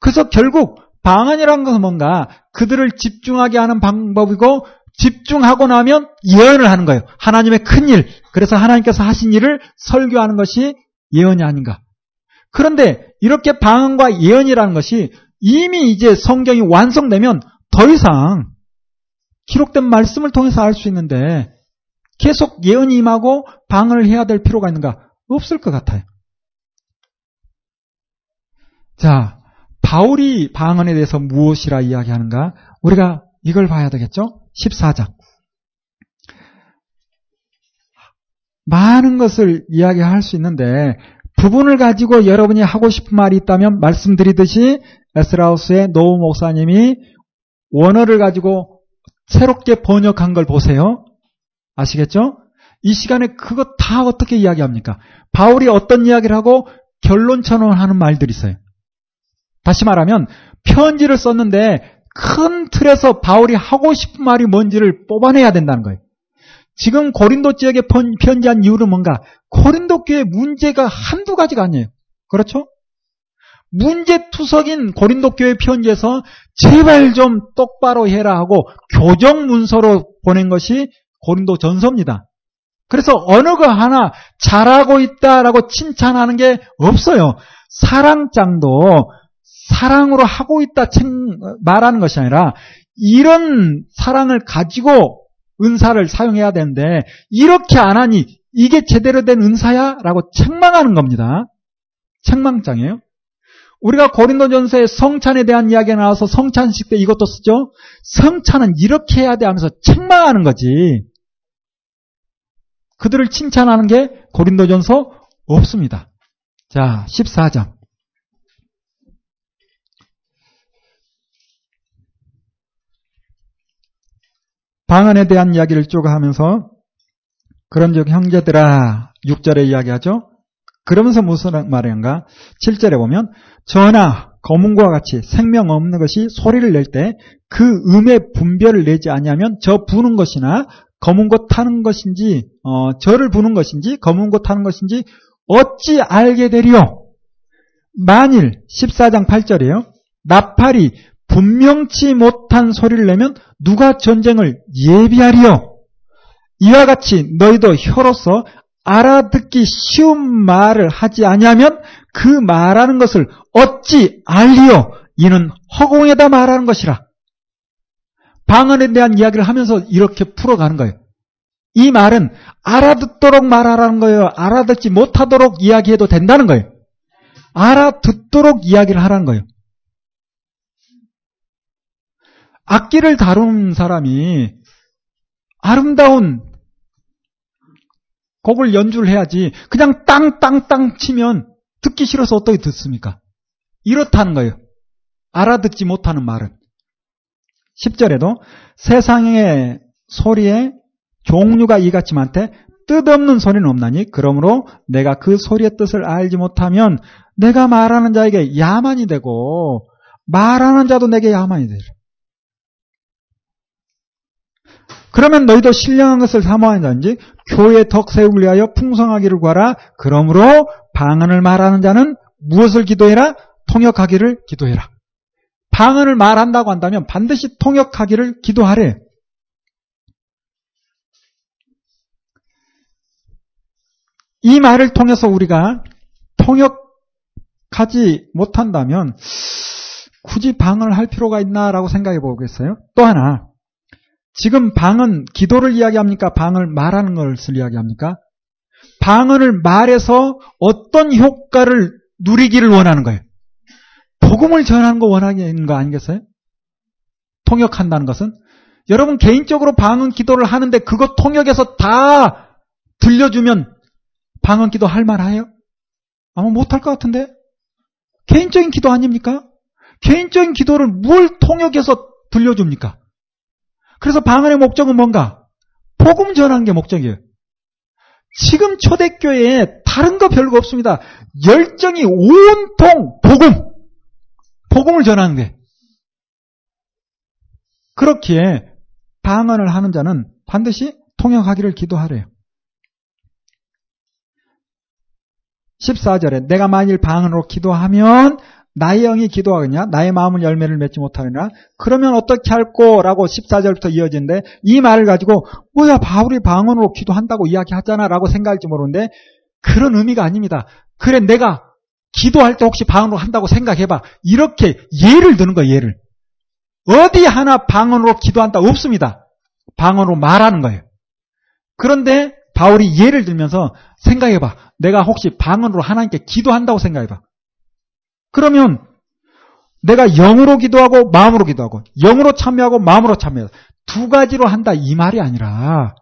그래서 0.00 0.28
결국 0.28 0.80
방언이라는 1.02 1.64
것은 1.64 1.80
뭔가 1.80 2.28
그들을 2.52 2.90
집중하게 2.96 3.58
하는 3.58 3.80
방법이고 3.80 4.66
집중하고 4.98 5.66
나면 5.66 6.08
예언을 6.24 6.70
하는 6.70 6.84
거예요. 6.84 7.02
하나님의 7.18 7.60
큰 7.60 7.88
일. 7.88 8.08
그래서 8.32 8.56
하나님께서 8.56 9.04
하신 9.04 9.32
일을 9.32 9.60
설교하는 9.76 10.36
것이 10.36 10.74
예언이 11.12 11.42
아닌가. 11.42 11.80
그런데 12.50 13.08
이렇게 13.20 13.58
방언과 13.58 14.20
예언이라는 14.22 14.74
것이 14.74 15.12
이미 15.40 15.90
이제 15.90 16.14
성경이 16.14 16.60
완성되면 16.62 17.40
더 17.70 17.88
이상 17.88 18.46
기록된 19.46 19.84
말씀을 19.84 20.30
통해서 20.30 20.62
알 20.62 20.72
수 20.74 20.88
있는데 20.88 21.52
계속 22.18 22.64
예언이 22.64 22.96
임하고 22.96 23.46
방언을 23.68 24.06
해야 24.06 24.24
될 24.24 24.42
필요가 24.42 24.68
있는가? 24.68 25.10
없을 25.28 25.58
것 25.58 25.70
같아요. 25.70 26.02
자, 28.96 29.38
바울이 29.82 30.52
방언에 30.52 30.94
대해서 30.94 31.18
무엇이라 31.18 31.82
이야기하는가? 31.82 32.54
우리가 32.80 33.24
이걸 33.42 33.68
봐야 33.68 33.90
되겠죠? 33.90 34.40
14장. 34.62 35.12
많은 38.64 39.18
것을 39.18 39.64
이야기할 39.68 40.22
수 40.22 40.36
있는데 40.36 40.96
부분을 41.36 41.76
가지고 41.76 42.26
여러분이 42.26 42.60
하고 42.60 42.90
싶은 42.90 43.16
말이 43.16 43.36
있다면 43.36 43.80
말씀드리듯이 43.80 44.80
에스라우스의 45.14 45.88
노우 45.88 46.18
목사님이 46.18 46.96
원어를 47.70 48.18
가지고 48.18 48.80
새롭게 49.26 49.82
번역한 49.82 50.34
걸 50.34 50.46
보세요. 50.46 51.04
아시겠죠? 51.76 52.38
이 52.82 52.92
시간에 52.94 53.28
그거 53.28 53.76
다 53.78 54.04
어떻게 54.04 54.36
이야기합니까? 54.36 54.98
바울이 55.32 55.68
어떤 55.68 56.06
이야기를 56.06 56.34
하고 56.34 56.68
결론처럼 57.02 57.72
하는 57.72 57.96
말들이 57.96 58.30
있어요. 58.30 58.56
다시 59.64 59.84
말하면 59.84 60.26
편지를 60.64 61.18
썼는데 61.18 61.95
큰 62.16 62.68
틀에서 62.70 63.20
바울이 63.20 63.54
하고 63.54 63.92
싶은 63.92 64.24
말이 64.24 64.46
뭔지를 64.46 65.06
뽑아내야 65.06 65.52
된다는 65.52 65.82
거예요. 65.82 65.98
지금 66.74 67.12
고린도 67.12 67.54
지역에 67.54 67.82
편지한 68.20 68.64
이유는 68.64 68.88
뭔가? 68.88 69.20
고린도 69.50 70.04
교회 70.04 70.24
문제가 70.24 70.86
한두 70.86 71.36
가지가 71.36 71.62
아니에요. 71.62 71.86
그렇죠? 72.28 72.66
문제투석인 73.70 74.92
고린도 74.92 75.30
교회 75.30 75.54
편지에서 75.54 76.22
제발 76.54 77.14
좀 77.14 77.40
똑바로 77.54 78.08
해라 78.08 78.36
하고 78.38 78.68
교정 78.94 79.46
문서로 79.46 80.08
보낸 80.24 80.48
것이 80.48 80.90
고린도 81.20 81.58
전서입니다. 81.58 82.26
그래서 82.88 83.12
어느 83.26 83.56
거 83.56 83.66
하나 83.68 84.12
잘하고 84.38 85.00
있다라고 85.00 85.66
칭찬하는 85.68 86.36
게 86.36 86.58
없어요. 86.78 87.36
사랑장도 87.68 89.10
사랑으로 89.68 90.24
하고 90.24 90.62
있다 90.62 90.86
말하는 91.62 92.00
것이 92.00 92.20
아니라 92.20 92.54
이런 92.96 93.84
사랑을 93.92 94.40
가지고 94.40 95.26
은사를 95.62 96.08
사용해야 96.08 96.52
되는데 96.52 97.02
이렇게 97.30 97.78
안 97.78 97.96
하니 97.96 98.40
이게 98.52 98.84
제대로 98.86 99.22
된 99.22 99.42
은사야? 99.42 99.98
라고 100.02 100.30
책망하는 100.32 100.94
겁니다. 100.94 101.44
책망장이에요. 102.22 103.00
우리가 103.80 104.10
고린도전서에 104.10 104.86
성찬에 104.86 105.44
대한 105.44 105.70
이야기가 105.70 105.96
나와서 105.96 106.26
성찬식 106.26 106.88
때 106.88 106.96
이것도 106.96 107.26
쓰죠. 107.26 107.72
성찬은 108.02 108.74
이렇게 108.78 109.20
해야 109.20 109.36
돼 109.36 109.44
하면서 109.44 109.68
책망하는 109.82 110.42
거지. 110.42 111.02
그들을 112.98 113.28
칭찬하는 113.28 113.86
게 113.86 114.08
고린도전서 114.32 115.12
없습니다. 115.46 116.08
자, 116.70 117.04
14장. 117.08 117.75
방언에 124.86 125.26
대한 125.26 125.54
이야기를 125.54 125.86
쭉 125.86 126.06
하면서 126.06 126.70
그런즉 127.70 128.08
형제들아 128.08 129.12
6절에 129.26 129.66
이야기하죠. 129.66 130.30
그러면서 130.84 131.20
무슨 131.22 131.68
말인가? 131.68 132.26
7절에 132.64 132.96
보면 132.96 133.30
전하 133.64 134.30
검은과 134.42 134.88
같이 134.88 135.20
생명 135.22 135.70
없는 135.70 135.98
것이 135.98 136.28
소리를 136.30 136.72
낼 136.72 136.84
때 136.84 137.14
그 137.48 137.64
음의 137.64 138.32
분별을 138.34 138.84
내지 138.84 139.10
아니하면 139.10 139.58
저 139.60 139.84
부는 139.84 140.16
것이나 140.16 140.66
검은 141.00 141.28
것 141.28 141.46
타는 141.48 141.82
것인지 141.82 142.48
어, 142.62 142.98
저를 142.98 143.30
부는 143.30 143.54
것인지 143.54 143.98
검은 143.98 144.30
것 144.30 144.42
타는 144.42 144.62
것인지 144.62 145.04
어찌 145.46 146.00
알게 146.00 146.48
되리요? 146.48 147.02
만일 148.04 148.62
14장 148.68 149.26
8절이에요. 149.26 149.86
나팔이 150.24 150.90
분명치 151.36 152.14
못한 152.14 152.72
소리를 152.72 153.04
내면 153.04 153.34
누가 153.62 153.98
전쟁을 153.98 154.62
예비하리요? 154.74 155.76
이와 156.60 156.86
같이 156.86 157.34
너희도 157.38 157.74
혀로서 157.74 158.46
알아듣기 158.84 159.66
쉬운 159.66 160.18
말을 160.18 160.88
하지 160.88 161.26
아니하면 161.26 161.82
그 162.14 162.28
말하는 162.28 162.98
것을 162.98 163.28
어찌 163.52 164.22
알리요? 164.24 164.92
이는 165.18 165.50
허공에다 165.78 166.30
말하는 166.30 166.64
것이라. 166.64 167.04
방언에 168.46 168.94
대한 168.94 169.18
이야기를 169.18 169.44
하면서 169.44 169.80
이렇게 169.90 170.24
풀어가는 170.24 170.78
거예요. 170.78 170.94
이 171.74 171.90
말은 171.90 172.30
알아듣도록 172.62 173.44
말하라는 173.44 174.00
거예요. 174.00 174.30
알아듣지 174.34 174.88
못하도록 174.88 175.56
이야기해도 175.60 176.06
된다는 176.06 176.46
거예요. 176.46 176.72
알아듣도록 177.52 178.60
이야기를 178.64 179.02
하라는 179.04 179.26
거예요. 179.26 179.42
악기를 182.66 183.16
다루는 183.16 183.74
사람이 183.74 184.54
아름다운 185.58 186.42
곡을 188.42 188.74
연주를 188.74 189.08
해야지 189.08 189.52
그냥 189.70 190.04
땅땅땅 190.04 190.98
치면 190.98 191.48
듣기 191.80 192.06
싫어서 192.06 192.36
어떻게 192.36 192.58
듣습니까? 192.58 193.20
이렇다는 193.84 194.34
거예요. 194.34 194.58
알아듣지 195.32 195.84
못하는 195.84 196.24
말은. 196.24 196.56
10절에도 197.84 198.40
세상의 198.76 199.80
소리에 200.08 200.72
종류가 201.24 201.78
이같이 201.78 202.14
많대 202.14 202.52
뜻없는 202.86 203.38
소리는 203.40 203.68
없나니 203.68 204.06
그러므로 204.12 204.66
내가 204.86 205.14
그 205.14 205.36
소리의 205.36 205.72
뜻을 205.76 206.04
알지 206.04 206.36
못하면 206.36 206.98
내가 207.36 207.66
말하는 207.66 208.12
자에게 208.12 208.56
야만이 208.56 209.06
되고 209.06 209.88
말하는 210.24 210.86
자도 210.86 211.08
내게 211.08 211.32
야만이 211.32 211.66
되리라. 211.66 211.95
그러면 215.16 215.46
너희도 215.46 215.72
신령한 215.72 216.18
것을 216.18 216.42
사모하는지 216.42 217.16
교회 217.56 217.84
덕 217.88 218.12
세우기 218.12 218.38
위하여 218.38 218.74
풍성하기를 218.74 219.40
구하라. 219.40 219.76
그러므로 219.96 220.68
방언을 220.92 221.40
말하는 221.40 221.80
자는 221.80 222.16
무엇을 222.38 222.84
기도해라? 222.84 223.34
통역하기를 223.72 224.40
기도해라. 224.46 224.90
방언을 225.70 226.16
말한다고 226.16 226.70
한다면 226.70 227.06
반드시 227.06 227.56
통역하기를 227.58 228.42
기도하래. 228.42 228.98
이 234.42 234.60
말을 234.60 234.90
통해서 234.90 235.28
우리가 235.28 235.82
통역하지 236.36 238.26
못한다면 238.34 239.16
굳이 240.22 240.58
방언을 240.58 240.94
할 240.94 241.06
필요가 241.06 241.40
있나라고 241.40 241.88
생각해 241.88 242.18
보겠어요. 242.20 242.76
또 242.94 243.02
하나 243.02 243.55
지금 244.38 244.74
방언, 244.74 245.24
기도를 245.34 245.72
이야기합니까? 245.72 246.34
방언을 246.34 246.66
말하는 246.66 247.14
것을 247.14 247.56
이야기합니까? 247.56 248.16
방언을 249.00 249.60
말해서 249.62 250.38
어떤 250.58 251.14
효과를 251.14 251.92
누리기를 252.18 252.68
원하는 252.68 253.02
거예요. 253.02 253.20
복음을 254.20 254.64
전하는 254.64 254.98
거 254.98 255.06
원하는 255.06 255.66
거 255.66 255.74
아니겠어요? 255.74 256.20
통역한다는 257.44 258.06
것은 258.06 258.32
여러분 258.88 259.18
개인적으로 259.18 259.74
방언 259.74 260.10
기도를 260.10 260.44
하는데 260.44 260.78
그거 260.80 261.14
통역해서 261.14 261.76
다 261.76 262.58
들려주면 263.00 263.74
방언 264.42 264.70
기도 264.70 264.86
할 264.86 265.04
만해요? 265.04 265.48
아마 266.34 266.50
못할 266.50 266.80
것 266.80 266.90
같은데 266.90 267.28
개인적인 268.26 268.70
기도 268.70 268.90
아닙니까? 268.90 269.44
개인적인 270.02 270.52
기도를 270.52 270.88
뭘 270.88 271.38
통역해서 271.40 272.08
들려줍니까? 272.30 272.98
그래서 274.00 274.20
방언의 274.20 274.58
목적은 274.58 274.96
뭔가? 274.96 275.46
복음 275.98 276.34
전하는 276.34 276.64
게 276.64 276.72
목적이에요. 276.72 277.16
지금 278.38 278.76
초대교회에 278.78 279.82
다른 279.84 280.18
거 280.18 280.28
별거 280.28 280.58
없습니다. 280.58 281.00
열정이 281.46 282.04
온통 282.04 283.20
복음, 283.22 283.70
복음을 284.68 285.04
전하는 285.04 285.36
게. 285.36 285.56
그렇기에 287.94 288.66
방언을 289.22 289.74
하는 289.74 289.90
자는 289.90 290.30
반드시 290.46 290.94
통역하기를 291.16 291.72
기도하래요. 291.72 292.26
14절에 295.80 296.46
내가 296.46 296.68
만일 296.68 296.98
방언으로 296.98 297.46
기도하면 297.48 298.38
나의 298.78 299.02
영이 299.02 299.28
기도하겠냐? 299.28 299.86
나의 299.86 300.12
마음은 300.12 300.42
열매를 300.42 300.76
맺지 300.76 301.00
못하느냐? 301.00 301.48
그러면 301.78 302.14
어떻게 302.14 302.50
할꼬? 302.50 303.00
라고 303.00 303.26
14절부터 303.26 303.92
이어지는데 303.92 304.42
이 304.62 304.80
말을 304.82 305.06
가지고 305.06 305.46
뭐야 305.74 305.96
바울이 305.96 306.40
방언으로 306.40 306.92
기도한다고 306.92 307.46
이야기하잖아 307.46 308.06
라고 308.06 308.26
생각할지 308.28 308.66
모르는데 308.66 309.08
그런 309.62 309.96
의미가 309.96 310.22
아닙니다. 310.22 310.66
그래 310.98 311.20
내가 311.20 311.62
기도할 312.12 312.58
때 312.58 312.66
혹시 312.66 312.84
방언으로 312.84 313.16
한다고 313.16 313.46
생각해봐. 313.46 314.02
이렇게 314.22 314.76
예를 315.02 315.36
드는 315.36 315.54
거예요. 315.54 315.74
예를. 315.74 315.96
어디 316.86 317.24
하나 317.24 317.66
방언으로 317.66 318.16
기도한다 318.18 318.60
없습니다. 318.60 319.26
방언으로 319.76 320.16
말하는 320.16 320.60
거예요. 320.60 320.82
그런데 321.78 322.34
바울이 322.54 322.98
예를 322.98 323.24
들면서 323.24 323.74
생각해봐. 324.04 324.54
내가 324.78 325.02
혹시 325.02 325.30
방언으로 325.38 325.82
하나님께 325.82 326.20
기도한다고 326.26 326.78
생각해봐. 326.78 327.20
그러면 328.36 328.80
내가 329.80 330.06
영으로 330.06 330.58
기도하고 330.58 331.10
마음으로 331.10 331.46
기도하고 331.46 331.82
영으로 332.02 332.32
참여하고 332.32 332.78
마음으로 332.78 333.16
참여하고 333.16 333.50
두 333.86 334.10
가지로 334.10 334.46
한다 334.46 334.74
이 334.74 334.94
말이 334.94 335.20
아니라 335.22 335.94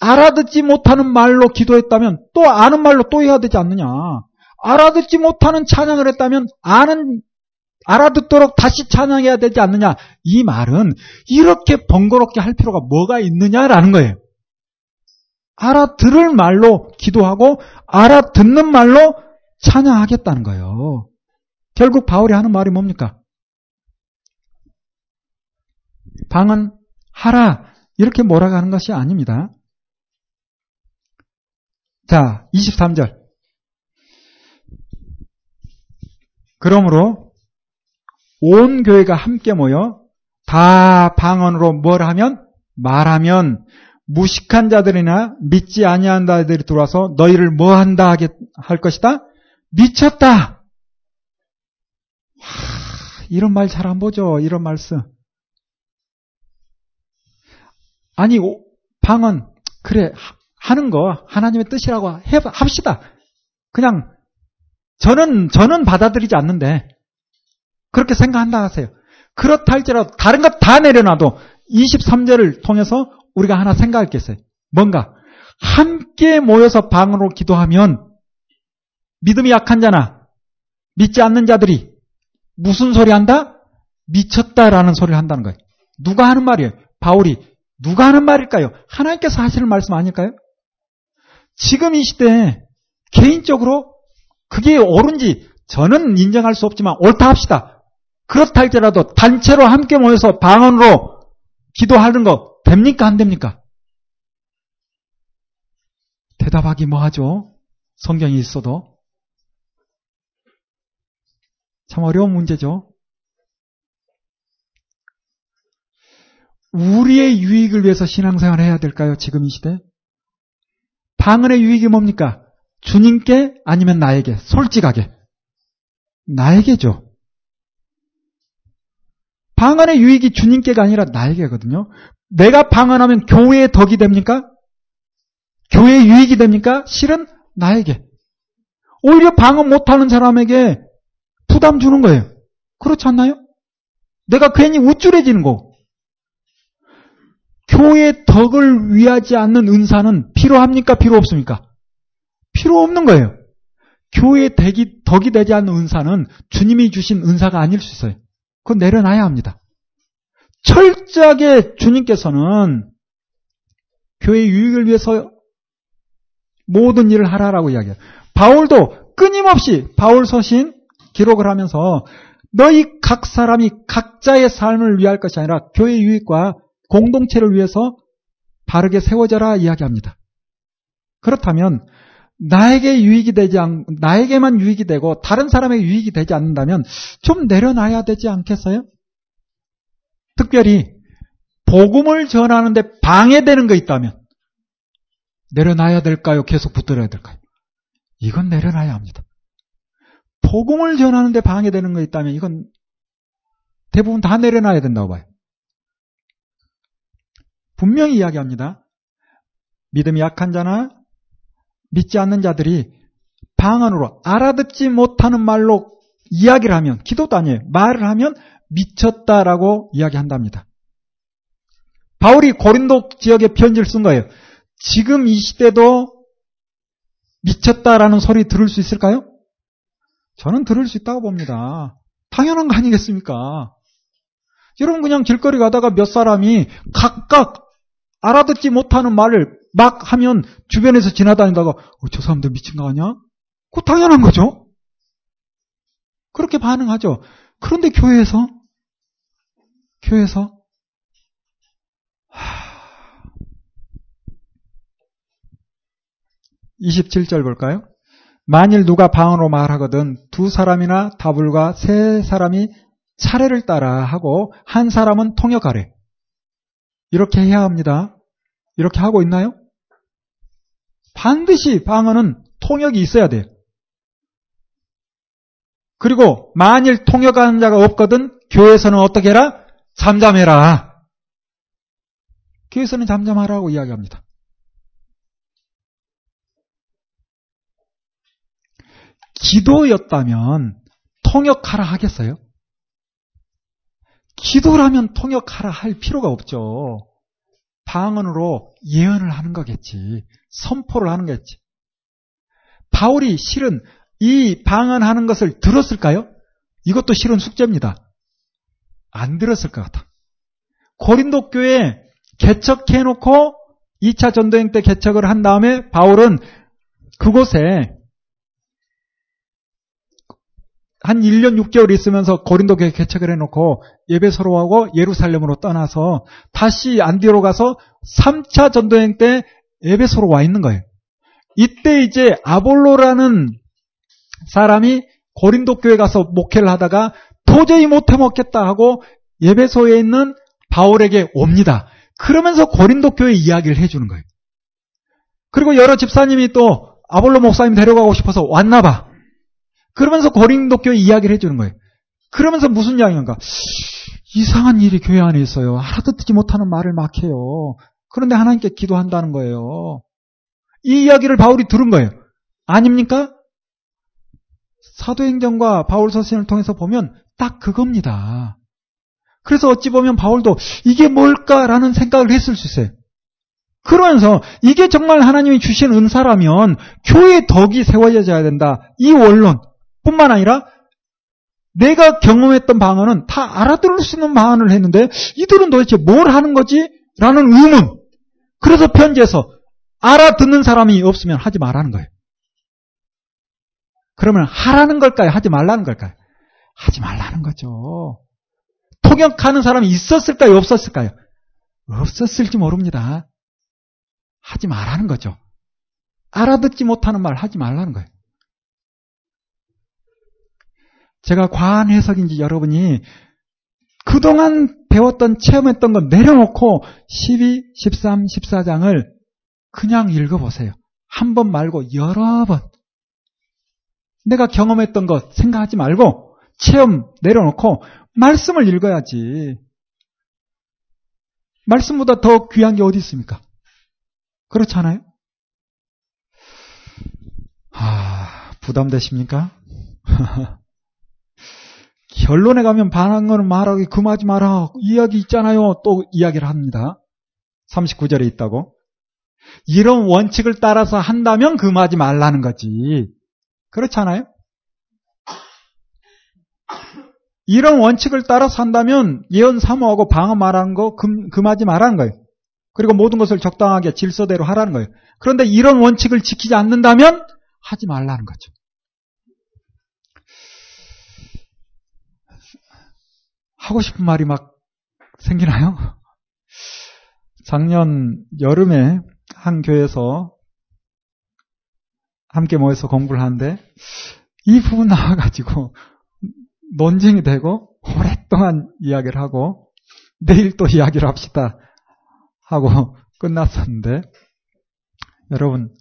알아듣지 0.00 0.62
못하는 0.62 1.06
말로 1.06 1.46
기도했다면 1.48 2.18
또 2.34 2.50
아는 2.50 2.82
말로 2.82 3.04
또 3.08 3.22
해야 3.22 3.38
되지 3.38 3.56
않느냐. 3.56 3.86
알아듣지 4.64 5.18
못하는 5.18 5.64
찬양을 5.64 6.08
했다면 6.08 6.46
아는 6.60 7.22
알아듣도록 7.86 8.56
다시 8.56 8.88
찬양해야 8.88 9.36
되지 9.36 9.60
않느냐. 9.60 9.94
이 10.24 10.42
말은 10.42 10.92
이렇게 11.28 11.86
번거롭게 11.86 12.40
할 12.40 12.54
필요가 12.54 12.80
뭐가 12.80 13.20
있느냐라는 13.20 13.92
거예요. 13.92 14.14
알아들을 15.54 16.34
말로 16.34 16.88
기도하고 16.98 17.60
알아듣는 17.86 18.70
말로 18.72 19.14
찬양하겠다는 19.60 20.42
거예요. 20.42 21.06
결국 21.76 22.06
바울이 22.06 22.32
하는 22.32 22.50
말이 22.50 22.70
뭡니까? 22.70 23.20
방은 26.30 26.72
하라 27.12 27.72
이렇게 27.98 28.22
몰아가는 28.22 28.70
것이 28.70 28.92
아닙니다. 28.92 29.50
자, 32.08 32.48
23절. 32.54 33.16
그러므로 36.58 37.32
온 38.40 38.82
교회가 38.82 39.14
함께 39.14 39.52
모여 39.52 40.00
다 40.46 41.14
방언으로 41.14 41.74
뭘 41.74 42.02
하면 42.02 42.46
말하면 42.74 43.66
무식한 44.06 44.70
자들이나 44.70 45.36
믿지 45.42 45.84
아니한 45.84 46.26
자들이 46.26 46.64
들어와서 46.64 47.14
너희를 47.16 47.50
뭐 47.50 47.74
한다 47.74 48.14
할 48.54 48.80
것이다? 48.80 49.24
미쳤다. 49.70 50.62
이런 53.28 53.52
말 53.52 53.68
잘 53.68 53.86
안 53.86 53.98
보죠. 53.98 54.40
이런 54.40 54.62
말씀. 54.62 55.02
아니 58.16 58.38
방언 59.02 59.48
그래 59.82 60.12
하는 60.60 60.90
거 60.90 61.24
하나님의 61.28 61.66
뜻이라고 61.66 62.20
해 62.20 62.40
합시다. 62.44 63.00
그냥 63.72 64.10
저는 64.98 65.50
저는 65.50 65.84
받아들이지 65.84 66.34
않는데 66.34 66.88
그렇게 67.92 68.14
생각한다 68.14 68.62
하세요. 68.62 68.88
그렇다 69.34 69.72
할지라도 69.74 70.10
다른 70.16 70.40
것 70.42 70.58
다 70.60 70.80
내려놔도 70.80 71.38
23절을 71.72 72.62
통해서 72.64 73.10
우리가 73.34 73.58
하나 73.58 73.74
생각할 73.74 74.08
게 74.08 74.18
있어요. 74.18 74.36
뭔가 74.70 75.12
함께 75.60 76.40
모여서 76.40 76.88
방으로 76.88 77.28
기도하면 77.28 78.10
믿음이 79.20 79.50
약한 79.50 79.80
자나 79.80 80.26
믿지 80.94 81.20
않는 81.22 81.46
자들이 81.46 81.95
무슨 82.56 82.92
소리 82.92 83.10
한다? 83.10 83.60
미쳤다라는 84.06 84.94
소리를 84.94 85.16
한다는 85.16 85.42
거예요. 85.42 85.56
누가 85.98 86.28
하는 86.28 86.44
말이에요? 86.44 86.72
바울이 87.00 87.36
누가 87.82 88.06
하는 88.06 88.24
말일까요? 88.24 88.72
하나님께서 88.88 89.42
하시는 89.42 89.68
말씀 89.68 89.94
아닐까요? 89.94 90.32
지금 91.56 91.94
이 91.94 92.04
시대에 92.04 92.62
개인적으로 93.12 93.94
그게 94.48 94.76
옳은지 94.76 95.48
저는 95.68 96.16
인정할 96.18 96.54
수 96.54 96.66
없지만 96.66 96.96
옳다 97.00 97.28
합시다. 97.28 97.82
그렇다 98.26 98.60
할지라도 98.60 99.14
단체로 99.14 99.64
함께 99.64 99.98
모여서 99.98 100.38
방언으로 100.38 101.20
기도하는 101.74 102.24
거 102.24 102.56
됩니까? 102.64 103.06
안 103.06 103.16
됩니까? 103.16 103.60
대답하기 106.38 106.86
뭐하죠? 106.86 107.54
성경이 107.96 108.38
있어도. 108.38 108.95
참 111.88 112.04
어려운 112.04 112.32
문제죠. 112.32 112.90
우리의 116.72 117.42
유익을 117.42 117.84
위해서 117.84 118.04
신앙생활을 118.04 118.62
해야 118.64 118.78
될까요? 118.78 119.16
지금 119.16 119.44
이 119.44 119.50
시대? 119.50 119.78
방언의 121.16 121.62
유익이 121.62 121.88
뭡니까? 121.88 122.42
주님께 122.82 123.54
아니면 123.64 123.98
나에게? 123.98 124.36
솔직하게. 124.36 125.10
나에게죠. 126.26 127.10
방언의 129.56 130.00
유익이 130.00 130.32
주님께가 130.32 130.82
아니라 130.82 131.04
나에게거든요. 131.04 131.88
내가 132.28 132.68
방언하면 132.68 133.26
교회의 133.26 133.72
덕이 133.72 133.96
됩니까? 133.96 134.50
교회의 135.70 136.08
유익이 136.08 136.36
됩니까? 136.36 136.84
실은 136.86 137.26
나에게. 137.54 138.04
오히려 139.02 139.34
방언 139.34 139.68
못하는 139.68 140.08
사람에게 140.08 140.85
부담 141.56 141.80
주는 141.80 142.02
거예요. 142.02 142.30
그렇지 142.78 143.08
않나요? 143.08 143.40
내가 144.26 144.52
괜히 144.52 144.76
우쭐해지는 144.76 145.40
거. 145.40 145.72
교회의 147.68 148.26
덕을 148.26 148.94
위하지 148.94 149.36
않는 149.36 149.66
은사는 149.66 150.34
필요합니까? 150.34 150.96
필요 150.96 151.16
없습니까? 151.16 151.62
필요 152.52 152.82
없는 152.82 153.06
거예요. 153.06 153.38
교회의 154.12 154.54
덕이, 154.54 155.04
덕이 155.06 155.30
되지 155.30 155.54
않는 155.54 155.72
은사는 155.72 156.26
주님이 156.50 156.90
주신 156.90 157.22
은사가 157.22 157.58
아닐 157.58 157.80
수 157.80 157.90
있어요. 157.90 158.18
그건 158.62 158.76
내려놔야 158.76 159.24
합니다. 159.24 159.58
철저하게 160.62 161.76
주님께서는 161.76 162.90
교회의 164.20 164.50
유익을 164.50 164.86
위해서 164.86 165.30
모든 166.66 167.10
일을 167.10 167.32
하라라고 167.32 167.70
이야기해요. 167.70 167.96
바울도 168.34 169.14
끊임없이 169.16 169.88
바울 169.96 170.26
서신 170.26 170.75
기록을 171.16 171.48
하면서 171.48 172.04
너희 172.52 172.84
각 173.00 173.26
사람이 173.26 173.70
각자의 173.88 174.50
삶을 174.50 174.98
위할 174.98 175.18
것이 175.18 175.40
아니라 175.40 175.68
교회 175.74 175.98
유익과 175.98 176.54
공동체를 176.88 177.54
위해서 177.54 177.96
바르게 178.66 179.00
세워져라 179.00 179.56
이야기합니다. 179.56 180.16
그렇다면 181.20 181.86
나에게 182.38 183.02
유익이 183.02 183.32
되지 183.32 183.58
않, 183.58 183.86
나에게만 183.98 184.60
유익이 184.60 184.84
되고 184.84 185.20
다른 185.22 185.48
사람에게 185.48 185.82
유익이 185.82 186.10
되지 186.10 186.34
않는다면 186.34 186.84
좀 187.22 187.46
내려놔야 187.46 188.02
되지 188.02 188.28
않겠어요? 188.28 188.84
특별히 190.36 190.92
복음을 191.64 192.28
전하는데 192.28 193.00
방해되는 193.00 193.66
거 193.66 193.74
있다면 193.74 194.20
내려놔야 195.54 196.02
될까요? 196.02 196.42
계속 196.42 196.74
붙들어야 196.74 197.06
될까요? 197.06 197.36
이건 198.18 198.50
내려놔야 198.50 198.94
합니다. 198.94 199.22
복음을 200.42 200.96
전하는데 200.96 201.40
방해되는 201.40 201.92
거 201.92 202.00
있다면 202.00 202.34
이건 202.34 202.66
대부분 203.90 204.20
다 204.20 204.36
내려놔야 204.36 204.80
된다고 204.80 205.08
봐요. 205.08 205.24
분명히 207.76 208.16
이야기합니다. 208.16 208.84
믿음이 209.92 210.20
약한 210.20 210.52
자나 210.52 210.90
믿지 211.90 212.18
않는 212.18 212.42
자들이 212.42 212.92
방언으로 213.56 214.20
알아듣지 214.24 214.88
못하는 214.88 215.40
말로 215.40 215.98
이야기를 216.30 216.74
하면 216.74 216.98
기도도 217.04 217.36
아니에요. 217.36 217.60
말을 217.70 218.04
하면 218.04 218.34
미쳤다라고 218.68 219.90
이야기한답니다. 219.94 220.66
바울이 222.18 222.52
고린도 222.52 223.10
지역에 223.20 223.48
편지를 223.48 223.86
쓴 223.86 224.02
거예요. 224.02 224.26
지금 224.78 225.26
이 225.26 225.34
시대도 225.34 226.24
미쳤다라는 227.42 228.20
소리 228.20 228.44
들을 228.44 228.68
수 228.68 228.80
있을까요? 228.80 229.24
저는 230.36 230.64
들을 230.64 230.86
수 230.86 230.98
있다고 230.98 231.20
봅니다. 231.22 231.98
당연한 232.30 232.68
거 232.68 232.76
아니겠습니까? 232.76 233.72
여러분 234.80 235.02
그냥 235.02 235.22
길거리 235.22 235.58
가다가 235.58 235.90
몇 235.90 236.04
사람이 236.04 236.66
각각 236.92 237.66
알아듣지 238.20 238.70
못하는 238.70 239.14
말을 239.14 239.58
막 239.72 240.12
하면 240.12 240.42
주변에서 240.68 241.10
지나다니다가 241.10 241.70
어, 241.70 242.08
저 242.10 242.20
사람들 242.20 242.50
미친 242.50 242.76
거 242.76 242.88
아니야? 242.88 243.14
그거 243.70 243.80
당연한 243.82 244.20
거죠. 244.20 244.66
그렇게 246.32 246.58
반응하죠. 246.58 247.22
그런데 247.60 247.88
교회에서 247.90 248.48
교회에서 250.02 250.56
27절 256.82 257.42
볼까요? 257.42 257.82
만일 258.46 258.84
누가 258.84 259.08
방언으로 259.08 259.48
말하거든 259.48 260.16
두 260.30 260.48
사람이나 260.48 261.10
다불과 261.18 261.72
세 261.72 262.22
사람이 262.22 262.68
차례를 263.16 263.66
따라 263.66 264.04
하고 264.04 264.52
한 264.64 264.88
사람은 264.88 265.34
통역하래. 265.34 265.92
이렇게 267.10 267.40
해야 267.40 267.62
합니다. 267.62 268.16
이렇게 268.76 269.00
하고 269.00 269.20
있나요? 269.22 269.54
반드시 271.14 271.82
방언은 271.82 272.44
통역이 272.60 273.00
있어야 273.00 273.28
돼요. 273.28 273.44
그리고 275.98 276.52
만일 276.54 277.04
통역하는 277.04 277.58
자가 277.58 277.82
없거든 277.84 278.38
교회에서는 278.50 278.98
어떻게 278.98 279.30
해라? 279.30 279.64
잠잠해라. 279.94 281.02
교회에서는 282.70 283.06
잠잠하라고 283.06 283.70
이야기합니다. 283.70 284.22
기도였다면 289.40 290.78
통역하라 291.22 291.84
하겠어요? 291.84 292.38
기도라면 294.36 295.14
통역하라 295.14 295.70
할 295.70 295.98
필요가 295.98 296.28
없죠. 296.28 297.08
방언으로 297.84 298.72
예언을 298.86 299.30
하는 299.30 299.52
거겠지. 299.52 300.24
선포를 300.50 301.10
하는 301.10 301.26
거겠지. 301.26 301.58
바울이 302.90 303.36
실은 303.36 303.82
이 304.20 304.62
방언하는 304.64 305.26
것을 305.26 305.60
들었을까요? 305.60 306.28
이것도 306.84 307.14
실은 307.14 307.38
숙제입니다. 307.38 307.96
안 309.10 309.38
들었을 309.38 309.70
것 309.70 309.82
같아. 309.82 310.06
고린도 310.98 311.50
교회 311.50 312.00
개척해놓고 312.38 313.54
2차 314.02 314.34
전도행 314.34 314.72
때 314.72 314.80
개척을 314.80 315.28
한 315.28 315.42
다음에 315.42 315.90
바울은 315.90 316.38
그곳에 317.18 317.95
한 321.06 321.20
1년 321.20 321.56
6개월 321.62 321.92
있으면서 321.92 322.42
교회 322.42 322.90
개척을 322.90 323.30
해놓고 323.30 323.84
예배소로 324.08 324.58
하고 324.58 324.88
예루살렘으로 324.96 325.54
떠나서 325.54 326.24
다시 326.52 327.00
안디오로 327.00 327.42
가서 327.42 327.78
3차 328.18 328.72
전도행 328.72 329.16
때 329.16 329.44
예배소로 329.84 330.28
와 330.28 330.42
있는 330.42 330.62
거예요. 330.62 330.80
이때 331.54 332.02
이제 332.02 332.36
아볼로라는 332.44 333.50
사람이 334.48 335.04
고린도 335.34 335.76
교회 335.76 335.96
가서 335.96 336.24
목회를 336.24 336.68
하다가 336.68 337.12
도저히 337.46 337.86
못해 337.86 338.16
먹겠다 338.16 338.66
하고 338.66 339.04
예배소에 339.40 340.00
있는 340.00 340.34
바울에게 340.70 341.28
옵니다. 341.34 341.86
그러면서 342.18 342.66
고린도 342.68 343.12
교회 343.12 343.32
이야기를 343.32 343.76
해주는 343.76 344.08
거예요. 344.08 344.24
그리고 345.52 345.76
여러 345.76 345.94
집사님이 345.94 346.48
또 346.48 346.96
아볼로 347.08 347.38
목사님 347.38 347.76
데려가고 347.76 348.12
싶어서 348.12 348.42
왔나 348.42 348.82
봐. 348.82 349.05
그러면서 349.96 350.30
고린도 350.30 350.78
교회 350.78 350.94
이야기를 350.94 351.34
해주는 351.34 351.56
거예요. 351.56 351.72
그러면서 352.30 352.68
무슨 352.68 352.98
이야기인가? 352.98 353.36
이상한 354.34 354.80
일이 354.80 355.00
교회 355.00 355.20
안에 355.20 355.40
있어요. 355.40 355.78
알아듣지 355.78 356.34
못하는 356.34 356.68
말을 356.68 356.92
막 356.92 357.10
해요. 357.22 357.76
그런데 358.10 358.34
하나님께 358.34 358.70
기도한다는 358.76 359.32
거예요. 359.32 360.02
이 360.84 361.04
이야기를 361.04 361.38
바울이 361.38 361.64
들은 361.66 361.88
거예요. 361.90 362.10
아닙니까? 362.66 363.32
사도행전과 364.98 365.86
바울 365.86 366.10
서신을 366.10 366.46
통해서 366.46 366.74
보면 366.74 367.14
딱 367.38 367.58
그겁니다. 367.58 368.58
그래서 369.42 369.68
어찌 369.70 369.88
보면 369.88 370.16
바울도 370.16 370.56
이게 370.84 371.08
뭘까라는 371.08 371.94
생각을 371.94 372.30
했을 372.30 372.54
수 372.54 372.66
있어요. 372.66 372.94
그러면서 373.82 374.42
이게 374.62 374.88
정말 374.88 375.22
하나님이 375.22 375.60
주신 375.60 375.94
은사라면 375.94 376.76
교회의 377.04 377.46
덕이 377.46 377.84
세워져야 377.84 378.42
된다. 378.42 378.92
이 378.98 379.12
원론 379.12 379.60
뿐만 380.06 380.30
아니라 380.30 380.64
내가 381.74 382.20
경험했던 382.20 382.78
방언은 382.78 383.26
다 383.26 383.60
알아들을 383.60 384.00
수 384.00 384.16
있는 384.16 384.32
방언을 384.32 384.70
했는데 384.70 385.08
이들은 385.36 385.68
도대체 385.68 385.98
뭘 385.98 386.30
하는 386.30 386.54
거지? 386.54 386.88
라는 387.18 387.52
의문. 387.52 388.00
그래서 388.60 388.86
편지에서 388.88 389.50
알아듣는 390.00 390.62
사람이 390.62 391.02
없으면 391.02 391.36
하지 391.36 391.58
말라는 391.58 391.90
거예요. 391.90 392.06
그러면 394.14 394.44
하라는 394.46 394.98
걸까요? 394.98 395.28
하지 395.30 395.50
말라는 395.50 395.84
걸까요? 395.84 396.12
하지 396.74 397.00
말라는 397.00 397.42
거죠. 397.42 398.20
통역하는 399.02 399.62
사람이 399.62 399.88
있었을까요? 399.88 400.56
없었을까요? 400.56 401.10
없었을지 401.88 402.56
모릅니다. 402.56 403.28
하지 404.40 404.66
말라는 404.66 405.06
거죠. 405.06 405.36
알아듣지 406.30 406.84
못하는 406.84 407.20
말 407.20 407.34
하지 407.34 407.58
말라는 407.58 407.92
거예요. 407.92 408.06
제가 411.26 411.48
과한 411.48 411.90
해석인지 411.90 412.38
여러분이 412.38 413.00
그동안 414.04 414.86
배웠던 414.88 415.38
체험했던 415.40 415.92
거 415.92 416.00
내려놓고 416.02 416.84
12, 417.08 417.72
13, 417.74 418.26
14장을 418.26 419.06
그냥 419.72 420.10
읽어보세요. 420.10 420.72
한 421.08 421.34
번 421.34 421.50
말고 421.50 421.92
여러 421.94 422.44
번. 422.44 422.60
내가 424.24 424.46
경험했던 424.46 425.06
것 425.06 425.34
생각하지 425.34 425.76
말고 425.76 426.36
체험 426.58 427.10
내려놓고 427.22 427.82
말씀을 428.14 428.68
읽어야지. 428.68 429.56
말씀보다 431.66 432.20
더 432.20 432.48
귀한 432.48 432.76
게 432.76 432.82
어디 432.82 432.98
있습니까? 432.98 433.40
그렇잖아요? 434.48 435.00
아, 437.72 438.52
부담되십니까? 438.60 439.50
결론에 442.24 442.62
가면 442.62 442.90
반한 442.90 443.26
거는 443.26 443.46
말하기 443.46 443.86
금하지 443.86 444.24
마라. 444.24 444.68
이야기 444.80 445.18
있잖아요. 445.18 445.80
또 445.84 446.04
이야기를 446.12 446.48
합니다. 446.48 446.98
39절에 447.72 448.24
있다고. 448.26 448.74
이런 449.66 450.06
원칙을 450.06 450.54
따라서 450.60 450.98
한다면 450.98 451.56
금하지 451.56 451.96
말라는 451.96 452.40
거지. 452.40 453.08
그렇잖아요? 453.70 454.26
이런 457.46 457.78
원칙을 457.78 458.24
따라서 458.26 458.60
한다면 458.60 459.22
예언 459.30 459.60
사모하고 459.60 460.08
방언 460.08 460.38
말하는 460.38 460.74
거 460.74 460.96
금, 460.96 461.28
금하지 461.30 461.64
말라는 461.64 461.96
거예요. 461.96 462.12
그리고 462.72 462.92
모든 462.92 463.18
것을 463.18 463.38
적당하게 463.38 463.94
질서대로 463.94 464.44
하라는 464.44 464.72
거예요. 464.72 464.88
그런데 465.18 465.44
이런 465.44 465.78
원칙을 465.78 466.22
지키지 466.22 466.54
않는다면 466.54 467.24
하지 467.62 467.86
말라는 467.86 468.24
거죠. 468.24 468.52
하고 473.66 473.82
싶은 473.82 474.04
말이 474.04 474.24
막 474.24 474.54
생기나요? 475.18 475.76
작년 477.44 478.24
여름에 478.40 479.00
한 479.34 479.62
교회에서 479.62 480.32
함께 482.28 482.58
모여서 482.58 482.86
공부를 482.86 483.20
하는데 483.20 483.58
이 484.44 484.60
부분 484.60 484.86
나와가지고 484.86 485.74
논쟁이 486.76 487.24
되고 487.24 487.76
오랫동안 487.82 488.70
이야기를 488.80 489.20
하고 489.20 489.72
내일 490.20 490.56
또 490.56 490.66
이야기를 490.66 491.08
합시다 491.08 491.58
하고 492.46 492.96
끝났었는데 493.18 494.02
여러분 495.32 495.74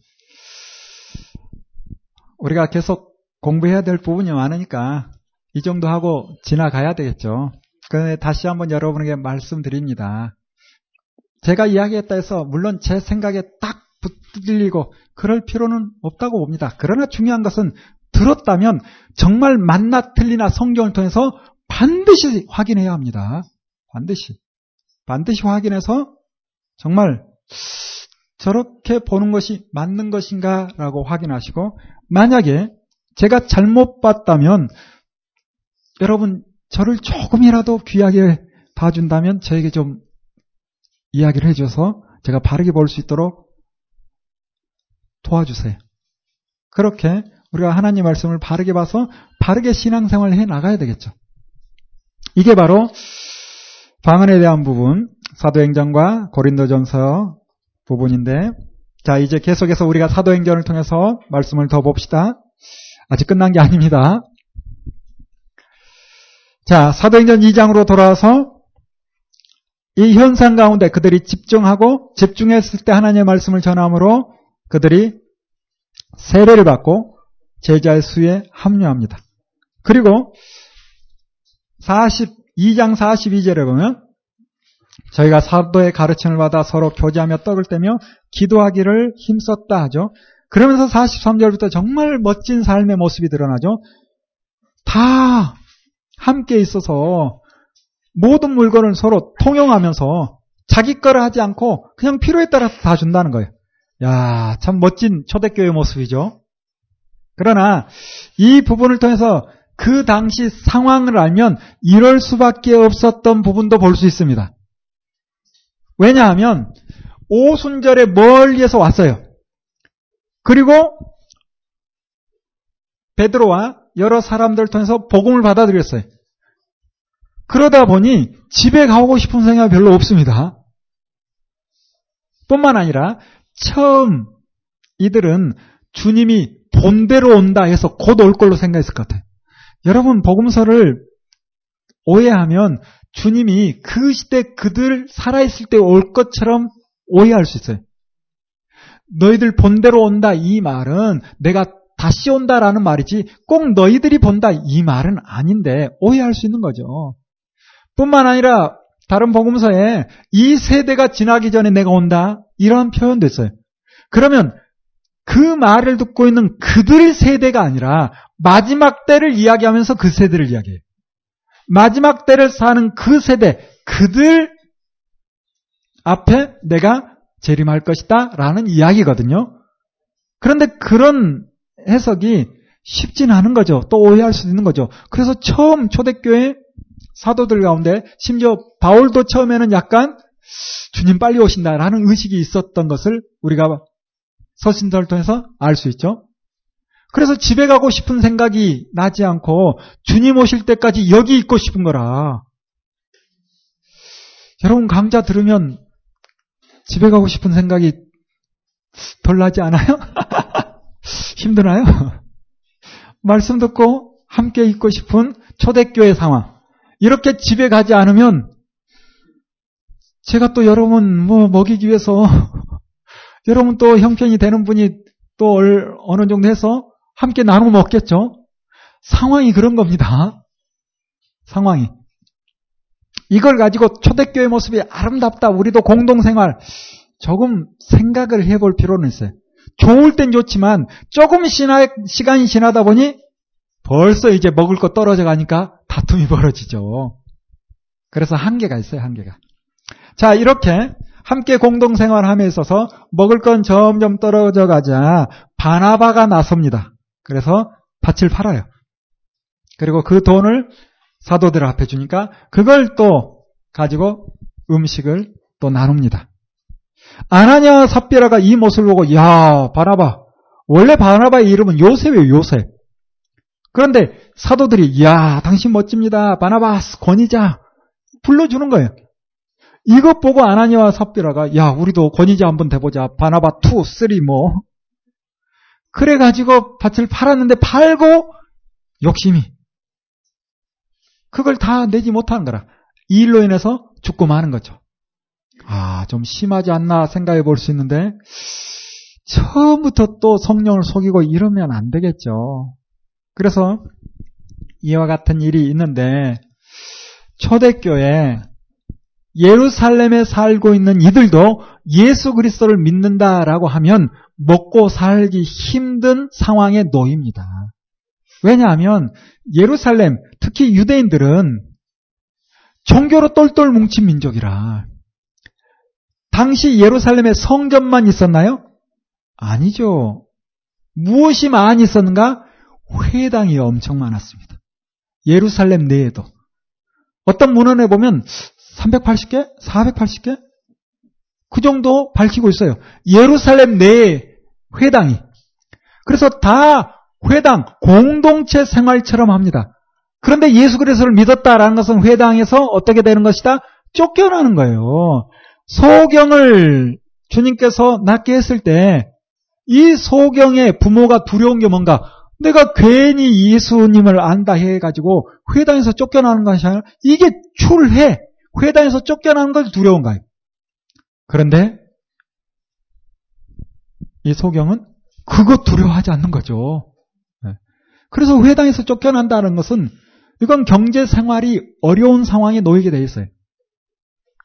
우리가 2.40 2.72
계속 2.72 3.16
공부해야 3.42 3.82
될 3.82 4.00
부분이 4.00 4.32
많으니까 4.32 5.12
이 5.54 5.62
정도 5.62 5.88
하고 5.88 6.36
지나가야 6.44 6.94
되겠죠. 6.94 7.52
그런데 7.90 8.16
다시 8.16 8.48
한번 8.48 8.72
여러분에게 8.72 9.16
말씀드립니다. 9.16 10.36
제가 11.42 11.68
이야기했다 11.68 12.16
해서 12.16 12.44
물론 12.44 12.80
제 12.82 13.00
생각에 13.00 13.44
딱 13.62 13.82
붙들리고 14.02 14.94
그럴 15.14 15.46
필요는 15.46 15.92
없다고 16.02 16.40
봅니다. 16.40 16.74
그러나 16.78 17.06
중요한 17.06 17.44
것은 17.44 17.74
들었다면 18.12 18.80
정말 19.16 19.58
맞나 19.58 20.14
틀리나 20.14 20.50
성경을 20.50 20.94
통해서 20.94 21.38
반드시 21.68 22.46
확인해야 22.50 22.92
합니다. 22.92 23.44
반드시. 23.92 24.40
반드시 25.06 25.44
확인해서 25.44 26.14
정말 26.78 27.24
저렇게 28.38 29.00
보는 29.00 29.32
것이 29.32 29.66
맞는 29.72 30.12
것인가 30.12 30.70
라고 30.78 31.04
확인하시고 31.04 31.78
만약에 32.10 32.70
제가 33.16 33.48
잘못 33.48 34.02
봤다면 34.02 34.68
여러분 36.02 36.44
저를 36.70 36.98
조금이라도 36.98 37.80
귀하게 37.80 38.42
봐준다면 38.76 39.40
저에게 39.42 39.70
좀 39.70 40.00
이야기를 41.14 41.50
해줘서 41.50 42.02
제가 42.24 42.40
바르게 42.40 42.72
볼 42.72 42.88
수 42.88 43.00
있도록 43.02 43.46
도와주세요. 45.24 45.78
그렇게 46.70 47.24
우리가 47.52 47.72
하나님 47.72 48.04
말씀을 48.04 48.38
바르게 48.40 48.74
봐서 48.74 49.10
바르게 49.40 49.74
신앙생활을 49.74 50.38
해 50.38 50.46
나가야 50.46 50.78
되겠죠. 50.78 51.12
이게 52.36 52.54
바로 52.54 52.90
방언에 54.04 54.40
대한 54.40 54.64
부분, 54.64 55.10
사도행전과 55.38 56.30
고린도전서 56.32 57.38
부분인데, 57.86 58.52
자, 59.04 59.18
이제 59.18 59.40
계속해서 59.40 59.86
우리가 59.86 60.08
사도행전을 60.10 60.64
통해서 60.64 61.20
말씀을 61.30 61.68
더 61.70 61.82
봅시다. 61.82 62.34
아직 63.10 63.26
끝난 63.28 63.52
게 63.52 63.60
아닙니다. 63.60 64.22
자, 66.66 66.92
사도행전 66.92 67.42
2장으로 67.42 67.86
돌아와서 67.86 68.56
이 69.98 70.14
현상 70.14 70.56
가운데 70.56 70.90
그들이 70.90 71.24
집중하고 71.24 72.14
집중했을 72.18 72.80
때 72.80 72.92
하나님의 72.92 73.24
말씀을 73.24 73.62
전함으로 73.62 74.34
그들이 74.70 75.14
세례를 76.18 76.64
받고 76.64 77.20
제자의 77.62 78.02
수에 78.02 78.44
합류합니다. 78.52 79.20
그리고 79.84 80.34
42장 81.84 82.96
42절에 82.96 83.64
보면 83.64 84.04
저희가 85.14 85.42
사도의 85.42 85.92
가르침을 85.92 86.38
받아 86.38 86.64
서로 86.64 86.90
교제하며 86.90 87.38
떡을 87.38 87.66
떼며 87.66 88.00
기도하기를 88.32 89.14
힘썼다 89.18 89.84
하죠. 89.84 90.14
그러면서 90.50 90.88
43절부터 90.88 91.72
정말 91.72 92.18
멋진 92.18 92.64
삶의 92.64 92.98
모습이 92.98 93.30
드러나죠. 93.30 93.82
다 94.84 95.56
함께 96.18 96.58
있어서 96.60 97.42
모든 98.14 98.52
물건을 98.52 98.96
서로 98.96 99.34
통용하면서 99.42 100.40
자기 100.68 100.96
거를 101.00 101.22
하지 101.22 101.42
않고 101.42 101.96
그냥 101.96 102.20
필요에 102.20 102.48
따라서 102.50 102.76
다 102.82 102.96
준다는 102.96 103.32
거예요. 103.32 103.52
야, 104.04 104.58
참 104.62 104.80
멋진 104.80 105.24
초대교회 105.28 105.72
모습이죠. 105.72 106.42
그러나 107.36 107.88
이 108.38 108.62
부분을 108.62 109.00
통해서 109.00 109.48
그 109.78 110.06
당시 110.06 110.50
상황을 110.50 111.18
알면 111.18 111.58
이럴 111.82 112.22
수밖에 112.22 112.74
없었던 112.74 113.42
부분도 113.42 113.78
볼 113.78 113.96
수 113.96 114.06
있습니다. 114.06 114.54
왜냐하면 115.98 116.74
오순절에 117.30 118.08
멀리에서 118.08 118.78
왔어요. 118.78 119.24
그리고 120.44 120.98
베드로와 123.16 123.85
여러 123.98 124.22
사람들 124.22 124.68
통해서 124.68 125.08
복음을 125.08 125.42
받아들였어요. 125.42 126.04
그러다 127.48 127.86
보니 127.86 128.32
집에 128.50 128.88
가고 128.88 129.18
싶은 129.18 129.44
생각이 129.44 129.72
별로 129.72 129.94
없습니다. 129.94 130.58
뿐만 132.48 132.78
아니라 132.78 133.20
처음 133.54 134.26
이들은 134.98 135.54
주님이 135.94 136.58
본대로 136.74 137.36
온다 137.36 137.64
해서 137.64 137.96
곧 137.96 138.20
올 138.22 138.34
걸로 138.34 138.56
생각했을 138.56 138.94
것 138.94 139.08
같아요. 139.08 139.24
여러분 139.86 140.22
복음서를 140.22 141.04
오해하면 142.06 142.82
주님이 143.14 143.80
그 143.82 144.12
시대 144.12 144.44
그들 144.56 145.08
살아있을 145.10 145.68
때 145.68 145.78
올 145.78 146.12
것처럼 146.12 146.70
오해할 147.08 147.46
수 147.46 147.58
있어요. 147.58 147.80
너희들 149.20 149.56
본대로 149.56 150.02
온다 150.02 150.34
이 150.34 150.60
말은 150.62 151.22
내가 151.40 151.66
다시 151.98 152.30
온다라는 152.30 152.84
말이지 152.84 153.26
꼭 153.48 153.74
너희들이 153.74 154.20
본다 154.20 154.52
이 154.52 154.84
말은 154.84 155.18
아닌데 155.26 155.90
오해할 156.00 156.34
수 156.34 156.46
있는 156.46 156.62
거죠. 156.62 157.16
뿐만 157.96 158.28
아니라 158.28 158.78
다른 159.08 159.32
복음서에 159.32 160.08
이 160.32 160.56
세대가 160.58 161.10
지나기 161.10 161.52
전에 161.52 161.70
내가 161.70 161.92
온다 161.92 162.40
이런 162.58 162.92
표현도 162.92 163.26
있어요. 163.28 163.50
그러면 164.10 164.54
그 165.26 165.40
말을 165.40 165.98
듣고 165.98 166.28
있는 166.28 166.58
그들 166.60 167.14
세대가 167.14 167.62
아니라 167.62 168.12
마지막 168.38 169.06
때를 169.06 169.34
이야기하면서 169.34 169.96
그 169.96 170.10
세대를 170.10 170.50
이야기해요. 170.50 170.80
마지막 171.68 172.26
때를 172.26 172.50
사는 172.50 172.94
그 172.96 173.20
세대, 173.20 173.60
그들 173.86 174.54
앞에 176.04 176.54
내가 176.64 177.16
재림할 177.42 177.82
것이다 177.82 178.32
라는 178.36 178.68
이야기거든요. 178.68 179.60
그런데 180.40 180.68
그런 180.80 181.48
해석이 181.88 182.48
쉽지는 182.84 183.34
않은 183.36 183.54
거죠. 183.54 183.82
또 183.90 184.00
오해할 184.00 184.34
수도 184.34 184.50
있는 184.50 184.64
거죠. 184.64 184.90
그래서 185.10 185.34
처음 185.34 185.90
초대교회 185.90 186.56
사도들 187.16 187.62
가운데 187.62 188.04
심지어 188.20 188.58
바울도 188.80 189.24
처음에는 189.24 189.72
약간 189.72 190.18
주님 190.92 191.18
빨리 191.18 191.40
오신다라는 191.40 192.08
의식이 192.08 192.40
있었던 192.40 192.88
것을 192.88 193.22
우리가 193.42 193.80
서신서를 194.56 195.08
통해서 195.08 195.46
알 195.60 195.76
수 195.76 195.90
있죠. 195.90 196.28
그래서 197.12 197.36
집에 197.36 197.66
가고 197.68 197.90
싶은 197.90 198.22
생각이 198.22 198.88
나지 198.94 199.24
않고 199.24 199.80
주님 200.04 200.38
오실 200.38 200.66
때까지 200.66 201.10
여기 201.12 201.38
있고 201.40 201.58
싶은 201.58 201.84
거라. 201.84 202.44
여러분 204.64 204.88
강좌 204.88 205.22
들으면 205.22 205.78
집에 206.88 207.10
가고 207.10 207.28
싶은 207.28 207.54
생각이 207.54 207.94
덜 209.24 209.38
나지 209.38 209.62
않아요? 209.62 209.98
힘드나요? 211.36 211.84
말씀 213.22 213.60
듣고 213.60 214.20
함께 214.28 214.66
있고 214.66 214.90
싶은 214.90 215.34
초대교회 215.58 216.14
상황. 216.14 216.56
이렇게 217.00 217.38
집에 217.38 217.70
가지 217.70 217.94
않으면 217.94 218.52
제가 220.24 220.54
또 220.54 220.66
여러분 220.66 221.18
뭐 221.18 221.48
먹이기 221.48 221.88
위해서 221.88 222.26
여러분 223.48 223.78
또 223.78 224.00
형편이 224.00 224.38
되는 224.38 224.64
분이 224.64 224.98
또 225.38 225.60
어느 226.08 226.28
정도 226.28 226.48
해서 226.50 226.90
함께 227.16 227.44
나눠 227.44 227.70
먹겠죠? 227.70 228.46
상황이 229.02 229.52
그런 229.54 229.76
겁니다. 229.76 230.44
상황이. 231.46 231.90
이걸 233.30 233.58
가지고 233.58 234.00
초대교회 234.02 234.48
모습이 234.48 234.82
아름답다. 234.90 235.50
우리도 235.50 235.82
공동생활. 235.82 236.58
조금 237.20 237.66
생각을 237.80 238.46
해볼 238.46 238.76
필요는 238.78 239.08
있어요. 239.08 239.32
좋을 239.78 240.16
땐 240.16 240.32
좋지만 240.32 240.88
조금 241.10 241.44
지나, 241.46 241.88
시간이 242.08 242.48
지나다 242.48 242.84
보니 242.84 243.20
벌써 243.84 244.30
이제 244.30 244.50
먹을 244.50 244.78
거 244.78 244.90
떨어져 244.90 245.24
가니까 245.24 245.80
다툼이 245.88 246.28
벌어지죠. 246.28 247.18
그래서 248.10 248.36
한계가 248.36 248.78
있어요, 248.78 249.02
한계가. 249.02 249.38
자, 250.16 250.34
이렇게 250.34 250.94
함께 251.24 251.58
공동생활함에 251.58 252.46
있어서 252.48 252.88
먹을 253.12 253.40
건 253.40 253.64
점점 253.64 254.18
떨어져 254.18 254.68
가자 254.68 255.28
바나바가 255.58 256.28
나섭니다. 256.28 256.94
그래서 257.24 257.72
밭을 258.02 258.30
팔아요. 258.30 258.64
그리고 259.78 260.04
그 260.04 260.24
돈을 260.24 260.70
사도들 261.20 261.66
앞에 261.66 261.86
주니까 261.86 262.30
그걸 262.52 262.96
또 262.96 263.44
가지고 263.74 264.28
음식을 264.70 265.34
또 265.60 265.70
나눕니다. 265.70 266.30
아나니아 267.30 267.88
삽비라가 267.88 268.40
이 268.40 268.56
모습을 268.56 268.90
보고 268.90 269.14
야 269.14 269.72
바나바 269.74 270.20
원래 270.68 270.96
바나바의 270.96 271.50
이름은 271.50 271.80
요셉이에요 271.80 272.36
요셉. 272.36 272.68
그런데 273.72 274.18
사도들이 274.36 275.04
야 275.04 275.42
당신 275.42 275.72
멋집니다 275.72 276.40
바나바스 276.40 277.00
권위자 277.00 277.60
불러주는 278.24 278.70
거예요. 278.70 278.90
이것 279.86 280.20
보고 280.20 280.44
아나니아와 280.44 280.92
삽비라가 280.92 281.56
야 281.56 281.70
우리도 281.70 282.12
권위자 282.12 282.48
한번 282.48 282.70
돼보자 282.70 283.10
바나바 283.18 283.60
2, 283.64 283.84
3 283.84 284.08
뭐. 284.26 284.62
그래가지고 285.92 286.78
밭을 286.80 287.08
팔았는데 287.08 287.56
팔고 287.56 288.34
욕심이 289.04 289.42
그걸 291.30 291.58
다 291.58 291.86
내지 291.86 292.12
못하는 292.12 292.46
거라. 292.46 292.66
이 293.10 293.22
일로 293.22 293.44
인해서 293.44 293.90
죽고 294.02 294.26
마는 294.26 294.52
거죠. 294.52 294.80
아, 295.64 296.06
좀 296.08 296.24
심하지 296.24 296.72
않나 296.72 297.08
생각해 297.08 297.44
볼 297.44 297.58
수 297.58 297.72
있는데, 297.72 298.14
처음부터 299.26 300.18
또 300.22 300.38
성령을 300.38 300.84
속이고 300.84 301.24
이러면 301.24 301.72
안 301.72 301.90
되겠죠. 301.90 302.74
그래서 303.34 303.84
이와 304.82 305.08
같은 305.08 305.42
일이 305.42 305.68
있는데, 305.70 306.40
초대교회 307.38 308.42
예루살렘에 309.38 310.24
살고 310.24 310.76
있는 310.76 311.02
이들도 311.02 311.62
예수 311.92 312.34
그리스도를 312.34 312.78
믿는다라고 312.78 313.68
하면 313.68 314.10
먹고 314.38 314.88
살기 314.88 315.42
힘든 315.44 316.30
상황에 316.32 316.84
놓입니다. 316.92 317.46
왜냐하면 318.44 319.10
예루살렘, 319.54 320.18
특히 320.40 320.76
유대인들은 320.76 321.62
종교로 322.84 323.34
똘똘 323.34 323.72
뭉친 323.72 324.06
민족이라. 324.06 324.86
당시 326.36 326.80
예루살렘에 326.80 327.34
성전만 327.34 328.08
있었나요? 328.08 328.62
아니죠. 329.38 330.26
무엇이 330.94 331.48
많이 331.48 331.84
있었는가? 331.84 332.44
회당이 333.14 333.58
엄청 333.58 334.00
많았습니다. 334.00 334.58
예루살렘 335.28 335.86
내에도 335.88 336.26
어떤 337.24 337.54
문헌에 337.54 337.88
보면 337.88 338.26
380개, 338.78 339.48
480개 339.62 340.38
그 341.50 341.62
정도 341.62 342.12
밝히고 342.12 342.50
있어요. 342.50 342.76
예루살렘 343.08 343.78
내에 343.78 344.26
회당이 344.82 345.18
그래서 346.06 346.28
다 346.28 347.08
회당 347.32 347.64
공동체 347.80 348.66
생활처럼 348.66 349.32
합니다. 349.32 349.72
그런데 350.20 350.52
예수 350.52 350.80
그리스도를 350.80 351.14
믿었다라는 351.14 351.78
것은 351.78 352.04
회당에서 352.04 352.66
어떻게 352.66 353.02
되는 353.02 353.24
것이다? 353.24 353.60
쫓겨나는 353.94 354.56
거예요. 354.56 355.30
소경을 355.68 356.98
주님께서 357.30 358.02
낳게 358.06 358.34
했을 358.34 358.60
때 358.60 359.16
이 359.68 359.96
소경의 359.96 360.80
부모가 360.80 361.24
두려운 361.26 361.60
게 361.60 361.68
뭔가 361.68 362.12
내가 362.40 362.74
괜히 362.74 363.52
예수님을 363.52 364.20
안다 364.20 364.54
해가지고 364.54 365.30
회당에서 365.56 365.92
쫓겨나는 365.94 366.44
것이 366.44 366.68
아니라 366.68 366.84
이게 367.04 367.32
출해 367.56 368.20
회당에서 368.62 369.02
쫓겨나는 369.04 369.54
것이 369.54 369.72
두려운 369.72 370.02
거예요. 370.02 370.20
그런데 371.28 371.80
이 374.24 374.34
소경은 374.34 374.86
그거 375.26 375.64
두려워하지 375.64 376.12
않는 376.12 376.30
거죠. 376.30 376.94
네. 377.42 377.54
그래서 378.12 378.44
회당에서 378.44 378.84
쫓겨난다는 378.84 379.56
것은 379.56 379.90
이건 380.42 380.66
경제 380.66 381.06
생활이 381.06 381.62
어려운 381.82 382.24
상황에 382.24 382.62
놓이게 382.62 382.92
돼 382.92 383.02
있어요. 383.02 383.28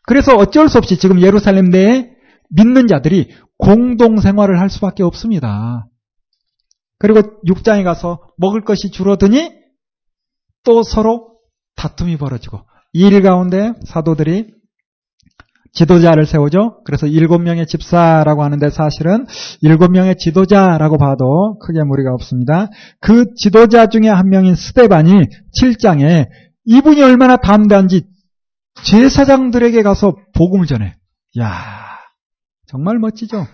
그래서 0.06 0.34
어쩔 0.34 0.68
수 0.68 0.78
없이 0.78 0.98
지금 0.98 1.20
예루살렘 1.20 1.66
내에 1.66 2.10
믿는 2.50 2.86
자들이 2.86 3.30
공동 3.58 4.18
생활을 4.18 4.58
할 4.58 4.70
수밖에 4.70 5.02
없습니다. 5.02 5.86
그리고 6.98 7.20
육장에 7.46 7.82
가서 7.82 8.20
먹을 8.36 8.62
것이 8.62 8.90
줄어드니 8.90 9.52
또 10.64 10.82
서로 10.82 11.38
다툼이 11.76 12.16
벌어지고 12.16 12.60
일 12.92 13.22
가운데 13.22 13.72
사도들이 13.84 14.52
지도자를 15.72 16.26
세우죠. 16.26 16.82
그래서 16.84 17.06
일곱 17.06 17.38
명의 17.38 17.66
집사라고 17.66 18.42
하는데 18.42 18.70
사실은 18.70 19.26
일곱 19.60 19.92
명의 19.92 20.16
지도자라고 20.18 20.98
봐도 20.98 21.58
크게 21.60 21.84
무리가 21.84 22.12
없습니다. 22.14 22.68
그 23.00 23.26
지도자 23.36 23.86
중에 23.86 24.08
한 24.08 24.28
명인 24.28 24.56
스테반이 24.56 25.12
7장에 25.60 26.26
이분이 26.64 27.02
얼마나 27.02 27.36
담대한지 27.36 28.09
제사장들에게 28.84 29.82
가서 29.82 30.16
복음을 30.34 30.66
전해. 30.66 30.94
야 31.38 31.98
정말 32.66 32.98
멋지죠? 32.98 33.46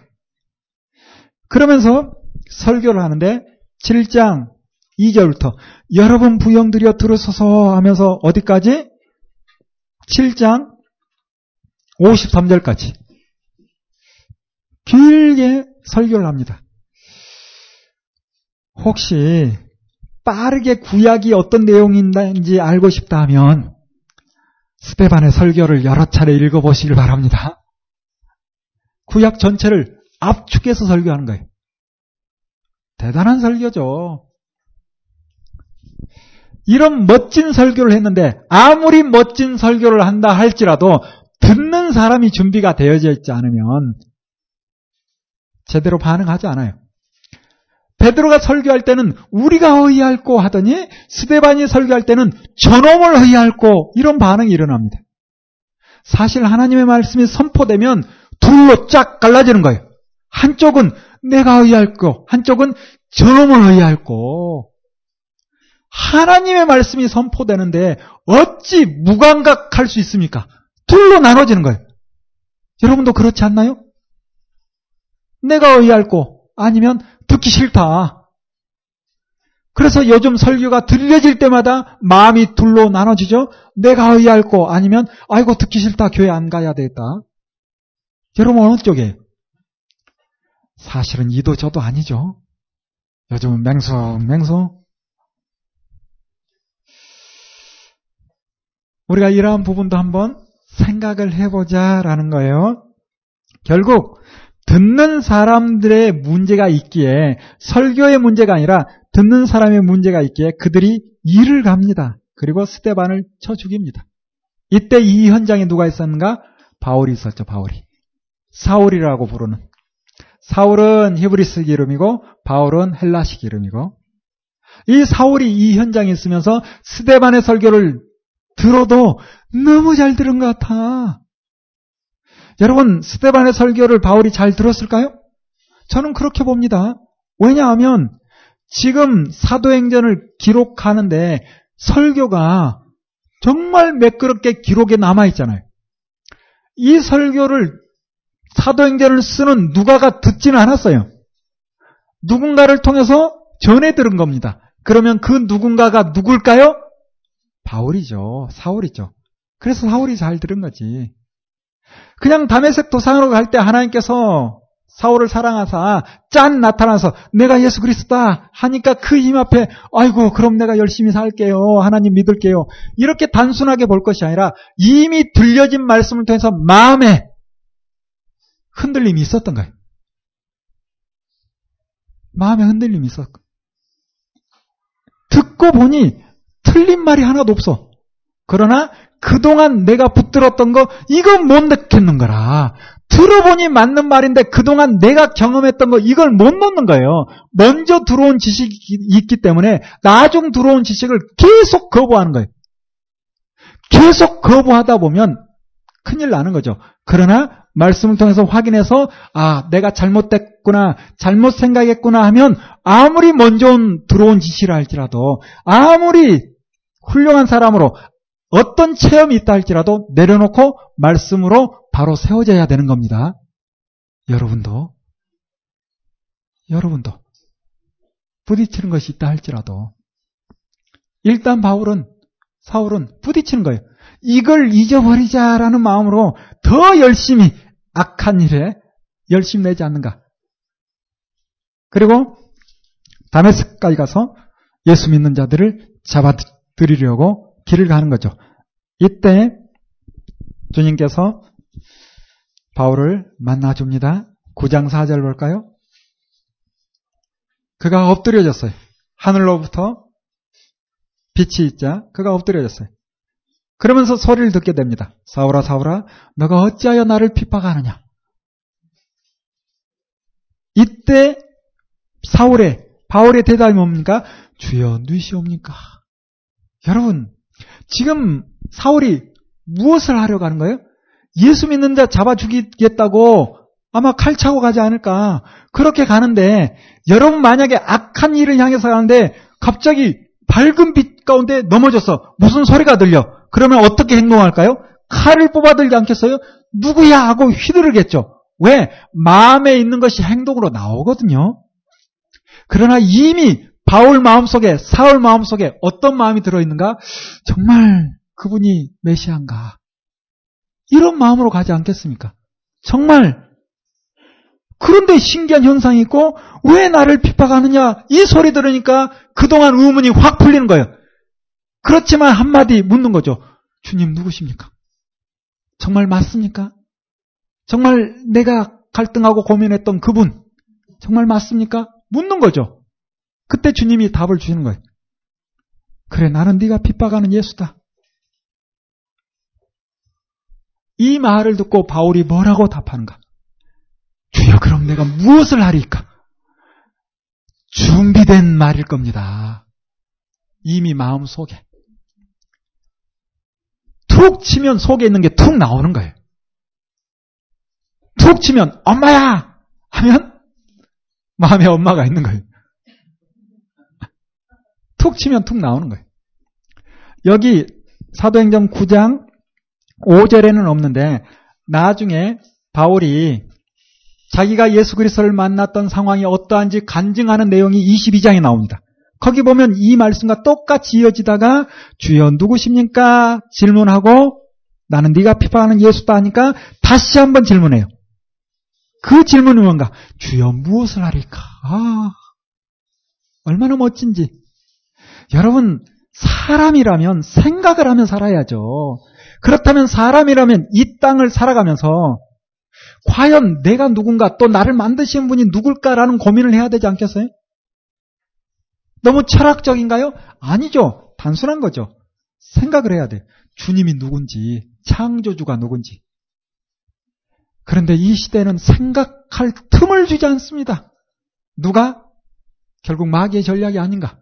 그러면서 1.48 2.12
설교를 2.51 3.03
하는데 3.03 3.40
7장 3.85 4.51
2절부터 4.98 5.55
여러분 5.94 6.39
부영들이여 6.39 6.94
들으소서 6.94 7.74
하면서 7.77 8.19
어디까지? 8.23 8.89
7장 10.09 10.70
53절까지 12.01 12.94
길게 14.85 15.65
설교를 15.85 16.27
합니다. 16.27 16.61
혹시 18.85 19.53
빠르게 20.24 20.77
구약이 20.77 21.32
어떤 21.32 21.65
내용인지 21.65 22.61
알고 22.61 22.90
싶다 22.90 23.23
하면 23.23 23.76
스테반의 24.87 25.33
설교를 25.33 25.85
여러 25.85 26.05
차례 26.05 26.35
읽어보시길 26.35 26.95
바랍니다. 26.95 27.63
구약 29.07 29.39
전체를 29.39 29.97
압축해서 30.21 30.87
설교하는 30.87 31.27
거예요. 31.27 31.45
대단한 32.99 33.41
설교죠. 33.41 34.27
이런 36.67 37.07
멋진 37.07 37.53
설교를 37.53 37.93
했는데 37.93 38.35
아무리 38.49 39.03
멋진 39.03 39.57
설교를 39.57 40.05
한다 40.05 40.33
할지라도 40.33 41.01
듣는 41.41 41.93
사람이 41.93 42.31
준비가 42.31 42.75
되어져 42.75 43.11
있지 43.11 43.31
않으면 43.31 43.95
제대로 45.65 45.99
반응하지 45.99 46.47
않아요. 46.47 46.79
베드로가 47.98 48.39
설교할 48.39 48.82
때는 48.82 49.14
우리가 49.31 49.70
의할고 49.78 50.39
하더니 50.39 50.89
스데반이 51.09 51.66
설교할 51.66 52.05
때는 52.05 52.32
저놈을 52.56 53.23
의할고 53.23 53.93
이런 53.97 54.18
반응이 54.18 54.51
일어납니다. 54.51 54.98
사실 56.05 56.44
하나님의 56.44 56.85
말씀이 56.85 57.27
선포되면 57.27 58.05
둘로 58.40 58.86
쫙 58.86 59.18
갈라지는 59.18 59.62
거예요. 59.62 59.89
한쪽은 60.28 60.93
내가 61.23 61.59
의할고 61.59 62.27
한쪽은 62.28 62.74
저놈을 63.10 63.73
의할고 63.73 64.70
하나님의 65.90 66.66
말씀이 66.66 67.09
선포되는데 67.09 67.97
어찌 68.27 68.85
무감각할 68.85 69.89
수 69.89 69.98
있습니까? 70.01 70.47
둘로 70.86 71.18
나눠지는 71.20 71.62
거예요. 71.62 71.78
여러분도 72.82 73.14
그렇지 73.14 73.43
않나요? 73.44 73.78
내가 75.43 75.70
의할고 75.70 76.43
아니면 76.56 77.01
듣기 77.28 77.51
싫다. 77.51 78.23
그래서 79.74 80.09
요즘 80.09 80.36
설교가 80.36 80.86
들려질 80.86 81.39
때마다 81.39 81.98
마음이 82.01 82.55
둘로 82.55 82.89
나눠지죠. 82.89 83.51
내가 83.74 84.15
의할고 84.15 84.70
아니면 84.70 85.07
아이고 85.28 85.55
듣기 85.55 85.81
싫다 85.81 86.09
교회 86.09 86.31
안 86.31 86.48
가야 86.48 86.73
되겠다. 86.73 87.03
여러분 88.39 88.65
어느 88.65 88.78
쪽에? 88.78 89.16
사실은 90.77 91.31
이도 91.31 91.57
저도 91.57 91.81
아니죠. 91.81 92.40
요즘은 93.31 93.62
맹성. 93.62 94.77
우리가 99.09 99.28
이러한 99.31 99.62
부분도 99.62 99.97
한번 99.97 100.43
생각을 100.69 101.32
해보자라는 101.32 102.31
거예요. 102.31 102.85
결국 103.65 104.20
듣는 104.67 105.21
사람들의 105.21 106.13
문제가 106.13 106.69
있기에 106.69 107.39
설교의 107.59 108.19
문제가 108.19 108.55
아니라 108.55 108.87
듣는 109.13 109.47
사람의 109.47 109.81
문제가 109.81 110.23
있기에 110.23 110.53
그들이 110.59 111.01
일을 111.23 111.63
갑니다. 111.63 112.19
그리고 112.35 112.65
스테반을 112.67 113.25
쳐 113.41 113.55
죽입니다. 113.55 114.05
이때 114.71 115.01
이 115.01 115.31
현장에 115.31 115.67
누가 115.67 115.87
있었는가? 115.87 116.43
바울이 116.81 117.13
있었죠. 117.13 117.45
바울이. 117.45 117.85
사울이라고 118.51 119.27
부르는. 119.27 119.59
사울은 120.41 121.19
히브리스 121.19 121.61
이름이고 121.61 122.25
바울은 122.45 122.95
헬라식 122.95 123.43
이름이고 123.45 123.97
이 124.89 125.05
사울이 125.05 125.53
이 125.53 125.77
현장에 125.77 126.11
있으면서 126.11 126.63
스테반의 126.85 127.43
설교를 127.43 128.01
들어도 128.57 129.19
너무 129.53 129.97
잘 129.97 130.17
들은 130.17 130.39
것 130.39 130.59
같아. 130.59 131.21
여러분, 132.61 133.03
스테반의 133.03 133.53
설교를 133.53 134.01
바울이 134.01 134.33
잘 134.33 134.57
들었을까요? 134.57 135.15
저는 135.89 136.15
그렇게 136.15 136.43
봅니다. 136.45 136.95
왜냐하면 137.39 138.11
지금 138.69 139.31
사도행전을 139.31 140.31
기록하는데 140.39 141.45
설교가 141.77 142.83
정말 143.43 143.93
매끄럽게 143.93 144.61
기록에 144.62 144.97
남아있잖아요. 144.97 145.61
이 146.77 146.99
설교를 147.01 147.73
사도행전을 148.57 149.23
쓰는 149.23 149.70
누가가 149.73 150.20
듣지는 150.20 150.59
않았어요. 150.59 151.11
누군가를 152.23 152.78
통해서 152.78 153.39
전해 153.61 153.95
들은 153.95 154.16
겁니다. 154.16 154.61
그러면 154.83 155.20
그 155.20 155.33
누군가가 155.33 156.12
누굴까요? 156.15 156.77
바울이죠. 157.65 158.49
사울이죠. 158.51 159.12
그래서 159.59 159.89
사울이 159.89 160.16
잘 160.16 160.39
들은 160.39 160.61
거지. 160.61 161.12
그냥 162.21 162.47
담에색 162.47 162.91
도상으로 162.91 163.31
갈 163.31 163.51
때 163.51 163.59
하나님께서 163.59 164.61
사울을 164.89 165.29
사랑하사 165.29 166.05
짠 166.31 166.61
나타나서 166.61 167.15
내가 167.33 167.61
예수 167.63 167.83
그리스도다 167.83 168.51
하니까 168.55 168.95
그힘 168.95 169.37
앞에 169.37 169.69
아이고 169.95 170.33
그럼 170.33 170.57
내가 170.57 170.79
열심히 170.79 171.13
살게요 171.13 171.81
하나님 171.81 172.15
믿을게요 172.15 172.67
이렇게 172.97 173.27
단순하게 173.27 173.85
볼 173.87 174.03
것이 174.03 174.25
아니라 174.25 174.53
이미 174.79 175.33
들려진 175.35 175.85
말씀을 175.85 176.25
통해서 176.25 176.51
마음에 176.51 177.27
흔들림이 178.73 179.21
있었던 179.21 179.55
거예요. 179.55 179.73
마음에 182.33 182.65
흔들림이 182.65 183.07
있었고 183.07 183.41
듣고 185.31 185.73
보니 185.73 186.23
틀린 186.63 187.03
말이 187.03 187.23
하나도 187.23 187.53
없어. 187.53 187.86
그러나 188.47 188.90
그동안 189.20 189.85
내가 189.85 190.09
붙들었던 190.09 190.73
거 190.73 190.89
이건 191.09 191.47
못 191.47 191.64
넣겠는 191.64 192.18
거라. 192.18 192.74
들어보니 193.09 193.68
맞는 193.68 194.09
말인데 194.09 194.44
그동안 194.44 194.98
내가 194.98 195.28
경험했던 195.31 195.90
거 195.90 195.98
이걸 195.98 196.31
못 196.31 196.55
넣는 196.55 196.86
거예요. 196.86 197.27
먼저 197.52 198.01
들어온 198.05 198.39
지식이 198.39 198.77
있기 199.16 199.40
때문에 199.40 199.81
나중 200.02 200.52
들어온 200.52 200.85
지식을 200.85 201.18
계속 201.36 201.90
거부하는 201.90 202.32
거예요. 202.32 202.47
계속 203.90 204.40
거부하다 204.43 204.98
보면 204.98 205.39
큰일 206.05 206.31
나는 206.31 206.52
거죠. 206.52 206.77
그러나 207.05 207.64
말씀을 207.74 208.16
통해서 208.16 208.44
확인해서 208.44 209.09
아 209.35 209.68
내가 209.70 209.90
잘못됐구나 209.90 210.97
잘못 211.18 211.51
생각했구나 211.51 212.24
하면 212.24 212.56
아무리 212.85 213.32
먼저 213.32 213.77
들어온 214.09 214.40
지시를 214.40 214.74
할지라도 214.74 215.43
아무리 215.64 216.40
훌륭한 217.06 217.47
사람으로 217.47 217.94
어떤 218.51 218.94
체험이 218.94 219.36
있다 219.36 219.52
할지라도 219.52 220.09
내려놓고 220.14 220.78
말씀으로 220.97 221.89
바로 221.93 222.14
세워져야 222.16 222.66
되는 222.66 222.86
겁니다. 222.86 223.35
여러분도, 224.28 224.94
여러분도 226.70 227.12
부딪히는 228.44 228.90
것이 228.90 229.12
있다 229.12 229.27
할지라도 229.28 229.93
일단 231.23 231.60
바울은, 231.60 232.09
사울은 232.62 233.20
부딪히는 233.23 233.64
거예요. 233.64 233.81
이걸 234.23 234.73
잊어버리자라는 234.73 235.81
마음으로 235.81 236.36
더 236.62 236.98
열심히 236.98 237.52
악한 237.94 238.40
일에 238.40 238.74
열심 239.31 239.62
내지 239.62 239.82
않는가. 239.82 240.20
그리고 241.90 242.36
다메스까지 243.32 243.97
가서 243.97 244.35
예수 244.86 245.10
믿는 245.10 245.35
자들을 245.35 245.89
잡아들이려고 246.05 247.45
길을 247.67 247.89
가는 247.89 248.11
거죠. 248.11 248.37
이때 248.99 249.57
주님께서 250.73 251.43
바울을 252.75 253.31
만나줍니다. 253.39 254.27
9장 254.55 254.89
4절 254.89 255.21
볼까요? 255.21 255.71
그가 257.79 258.11
엎드려졌어요. 258.11 258.73
하늘로부터 259.17 260.05
빛이 261.35 261.69
있자 261.69 262.05
그가 262.13 262.35
엎드려졌어요. 262.35 262.89
그러면서 263.79 264.17
소리를 264.17 264.53
듣게 264.53 264.73
됩니다. 264.73 265.15
사울아 265.27 265.61
사울아 265.61 266.07
너가 266.37 266.61
어찌하여 266.61 267.05
나를 267.05 267.35
핍박하느냐. 267.35 268.03
이때 270.75 271.39
사울의 272.29 272.87
바울의 273.09 273.45
대답이 273.45 273.75
뭡니까? 273.75 274.25
주여 274.59 275.01
누시옵니까? 275.03 275.75
여러분 276.89 277.36
지금 277.89 278.45
사울이 278.70 279.23
무엇을 279.65 280.20
하려고 280.20 280.45
하는 280.45 280.59
거예요? 280.59 280.78
예수 281.43 281.69
믿는 281.69 281.95
자 281.95 282.07
잡아 282.07 282.35
죽이겠다고 282.35 283.59
아마 283.93 284.12
칼 284.12 284.37
차고 284.37 284.61
가지 284.61 284.81
않을까. 284.81 285.43
그렇게 285.73 286.05
가는데 286.05 286.77
여러분 287.09 287.41
만약에 287.41 287.77
악한 287.77 288.37
일을 288.37 288.59
향해서 288.59 288.89
가는데 288.89 289.35
갑자기 289.61 290.19
밝은 290.49 290.95
빛 290.95 291.24
가운데 291.24 291.62
넘어져서 291.62 292.35
무슨 292.39 292.65
소리가 292.65 292.99
들려. 292.99 293.27
그러면 293.51 293.85
어떻게 293.85 294.16
행동할까요? 294.16 294.78
칼을 295.09 295.53
뽑아들지 295.53 295.95
않겠어요? 295.97 296.39
누구야 296.74 297.20
하고 297.20 297.51
휘두르겠죠. 297.51 298.35
왜? 298.59 298.91
마음에 299.12 299.77
있는 299.77 300.01
것이 300.01 300.23
행동으로 300.23 300.70
나오거든요. 300.70 301.62
그러나 302.69 302.99
이미 302.99 303.65
바울 303.87 304.21
마음속에 304.21 304.79
사울 304.79 305.21
마음속에 305.21 305.79
어떤 305.81 306.17
마음이 306.17 306.43
들어있는가? 306.43 306.99
정말 307.45 308.11
그분이 308.35 308.91
메시아인가? 309.03 309.79
이런 310.91 311.19
마음으로 311.19 311.51
가지 311.51 311.73
않겠습니까? 311.73 312.35
정말 312.83 313.47
그런데 314.79 315.19
신기한 315.19 315.65
현상이 315.65 316.01
있고 316.03 316.37
왜 316.63 316.89
나를 316.89 317.21
핍박하느냐 317.21 318.05
이 318.11 318.19
소리 318.27 318.53
들으니까 318.53 319.11
그동안 319.35 319.79
의문이 319.79 320.11
확 320.11 320.39
풀리는 320.39 320.67
거예요. 320.67 320.93
그렇지만 321.83 322.35
한마디 322.35 322.83
묻는 322.83 323.13
거죠. 323.13 323.41
주님 323.83 324.13
누구십니까? 324.13 324.71
정말 325.79 326.07
맞습니까? 326.07 326.73
정말 327.67 328.17
내가 328.27 328.79
갈등하고 328.93 329.45
고민했던 329.45 330.01
그분 330.01 330.43
정말 331.01 331.27
맞습니까? 331.27 331.89
묻는 332.09 332.41
거죠. 332.41 332.83
그때 333.48 333.73
주님이 333.73 334.12
답을 334.12 334.39
주시는 334.39 334.62
거예요. 334.64 334.81
그래 336.09 336.28
나는 336.28 336.59
네가 336.59 336.78
핍박하는 336.78 337.32
예수다. 337.32 337.77
이 340.98 341.18
말을 341.18 341.56
듣고 341.56 341.86
바울이 341.86 342.23
뭐라고 342.24 342.68
답하는가? 342.68 343.20
주여 344.32 344.59
그럼 344.60 344.86
내가 344.86 345.05
무엇을 345.05 345.62
하리까? 345.62 346.06
준비된 347.73 348.56
말일 348.56 348.85
겁니다. 348.85 349.66
이미 350.62 350.94
마음 350.94 351.27
속에. 351.27 351.64
툭 354.09 354.43
치면 354.43 354.78
속에 354.78 355.06
있는 355.06 355.20
게 355.20 355.28
툭 355.28 355.56
나오는 355.59 355.93
거예요. 355.93 356.14
툭 358.18 358.40
치면 358.40 358.81
엄마야 358.85 359.59
하면 359.90 360.40
마음에 361.36 361.66
엄마가 361.66 362.06
있는 362.06 362.23
거예요. 362.23 362.40
툭 364.98 365.16
치면 365.16 365.44
툭 365.44 365.59
나오는 365.59 365.89
거예요. 365.89 366.05
여기 367.24 367.66
사도행전 368.14 368.70
9장 368.70 369.27
5절에는 370.06 370.66
없는데 370.66 371.24
나중에 371.68 372.39
바울이 372.73 373.43
자기가 374.32 374.74
예수 374.74 374.97
그리스도를 374.97 375.32
만났던 375.32 375.89
상황이 375.89 376.24
어떠한지 376.24 376.85
간증하는 376.85 377.48
내용이 377.48 377.78
22장에 377.78 378.40
나옵니다. 378.40 378.81
거기 379.18 379.43
보면 379.43 379.74
이 379.77 379.97
말씀과 379.97 380.43
똑같이 380.43 380.98
이어지다가 380.98 381.66
주여 381.98 382.32
누구십니까? 382.39 383.40
질문하고 383.51 384.43
나는 384.89 385.12
네가 385.12 385.35
핍박하는 385.35 385.81
예수다 385.81 386.14
하니까 386.14 386.55
다시 386.82 387.18
한번 387.18 387.44
질문해요. 387.44 387.89
그 389.02 389.24
질문이 389.24 389.60
뭔가? 389.60 389.90
주여 390.18 390.52
무엇을 390.52 391.05
하리까? 391.05 391.39
아, 391.64 392.10
얼마나 393.44 393.77
멋진지. 393.77 394.31
여러분, 395.35 395.85
사람이라면 396.12 397.23
생각을 397.23 397.89
하며 397.89 398.07
살아야죠. 398.07 398.98
그렇다면 399.43 399.86
사람이라면 399.86 400.69
이 400.73 400.98
땅을 400.98 401.31
살아가면서 401.31 402.19
과연 403.07 403.62
내가 403.62 403.89
누군가 403.89 404.36
또 404.39 404.48
나를 404.48 404.73
만드신 404.73 405.28
분이 405.28 405.47
누굴까라는 405.53 406.19
고민을 406.19 406.55
해야 406.55 406.69
되지 406.69 406.86
않겠어요? 406.86 407.28
너무 409.03 409.24
철학적인가요? 409.24 410.12
아니죠. 410.40 411.15
단순한 411.19 411.61
거죠. 411.61 411.94
생각을 412.39 412.93
해야 412.93 413.09
돼요. 413.09 413.20
주님이 413.55 413.98
누군지, 413.98 414.69
창조주가 414.85 415.57
누군지. 415.57 416.03
그런데 417.65 417.94
이 417.94 418.15
시대는 418.15 418.59
생각할 418.59 419.53
틈을 419.70 420.07
주지 420.07 420.24
않습니다. 420.27 420.93
누가? 421.57 422.03
결국 422.82 423.09
마귀의 423.09 423.43
전략이 423.43 423.78
아닌가? 423.78 424.20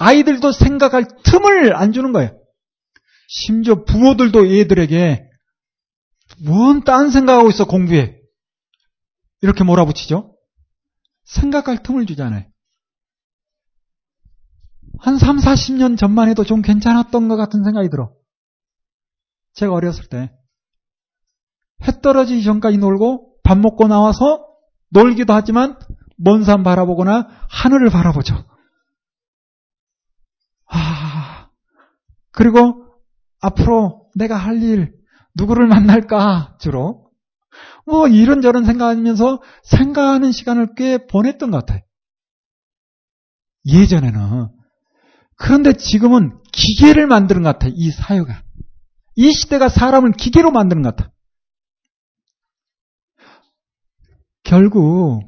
아이들도 0.00 0.50
생각할 0.52 1.06
틈을 1.24 1.76
안 1.76 1.92
주는 1.92 2.12
거예요. 2.12 2.30
심지어 3.28 3.84
부모들도 3.84 4.46
애들에게 4.46 5.28
뭔 6.44 6.82
딴 6.84 7.10
생각하고 7.10 7.50
있어 7.50 7.66
공부해. 7.66 8.18
이렇게 9.42 9.62
몰아붙이죠. 9.62 10.34
생각할 11.24 11.82
틈을 11.82 12.06
주잖아요. 12.06 12.46
한 14.98 15.18
3, 15.18 15.36
40년 15.36 15.98
전만 15.98 16.28
해도 16.28 16.44
좀 16.44 16.62
괜찮았던 16.62 17.28
것 17.28 17.36
같은 17.36 17.62
생각이 17.62 17.90
들어. 17.90 18.12
제가 19.54 19.72
어렸을 19.74 20.06
때. 20.08 20.30
해 21.82 22.00
떨어지기 22.02 22.42
전까지 22.42 22.78
놀고 22.78 23.36
밥 23.42 23.58
먹고 23.58 23.86
나와서 23.86 24.46
놀기도 24.90 25.32
하지만 25.34 25.78
먼 26.16 26.44
산 26.44 26.62
바라보거나 26.62 27.28
하늘을 27.48 27.90
바라보죠. 27.90 28.44
아, 30.72 31.48
그리고 32.32 32.86
앞으로 33.40 34.08
내가 34.14 34.36
할 34.36 34.62
일, 34.62 34.94
누구를 35.34 35.66
만날까, 35.66 36.56
주로. 36.60 37.10
뭐, 37.86 38.08
이런저런 38.08 38.64
생각하면서 38.64 39.42
생각하는 39.62 40.32
시간을 40.32 40.74
꽤 40.76 41.06
보냈던 41.06 41.50
것 41.50 41.58
같아요. 41.58 41.80
예전에는. 43.66 44.48
그런데 45.36 45.72
지금은 45.72 46.38
기계를 46.52 47.06
만드는 47.06 47.42
것 47.42 47.52
같아요, 47.52 47.72
이 47.74 47.90
사회가. 47.90 48.42
이 49.16 49.32
시대가 49.32 49.68
사람을 49.68 50.12
기계로 50.12 50.50
만드는 50.50 50.82
것 50.82 50.96
같아. 50.96 51.12
결국, 54.42 55.22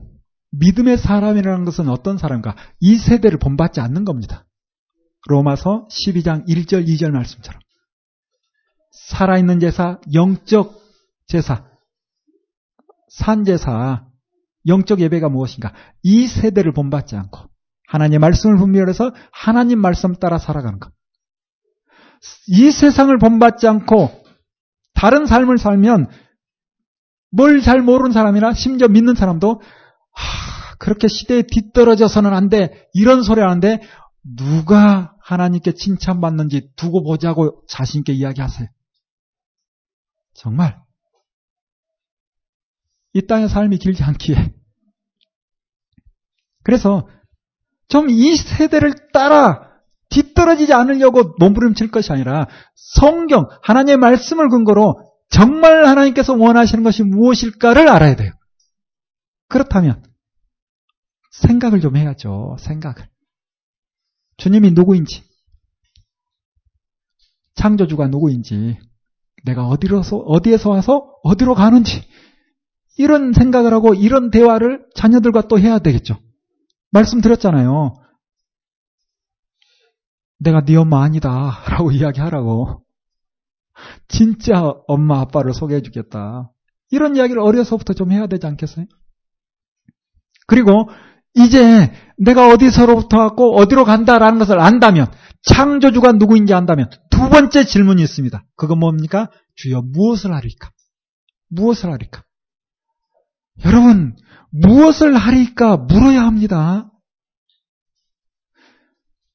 믿음의 0.50 0.98
사람이라는 0.98 1.64
것은 1.64 1.88
어떤 1.88 2.18
사람인가? 2.18 2.56
이 2.80 2.98
세대를 2.98 3.38
본받지 3.38 3.80
않는 3.80 4.04
겁니다. 4.04 4.46
로마서 5.28 5.86
12장 5.90 6.46
1절, 6.48 6.86
2절 6.86 7.10
말씀처럼. 7.10 7.60
살아있는 9.08 9.60
제사, 9.60 10.00
영적 10.12 10.80
제사, 11.26 11.64
산제사, 13.08 14.06
영적 14.66 15.00
예배가 15.00 15.28
무엇인가? 15.28 15.72
이 16.02 16.26
세대를 16.26 16.72
본받지 16.72 17.16
않고 17.16 17.40
하나님의 17.88 18.18
말씀을 18.18 18.56
분별해서 18.56 19.12
하나님 19.32 19.80
말씀 19.80 20.14
따라 20.14 20.38
살아가는 20.38 20.78
것. 20.78 20.92
이 22.48 22.70
세상을 22.70 23.16
본받지 23.18 23.66
않고 23.66 24.24
다른 24.94 25.26
삶을 25.26 25.58
살면 25.58 26.08
뭘 27.32 27.60
잘 27.62 27.80
모르는 27.80 28.12
사람이나 28.12 28.52
심지어 28.52 28.88
믿는 28.88 29.14
사람도 29.14 29.60
하, 30.12 30.76
그렇게 30.78 31.08
시대에 31.08 31.42
뒤떨어져서는 31.42 32.32
안 32.32 32.48
돼. 32.48 32.88
이런 32.92 33.22
소리 33.22 33.40
하는데 33.40 33.80
누가 34.22 35.11
하나님께 35.32 35.74
칭찬받는지 35.74 36.70
두고 36.76 37.02
보자고 37.02 37.64
자신있게 37.68 38.12
이야기하세요. 38.12 38.68
정말 40.34 40.80
이 43.12 43.26
땅의 43.26 43.48
삶이 43.48 43.78
길지 43.78 44.02
않기에 44.02 44.54
그래서 46.62 47.08
좀 47.88 48.08
이 48.08 48.36
세대를 48.36 49.12
따라 49.12 49.70
뒤떨어지지 50.08 50.72
않으려고 50.72 51.34
몸부림칠 51.38 51.90
것이 51.90 52.12
아니라 52.12 52.46
성경 52.74 53.48
하나님의 53.62 53.96
말씀을 53.98 54.48
근거로 54.48 54.94
정말 55.28 55.86
하나님께서 55.86 56.34
원하시는 56.34 56.84
것이 56.84 57.02
무엇일까를 57.02 57.88
알아야 57.88 58.16
돼요. 58.16 58.32
그렇다면 59.48 60.02
생각을 61.30 61.80
좀 61.80 61.96
해야죠. 61.96 62.56
생각을. 62.58 63.11
주님이 64.36 64.72
누구인지, 64.72 65.22
창조주가 67.54 68.08
누구인지, 68.08 68.78
내가 69.44 69.66
어디로서, 69.66 70.16
어디에서 70.18 70.70
와서 70.70 71.16
어디로 71.22 71.54
가는지, 71.54 72.04
이런 72.98 73.32
생각을 73.32 73.72
하고 73.72 73.94
이런 73.94 74.30
대화를 74.30 74.86
자녀들과 74.94 75.48
또 75.48 75.58
해야 75.58 75.78
되겠죠. 75.78 76.18
말씀드렸잖아요. 76.90 77.94
내가 80.38 80.64
네 80.64 80.76
엄마 80.76 81.02
아니다. 81.02 81.62
라고 81.68 81.90
이야기하라고. 81.92 82.84
진짜 84.08 84.62
엄마 84.86 85.20
아빠를 85.20 85.54
소개해 85.54 85.80
주겠다. 85.82 86.52
이런 86.90 87.16
이야기를 87.16 87.40
어려서부터 87.40 87.94
좀 87.94 88.12
해야 88.12 88.26
되지 88.26 88.46
않겠어요? 88.46 88.84
그리고 90.46 90.88
이제 91.34 91.92
내가 92.18 92.48
어디서로부터 92.48 93.18
왔고 93.18 93.56
어디로 93.56 93.84
간다라는 93.84 94.38
것을 94.38 94.60
안다면 94.60 95.06
창조주가 95.42 96.12
누구인지 96.12 96.54
안다면 96.54 96.90
두 97.10 97.28
번째 97.28 97.64
질문이 97.64 98.02
있습니다. 98.02 98.44
그건 98.56 98.78
뭡니까? 98.78 99.30
주여 99.56 99.82
무엇을 99.82 100.32
하리까? 100.32 100.70
무엇을 101.48 101.90
하리까? 101.90 102.22
여러분 103.64 104.16
무엇을 104.50 105.16
하리까 105.16 105.76
물어야 105.76 106.22
합니다. 106.22 106.90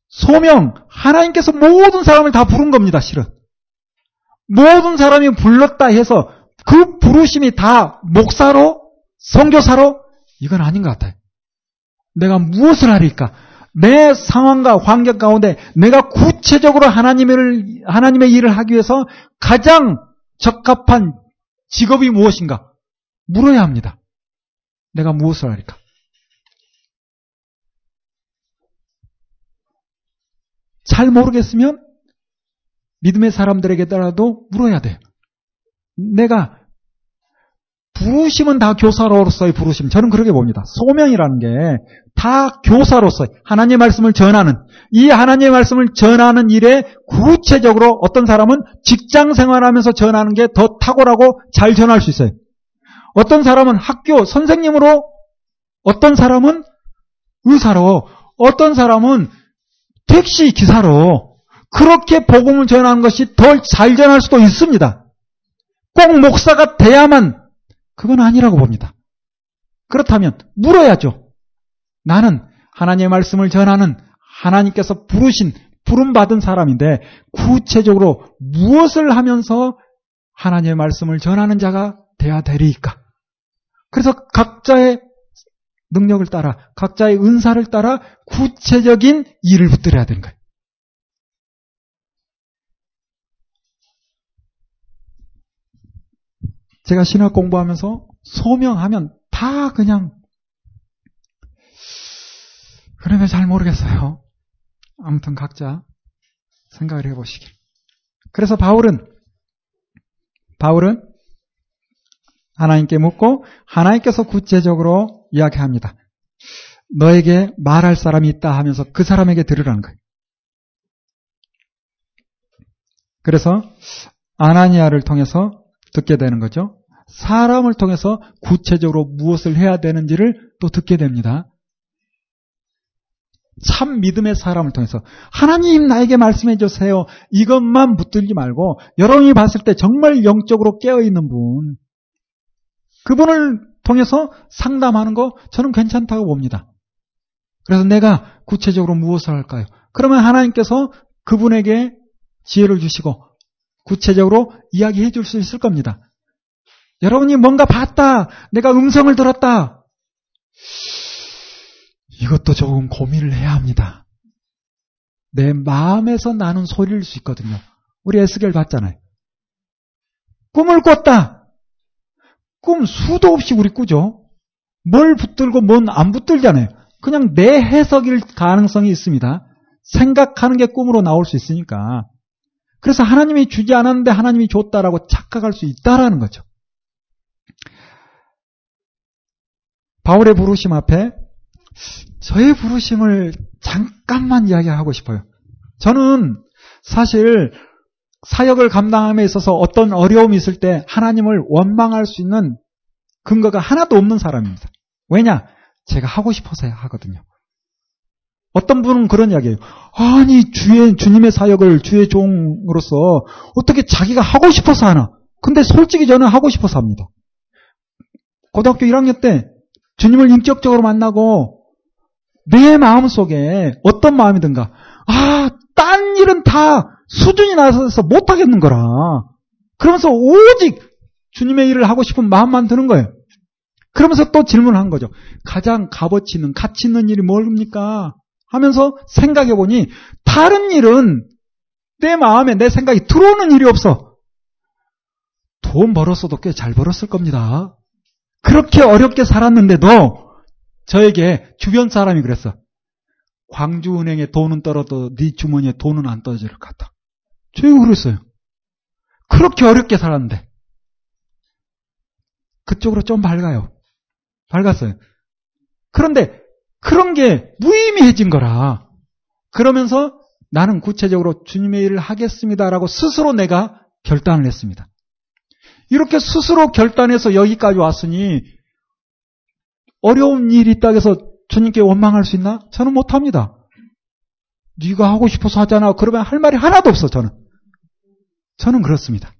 소명 0.09 0.73
하나님께서 0.89 1.51
모든 1.51 2.03
사람을 2.03 2.31
다 2.31 2.45
부른 2.45 2.71
겁니다. 2.71 2.99
실은 2.99 3.25
모든 4.47 4.97
사람이 4.97 5.31
불렀다 5.31 5.87
해서 5.87 6.31
그 6.65 6.99
부르심이 6.99 7.55
다 7.55 8.01
목사로 8.03 8.81
성교사로 9.17 10.01
이건 10.39 10.61
아닌 10.61 10.83
것 10.83 10.89
같아요. 10.89 11.13
내가 12.17 12.39
무엇을 12.39 12.89
하리까? 12.89 13.33
내 13.73 14.13
상황과 14.13 14.77
환경 14.77 15.17
가운데 15.17 15.55
내가 15.75 16.09
구체적으로 16.09 16.87
하나님을, 16.87 17.83
하나님의 17.85 18.31
일을 18.31 18.57
하기 18.57 18.73
위해서 18.73 19.05
가장 19.39 19.97
적합한 20.39 21.13
직업이 21.69 22.09
무엇인가? 22.09 22.71
물어야 23.27 23.61
합니다. 23.61 23.99
내가 24.93 25.13
무엇을 25.13 25.51
하리까? 25.51 25.77
잘 30.83 31.11
모르겠으면 31.11 31.79
믿음의 33.01 33.31
사람들에게라도 33.31 34.47
물어야 34.49 34.79
돼요. 34.79 34.97
내가 35.95 36.56
부르심은 37.99 38.59
다 38.59 38.73
교사로서의 38.73 39.53
부르심. 39.53 39.89
저는 39.89 40.09
그렇게 40.09 40.31
봅니다. 40.31 40.63
소명이라는 40.65 41.39
게 41.39 41.77
다 42.17 42.49
교사로서 42.63 43.27
하나님의 43.45 43.77
말씀을 43.77 44.11
전하는 44.11 44.55
이 44.91 45.09
하나님의 45.09 45.51
말씀을 45.51 45.89
전하는 45.95 46.49
일에 46.49 46.83
구체적으로 47.07 47.99
어떤 48.01 48.25
사람은 48.25 48.63
직장 48.83 49.33
생활하면서 49.33 49.91
전하는 49.91 50.33
게 50.33 50.47
더 50.47 50.77
탁월하고 50.81 51.39
잘 51.53 51.75
전할 51.75 52.01
수 52.01 52.09
있어요. 52.09 52.31
어떤 53.13 53.43
사람은 53.43 53.77
학교 53.77 54.25
선생님으로 54.25 55.03
어떤 55.83 56.15
사람은 56.15 56.63
의사로 57.45 58.07
어떤 58.37 58.73
사람은 58.73 59.29
택시 60.07 60.51
기사로 60.51 61.37
그렇게 61.69 62.25
복음을 62.25 62.65
전하는 62.65 63.01
것이 63.01 63.35
더잘 63.35 63.95
전할 63.95 64.21
수도 64.21 64.39
있습니다. 64.39 65.05
꼭 65.93 66.19
목사가 66.19 66.77
돼야만 66.77 67.46
그건 67.97 68.21
아니라고 68.21 68.55
봅니다. 68.55 68.93
그렇다면 69.89 70.37
물어야죠. 70.55 71.27
나는 72.05 72.45
하나님의 72.73 73.09
말씀을 73.09 73.49
전하는 73.49 73.97
하나님께서 74.41 75.05
부르신 75.07 75.53
부름받은 75.83 76.39
사람인데 76.39 77.01
구체적으로 77.31 78.35
무엇을 78.39 79.15
하면서 79.15 79.77
하나님의 80.33 80.75
말씀을 80.75 81.19
전하는 81.19 81.57
자가 81.57 81.97
돼야 82.17 82.41
되리까? 82.41 82.97
그래서 83.89 84.13
각자의 84.33 85.01
능력을 85.91 86.25
따라 86.27 86.57
각자의 86.75 87.17
은사를 87.17 87.65
따라 87.67 88.01
구체적인 88.27 89.25
일을 89.41 89.69
붙들어야 89.69 90.05
되는 90.05 90.21
거예요. 90.21 90.36
제가 96.87 97.03
신학 97.03 97.33
공부하면서 97.33 98.07
소명하면 98.23 99.13
다 99.29 99.73
그냥 99.73 100.13
그러면 102.99 103.27
잘 103.27 103.45
모르겠어요. 103.45 104.23
아무튼 105.03 105.35
각자 105.35 105.83
생각을 106.71 107.05
해보시길. 107.07 107.49
그래서 108.31 108.55
바울은 108.55 109.05
바울은 110.59 111.03
하나님께 112.55 112.97
묻고 112.97 113.45
하나님께서 113.65 114.23
구체적으로 114.23 115.27
이야기합니다. 115.31 115.93
너에게 116.97 117.51
말할 117.57 117.97
사람이 117.97 118.29
있다 118.29 118.57
하면서 118.57 118.85
그 118.93 119.03
사람에게 119.03 119.43
들으라는 119.43 119.81
거예요. 119.81 119.97
그래서 123.23 123.61
아나니아를 124.37 125.01
통해서 125.01 125.66
듣게 125.97 126.15
되는 126.17 126.39
거죠. 126.39 126.77
사람을 127.07 127.73
통해서 127.73 128.21
구체적으로 128.41 129.05
무엇을 129.05 129.55
해야 129.55 129.77
되는지를 129.77 130.51
또 130.59 130.69
듣게 130.69 130.97
됩니다. 130.97 131.47
참 133.65 134.01
믿음의 134.01 134.35
사람을 134.35 134.71
통해서 134.71 135.01
하나님 135.31 135.87
나에게 135.87 136.17
말씀해 136.17 136.57
주세요. 136.57 137.05
이것만 137.31 137.97
붙들지 137.97 138.35
말고 138.35 138.79
여러분이 138.99 139.33
봤을 139.33 139.61
때 139.61 139.73
정말 139.73 140.23
영적으로 140.23 140.77
깨어 140.77 141.01
있는 141.01 141.27
분 141.27 141.77
그분을 143.05 143.61
통해서 143.83 144.31
상담하는 144.51 145.15
거 145.15 145.35
저는 145.51 145.71
괜찮다고 145.71 146.25
봅니다. 146.25 146.71
그래서 147.65 147.83
내가 147.83 148.41
구체적으로 148.45 148.93
무엇을 148.93 149.33
할까요? 149.33 149.65
그러면 149.91 150.23
하나님께서 150.23 150.91
그분에게 151.23 151.93
지혜를 152.45 152.79
주시고 152.79 153.26
구체적으로 153.87 154.53
이야기해 154.71 155.11
줄 155.11 155.23
수 155.23 155.39
있을 155.39 155.59
겁니다. 155.59 155.99
여러분이 157.01 157.35
뭔가 157.37 157.65
봤다. 157.65 158.27
내가 158.51 158.71
음성을 158.71 159.15
들었다. 159.15 159.83
이것도 162.21 162.53
조금 162.53 162.89
고민을 162.89 163.33
해야 163.33 163.53
합니다. 163.53 164.05
내 165.31 165.53
마음에서 165.53 166.33
나는 166.33 166.65
소리일 166.65 167.03
수 167.03 167.17
있거든요. 167.19 167.57
우리 168.03 168.19
에스겔 168.19 168.51
봤잖아요. 168.51 168.95
꿈을 170.53 170.81
꿨다. 170.81 171.47
꿈 172.61 172.85
수도 172.85 173.33
없이 173.33 173.53
우리 173.53 173.69
꾸죠. 173.69 174.23
뭘 174.83 175.15
붙들고 175.15 175.61
뭔 175.61 175.87
안 175.89 176.11
붙들잖아요. 176.11 176.69
그냥 177.01 177.33
내 177.35 177.61
해석일 177.61 178.21
가능성이 178.35 178.89
있습니다. 178.89 179.45
생각하는 179.83 180.57
게 180.57 180.65
꿈으로 180.65 181.01
나올 181.01 181.25
수 181.25 181.35
있으니까. 181.35 182.07
그래서 182.87 183.03
하나님이 183.03 183.49
주지 183.49 183.73
않았는데 183.73 184.11
하나님이 184.11 184.47
줬다라고 184.47 185.07
착각할 185.07 185.51
수 185.51 185.65
있다라는 185.65 186.19
거죠. 186.19 186.41
바울의 190.05 190.35
부르심 190.35 190.71
앞에 190.71 191.11
저의 192.21 192.55
부르심을 192.55 193.33
잠깐만 193.59 194.47
이야기하고 194.47 194.93
싶어요. 194.93 195.25
저는 195.79 196.41
사실 196.81 197.51
사역을 198.25 198.69
감당함에 198.69 199.21
있어서 199.25 199.51
어떤 199.51 199.91
어려움이 199.91 200.37
있을 200.37 200.61
때 200.61 200.85
하나님을 200.87 201.43
원망할 201.49 202.05
수 202.05 202.21
있는 202.21 202.55
근거가 203.25 203.59
하나도 203.59 203.97
없는 203.97 204.17
사람입니다. 204.17 204.69
왜냐? 205.09 205.45
제가 205.87 206.07
하고 206.07 206.31
싶어서 206.31 206.67
하거든요. 206.67 207.21
어떤 208.53 208.81
분은 208.81 209.07
그런 209.07 209.31
이야기예요. 209.31 209.57
아니 209.93 210.51
주의 210.51 210.95
주님의 210.95 211.31
사역을 211.31 211.81
주의 211.81 212.09
종으로서 212.09 213.25
어떻게 213.55 213.83
자기가 213.85 214.21
하고 214.21 214.49
싶어서 214.49 214.87
하나? 214.87 215.09
근데 215.41 215.63
솔직히 215.63 216.07
저는 216.07 216.27
하고 216.27 216.49
싶어서 216.49 216.79
합니다. 216.79 217.07
고등학교 218.51 218.85
1학년 218.85 219.21
때 219.21 219.45
주님을 219.97 220.29
인격적으로 220.31 220.81
만나고 220.81 221.63
내 222.45 222.77
마음 222.77 223.07
속에 223.07 223.73
어떤 223.83 224.15
마음이든가 224.15 224.71
아, 225.07 225.49
딴 225.75 226.17
일은 226.17 226.43
다 226.43 226.89
수준이 227.07 227.55
낮아서 227.55 228.03
못 228.03 228.29
하겠는 228.29 228.59
거라. 228.59 229.23
그러면서 229.77 230.09
오직 230.09 230.79
주님의 231.31 231.69
일을 231.69 231.87
하고 231.87 232.03
싶은 232.03 232.29
마음만 232.29 232.67
드는 232.67 232.87
거예요. 232.87 233.11
그러면서 233.93 234.31
또 234.31 234.43
질문한 234.43 234.89
거죠. 234.89 235.09
가장 235.45 235.89
값어치 235.89 236.37
있는, 236.37 236.53
가치 236.53 236.87
있는 236.87 237.09
일이 237.09 237.21
뭡니까? 237.21 238.13
하면서 238.47 238.97
생각해 239.07 239.53
보니 239.55 239.87
다른 240.23 240.71
일은 240.71 241.27
내 241.99 242.15
마음에 242.15 242.55
내 242.55 242.69
생각이 242.69 243.07
들어오는 243.07 243.51
일이 243.51 243.65
없어. 243.65 244.15
돈 245.61 245.93
벌었어도 245.93 246.37
꽤 246.37 246.53
잘 246.53 246.73
벌었을 246.73 247.07
겁니다. 247.09 247.75
그렇게 248.43 248.81
어렵게 248.81 249.25
살았는데도 249.25 250.31
저에게 250.85 251.53
주변 251.59 251.89
사람이 251.89 252.21
그랬어. 252.21 252.55
광주은행에 253.49 254.27
돈은 254.27 254.61
떨어도 254.61 255.13
네 255.15 255.31
주머니에 255.35 255.73
돈은 255.77 256.07
안 256.07 256.21
떨어질 256.21 256.49
것 256.49 256.59
같다. 256.59 256.93
저희가 257.53 257.79
그랬어요. 257.79 258.19
그렇게 259.29 259.65
어렵게 259.65 259.97
살았는데. 259.97 260.47
그쪽으로 262.65 263.01
좀 263.01 263.21
밝아요. 263.21 263.71
밝았어요. 264.49 264.97
그런데 265.91 266.41
그런 266.87 267.13
게 267.13 267.51
무의미해진 267.59 268.29
거라. 268.29 268.87
그러면서 269.51 270.17
나는 270.49 270.79
구체적으로 270.79 271.43
주님의 271.43 271.83
일을 271.83 271.97
하겠습니다라고 271.97 272.87
스스로 272.87 273.33
내가 273.33 273.81
결단을 274.03 274.45
했습니다. 274.45 274.87
이렇게 275.89 276.17
스스로 276.17 276.71
결단해서 276.71 277.33
여기까지 277.33 277.77
왔으니 277.77 278.41
어려운 280.01 280.49
일이 280.49 280.71
있다고 280.71 280.95
해서 280.95 281.17
주님께 281.49 281.81
원망할 281.81 282.23
수 282.23 282.37
있나? 282.37 282.59
저는 282.71 282.93
못합니다. 282.93 283.53
네가 284.77 285.11
하고 285.11 285.27
싶어서 285.27 285.59
하잖아. 285.59 285.91
그러면 285.91 286.21
할 286.21 286.39
말이 286.39 286.55
하나도 286.55 286.89
없어 286.89 287.09
저는. 287.09 287.29
저는 288.57 288.81
그렇습니다. 288.81 289.33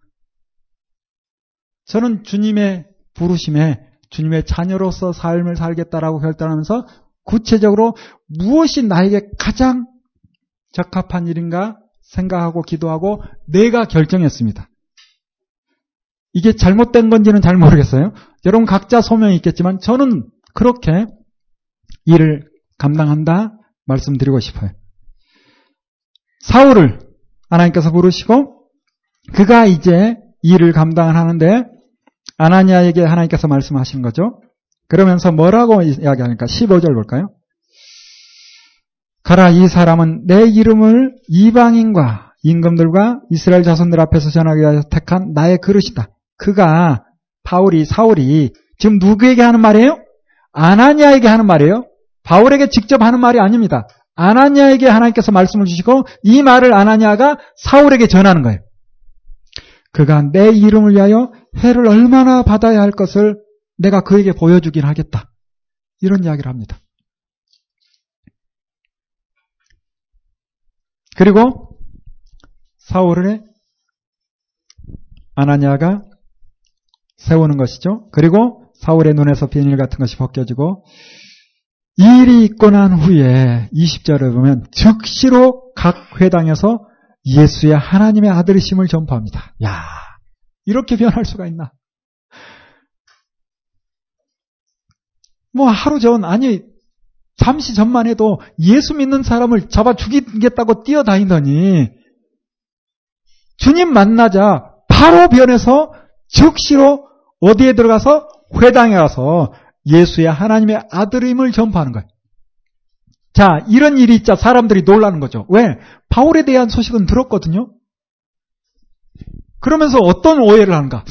저는 1.86 2.26
주님의 2.26 2.88
부르심에 3.14 3.88
주님의 4.10 4.46
자녀로서 4.46 5.14
삶을 5.14 5.56
살겠다라고 5.56 6.20
결단하면서 6.20 7.07
구체적으로 7.28 7.96
무엇이 8.28 8.84
나에게 8.84 9.30
가장 9.38 9.86
적합한 10.72 11.28
일인가 11.28 11.78
생각하고 12.02 12.64
기도하고 12.64 13.22
내가 13.48 13.86
결정했습니다. 13.86 14.68
이게 16.34 16.54
잘못된 16.54 17.10
건지는 17.10 17.42
잘 17.42 17.58
모르겠어요. 17.58 18.14
여러분 18.46 18.66
각자 18.66 19.02
소명이 19.02 19.36
있겠지만 19.38 19.80
저는 19.80 20.30
그렇게 20.54 21.06
일을 22.06 22.50
감당한다 22.78 23.58
말씀드리고 23.86 24.40
싶어요. 24.40 24.72
사울을 26.42 27.00
하나님께서 27.50 27.92
부르시고 27.92 28.70
그가 29.34 29.66
이제 29.66 30.16
일을 30.42 30.72
감당을 30.72 31.16
하는데 31.16 31.64
아나니아에게 32.38 33.02
하나님께서 33.02 33.48
말씀하시는 33.48 34.02
거죠. 34.02 34.42
그러면서 34.88 35.32
뭐라고 35.32 35.82
이야기하니까 35.82 36.46
15절 36.46 36.94
볼까요? 36.94 37.30
가라 39.24 39.50
이 39.50 39.68
사람은 39.68 40.26
내 40.26 40.46
이름을 40.46 41.16
이방인과 41.28 42.32
임금들과 42.44 43.22
이스라엘 43.30 43.64
자손들 43.64 44.00
앞에서 44.00 44.30
전하기 44.30 44.62
위하여 44.62 44.82
택한 44.90 45.34
나의 45.34 45.58
그릇이다. 45.58 46.08
그가 46.38 47.04
바울이 47.44 47.84
사울이 47.84 48.52
지금 48.78 49.00
누구에게 49.00 49.42
하는 49.42 49.60
말이에요? 49.60 49.98
아나니아에게 50.54 51.28
하는 51.28 51.46
말이에요. 51.46 51.86
바울에게 52.24 52.70
직접 52.70 53.02
하는 53.02 53.20
말이 53.20 53.40
아닙니다. 53.40 53.88
아나니아에게 54.16 54.88
하나님께서 54.88 55.32
말씀을 55.32 55.66
주시고 55.66 56.04
이 56.24 56.42
말을 56.42 56.74
아나니아가 56.74 57.38
사울에게 57.58 58.08
전하는 58.08 58.42
거예요. 58.44 58.60
그가 59.92 60.24
내 60.32 60.50
이름을 60.50 60.94
위하여 60.94 61.32
해를 61.58 61.88
얼마나 61.88 62.44
받아야 62.44 62.82
할 62.82 62.92
것을 62.92 63.36
내가 63.78 64.02
그에게 64.02 64.32
보여주긴 64.32 64.84
하겠다. 64.84 65.32
이런 66.02 66.24
이야기를 66.24 66.50
합니다. 66.50 66.80
그리고 71.16 71.80
사울을 72.78 73.44
아나니아가 75.36 76.02
세우는 77.18 77.58
것이죠. 77.58 78.10
그리고 78.12 78.72
사울의 78.82 79.14
눈에서 79.16 79.48
비닐 79.48 79.76
같은 79.78 79.98
것이 79.98 80.16
벗겨지고 80.18 80.86
일이 81.98 82.46
있고 82.46 82.70
난 82.70 82.94
후에 82.94 83.70
20절을 83.74 84.34
보면 84.34 84.66
즉시로 84.72 85.74
각 85.76 86.22
회당에서 86.22 86.86
예수의 87.26 87.76
하나님의 87.76 88.30
아들이심을 88.30 88.88
전파합니다. 88.88 89.56
야, 89.64 89.84
이렇게 90.66 90.96
변할 90.96 91.26
수가 91.26 91.48
있나? 91.48 91.72
뭐 95.58 95.68
하루 95.70 96.00
전 96.00 96.24
아니 96.24 96.62
잠시 97.36 97.76
전만 97.76 98.08
해도 98.08 98.40
예수 98.60 98.94
믿는 98.94 99.24
사람을 99.24 99.70
잡아 99.70 99.96
죽이겠다고 99.96 100.84
뛰어다니더니 100.84 101.90
주님 103.58 103.92
만나자 103.92 104.74
바로 104.88 105.28
변해서 105.28 105.92
즉시로 106.28 107.08
어디에 107.42 107.74
들어가서 107.74 108.28
회당에 108.62 108.96
가서 108.96 109.54
예수의 109.86 110.28
하나님의 110.28 110.88
아들임을 110.92 111.52
전파하는 111.52 111.92
거예요. 111.92 112.08
자, 113.34 113.60
이런 113.70 113.98
일이 113.98 114.16
있자 114.16 114.36
사람들이 114.36 114.82
놀라는 114.82 115.20
거죠. 115.20 115.46
왜? 115.50 115.78
바울에 116.10 116.44
대한 116.44 116.70
소식은 116.70 117.06
들었거든요. 117.06 117.70
그러면서 119.60 120.00
어떤 120.00 120.40
오해를 120.40 120.74
하는가? 120.74 121.04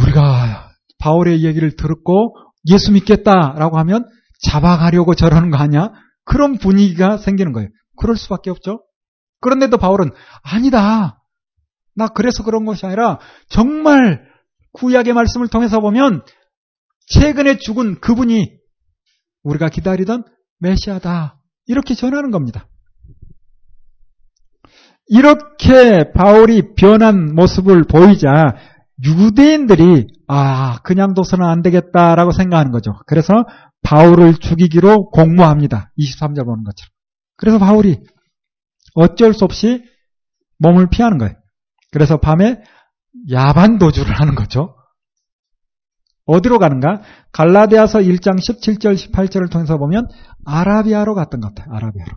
우리가 0.00 0.70
바울의 0.98 1.44
얘기를 1.44 1.74
들었고 1.74 2.36
예수 2.66 2.92
믿겠다라고 2.92 3.78
하면 3.78 4.08
잡아가려고 4.42 5.14
저러는 5.14 5.50
거 5.50 5.58
아니야? 5.58 5.92
그런 6.24 6.58
분위기가 6.58 7.16
생기는 7.16 7.52
거예요. 7.52 7.68
그럴 7.96 8.16
수밖에 8.16 8.50
없죠. 8.50 8.82
그런데도 9.40 9.78
바울은 9.78 10.10
아니다. 10.42 11.22
나 11.94 12.08
그래서 12.08 12.44
그런 12.44 12.64
것이 12.64 12.86
아니라 12.86 13.18
정말 13.48 14.24
구약의 14.72 15.12
말씀을 15.12 15.48
통해서 15.48 15.80
보면 15.80 16.22
최근에 17.08 17.58
죽은 17.58 18.00
그분이 18.00 18.52
우리가 19.42 19.68
기다리던 19.68 20.24
메시아다. 20.60 21.40
이렇게 21.66 21.94
전하는 21.94 22.30
겁니다. 22.30 22.68
이렇게 25.06 26.12
바울이 26.12 26.74
변한 26.76 27.34
모습을 27.34 27.84
보이자 27.84 28.54
유대인들이 29.04 30.06
아 30.32 30.78
그냥 30.84 31.14
둬서는 31.14 31.44
안 31.44 31.60
되겠다라고 31.60 32.30
생각하는 32.30 32.70
거죠. 32.70 32.92
그래서 33.06 33.44
바울을 33.82 34.34
죽이기로 34.36 35.10
공모합니다. 35.10 35.90
23절 35.98 36.44
보는 36.44 36.62
것처럼. 36.62 36.90
그래서 37.36 37.58
바울이 37.58 37.98
어쩔 38.94 39.34
수 39.34 39.44
없이 39.44 39.82
몸을 40.58 40.88
피하는 40.88 41.18
거예요. 41.18 41.34
그래서 41.90 42.18
밤에 42.18 42.62
야반 43.32 43.78
도주를 43.78 44.20
하는 44.20 44.36
거죠. 44.36 44.76
어디로 46.26 46.60
가는가? 46.60 47.02
갈라디아서 47.32 47.98
1장 47.98 48.36
17절 48.36 48.94
18절을 48.94 49.50
통해서 49.50 49.78
보면 49.78 50.06
아라비아로 50.46 51.16
갔던 51.16 51.40
것 51.40 51.52
같아요. 51.52 51.74
아라비아로. 51.74 52.12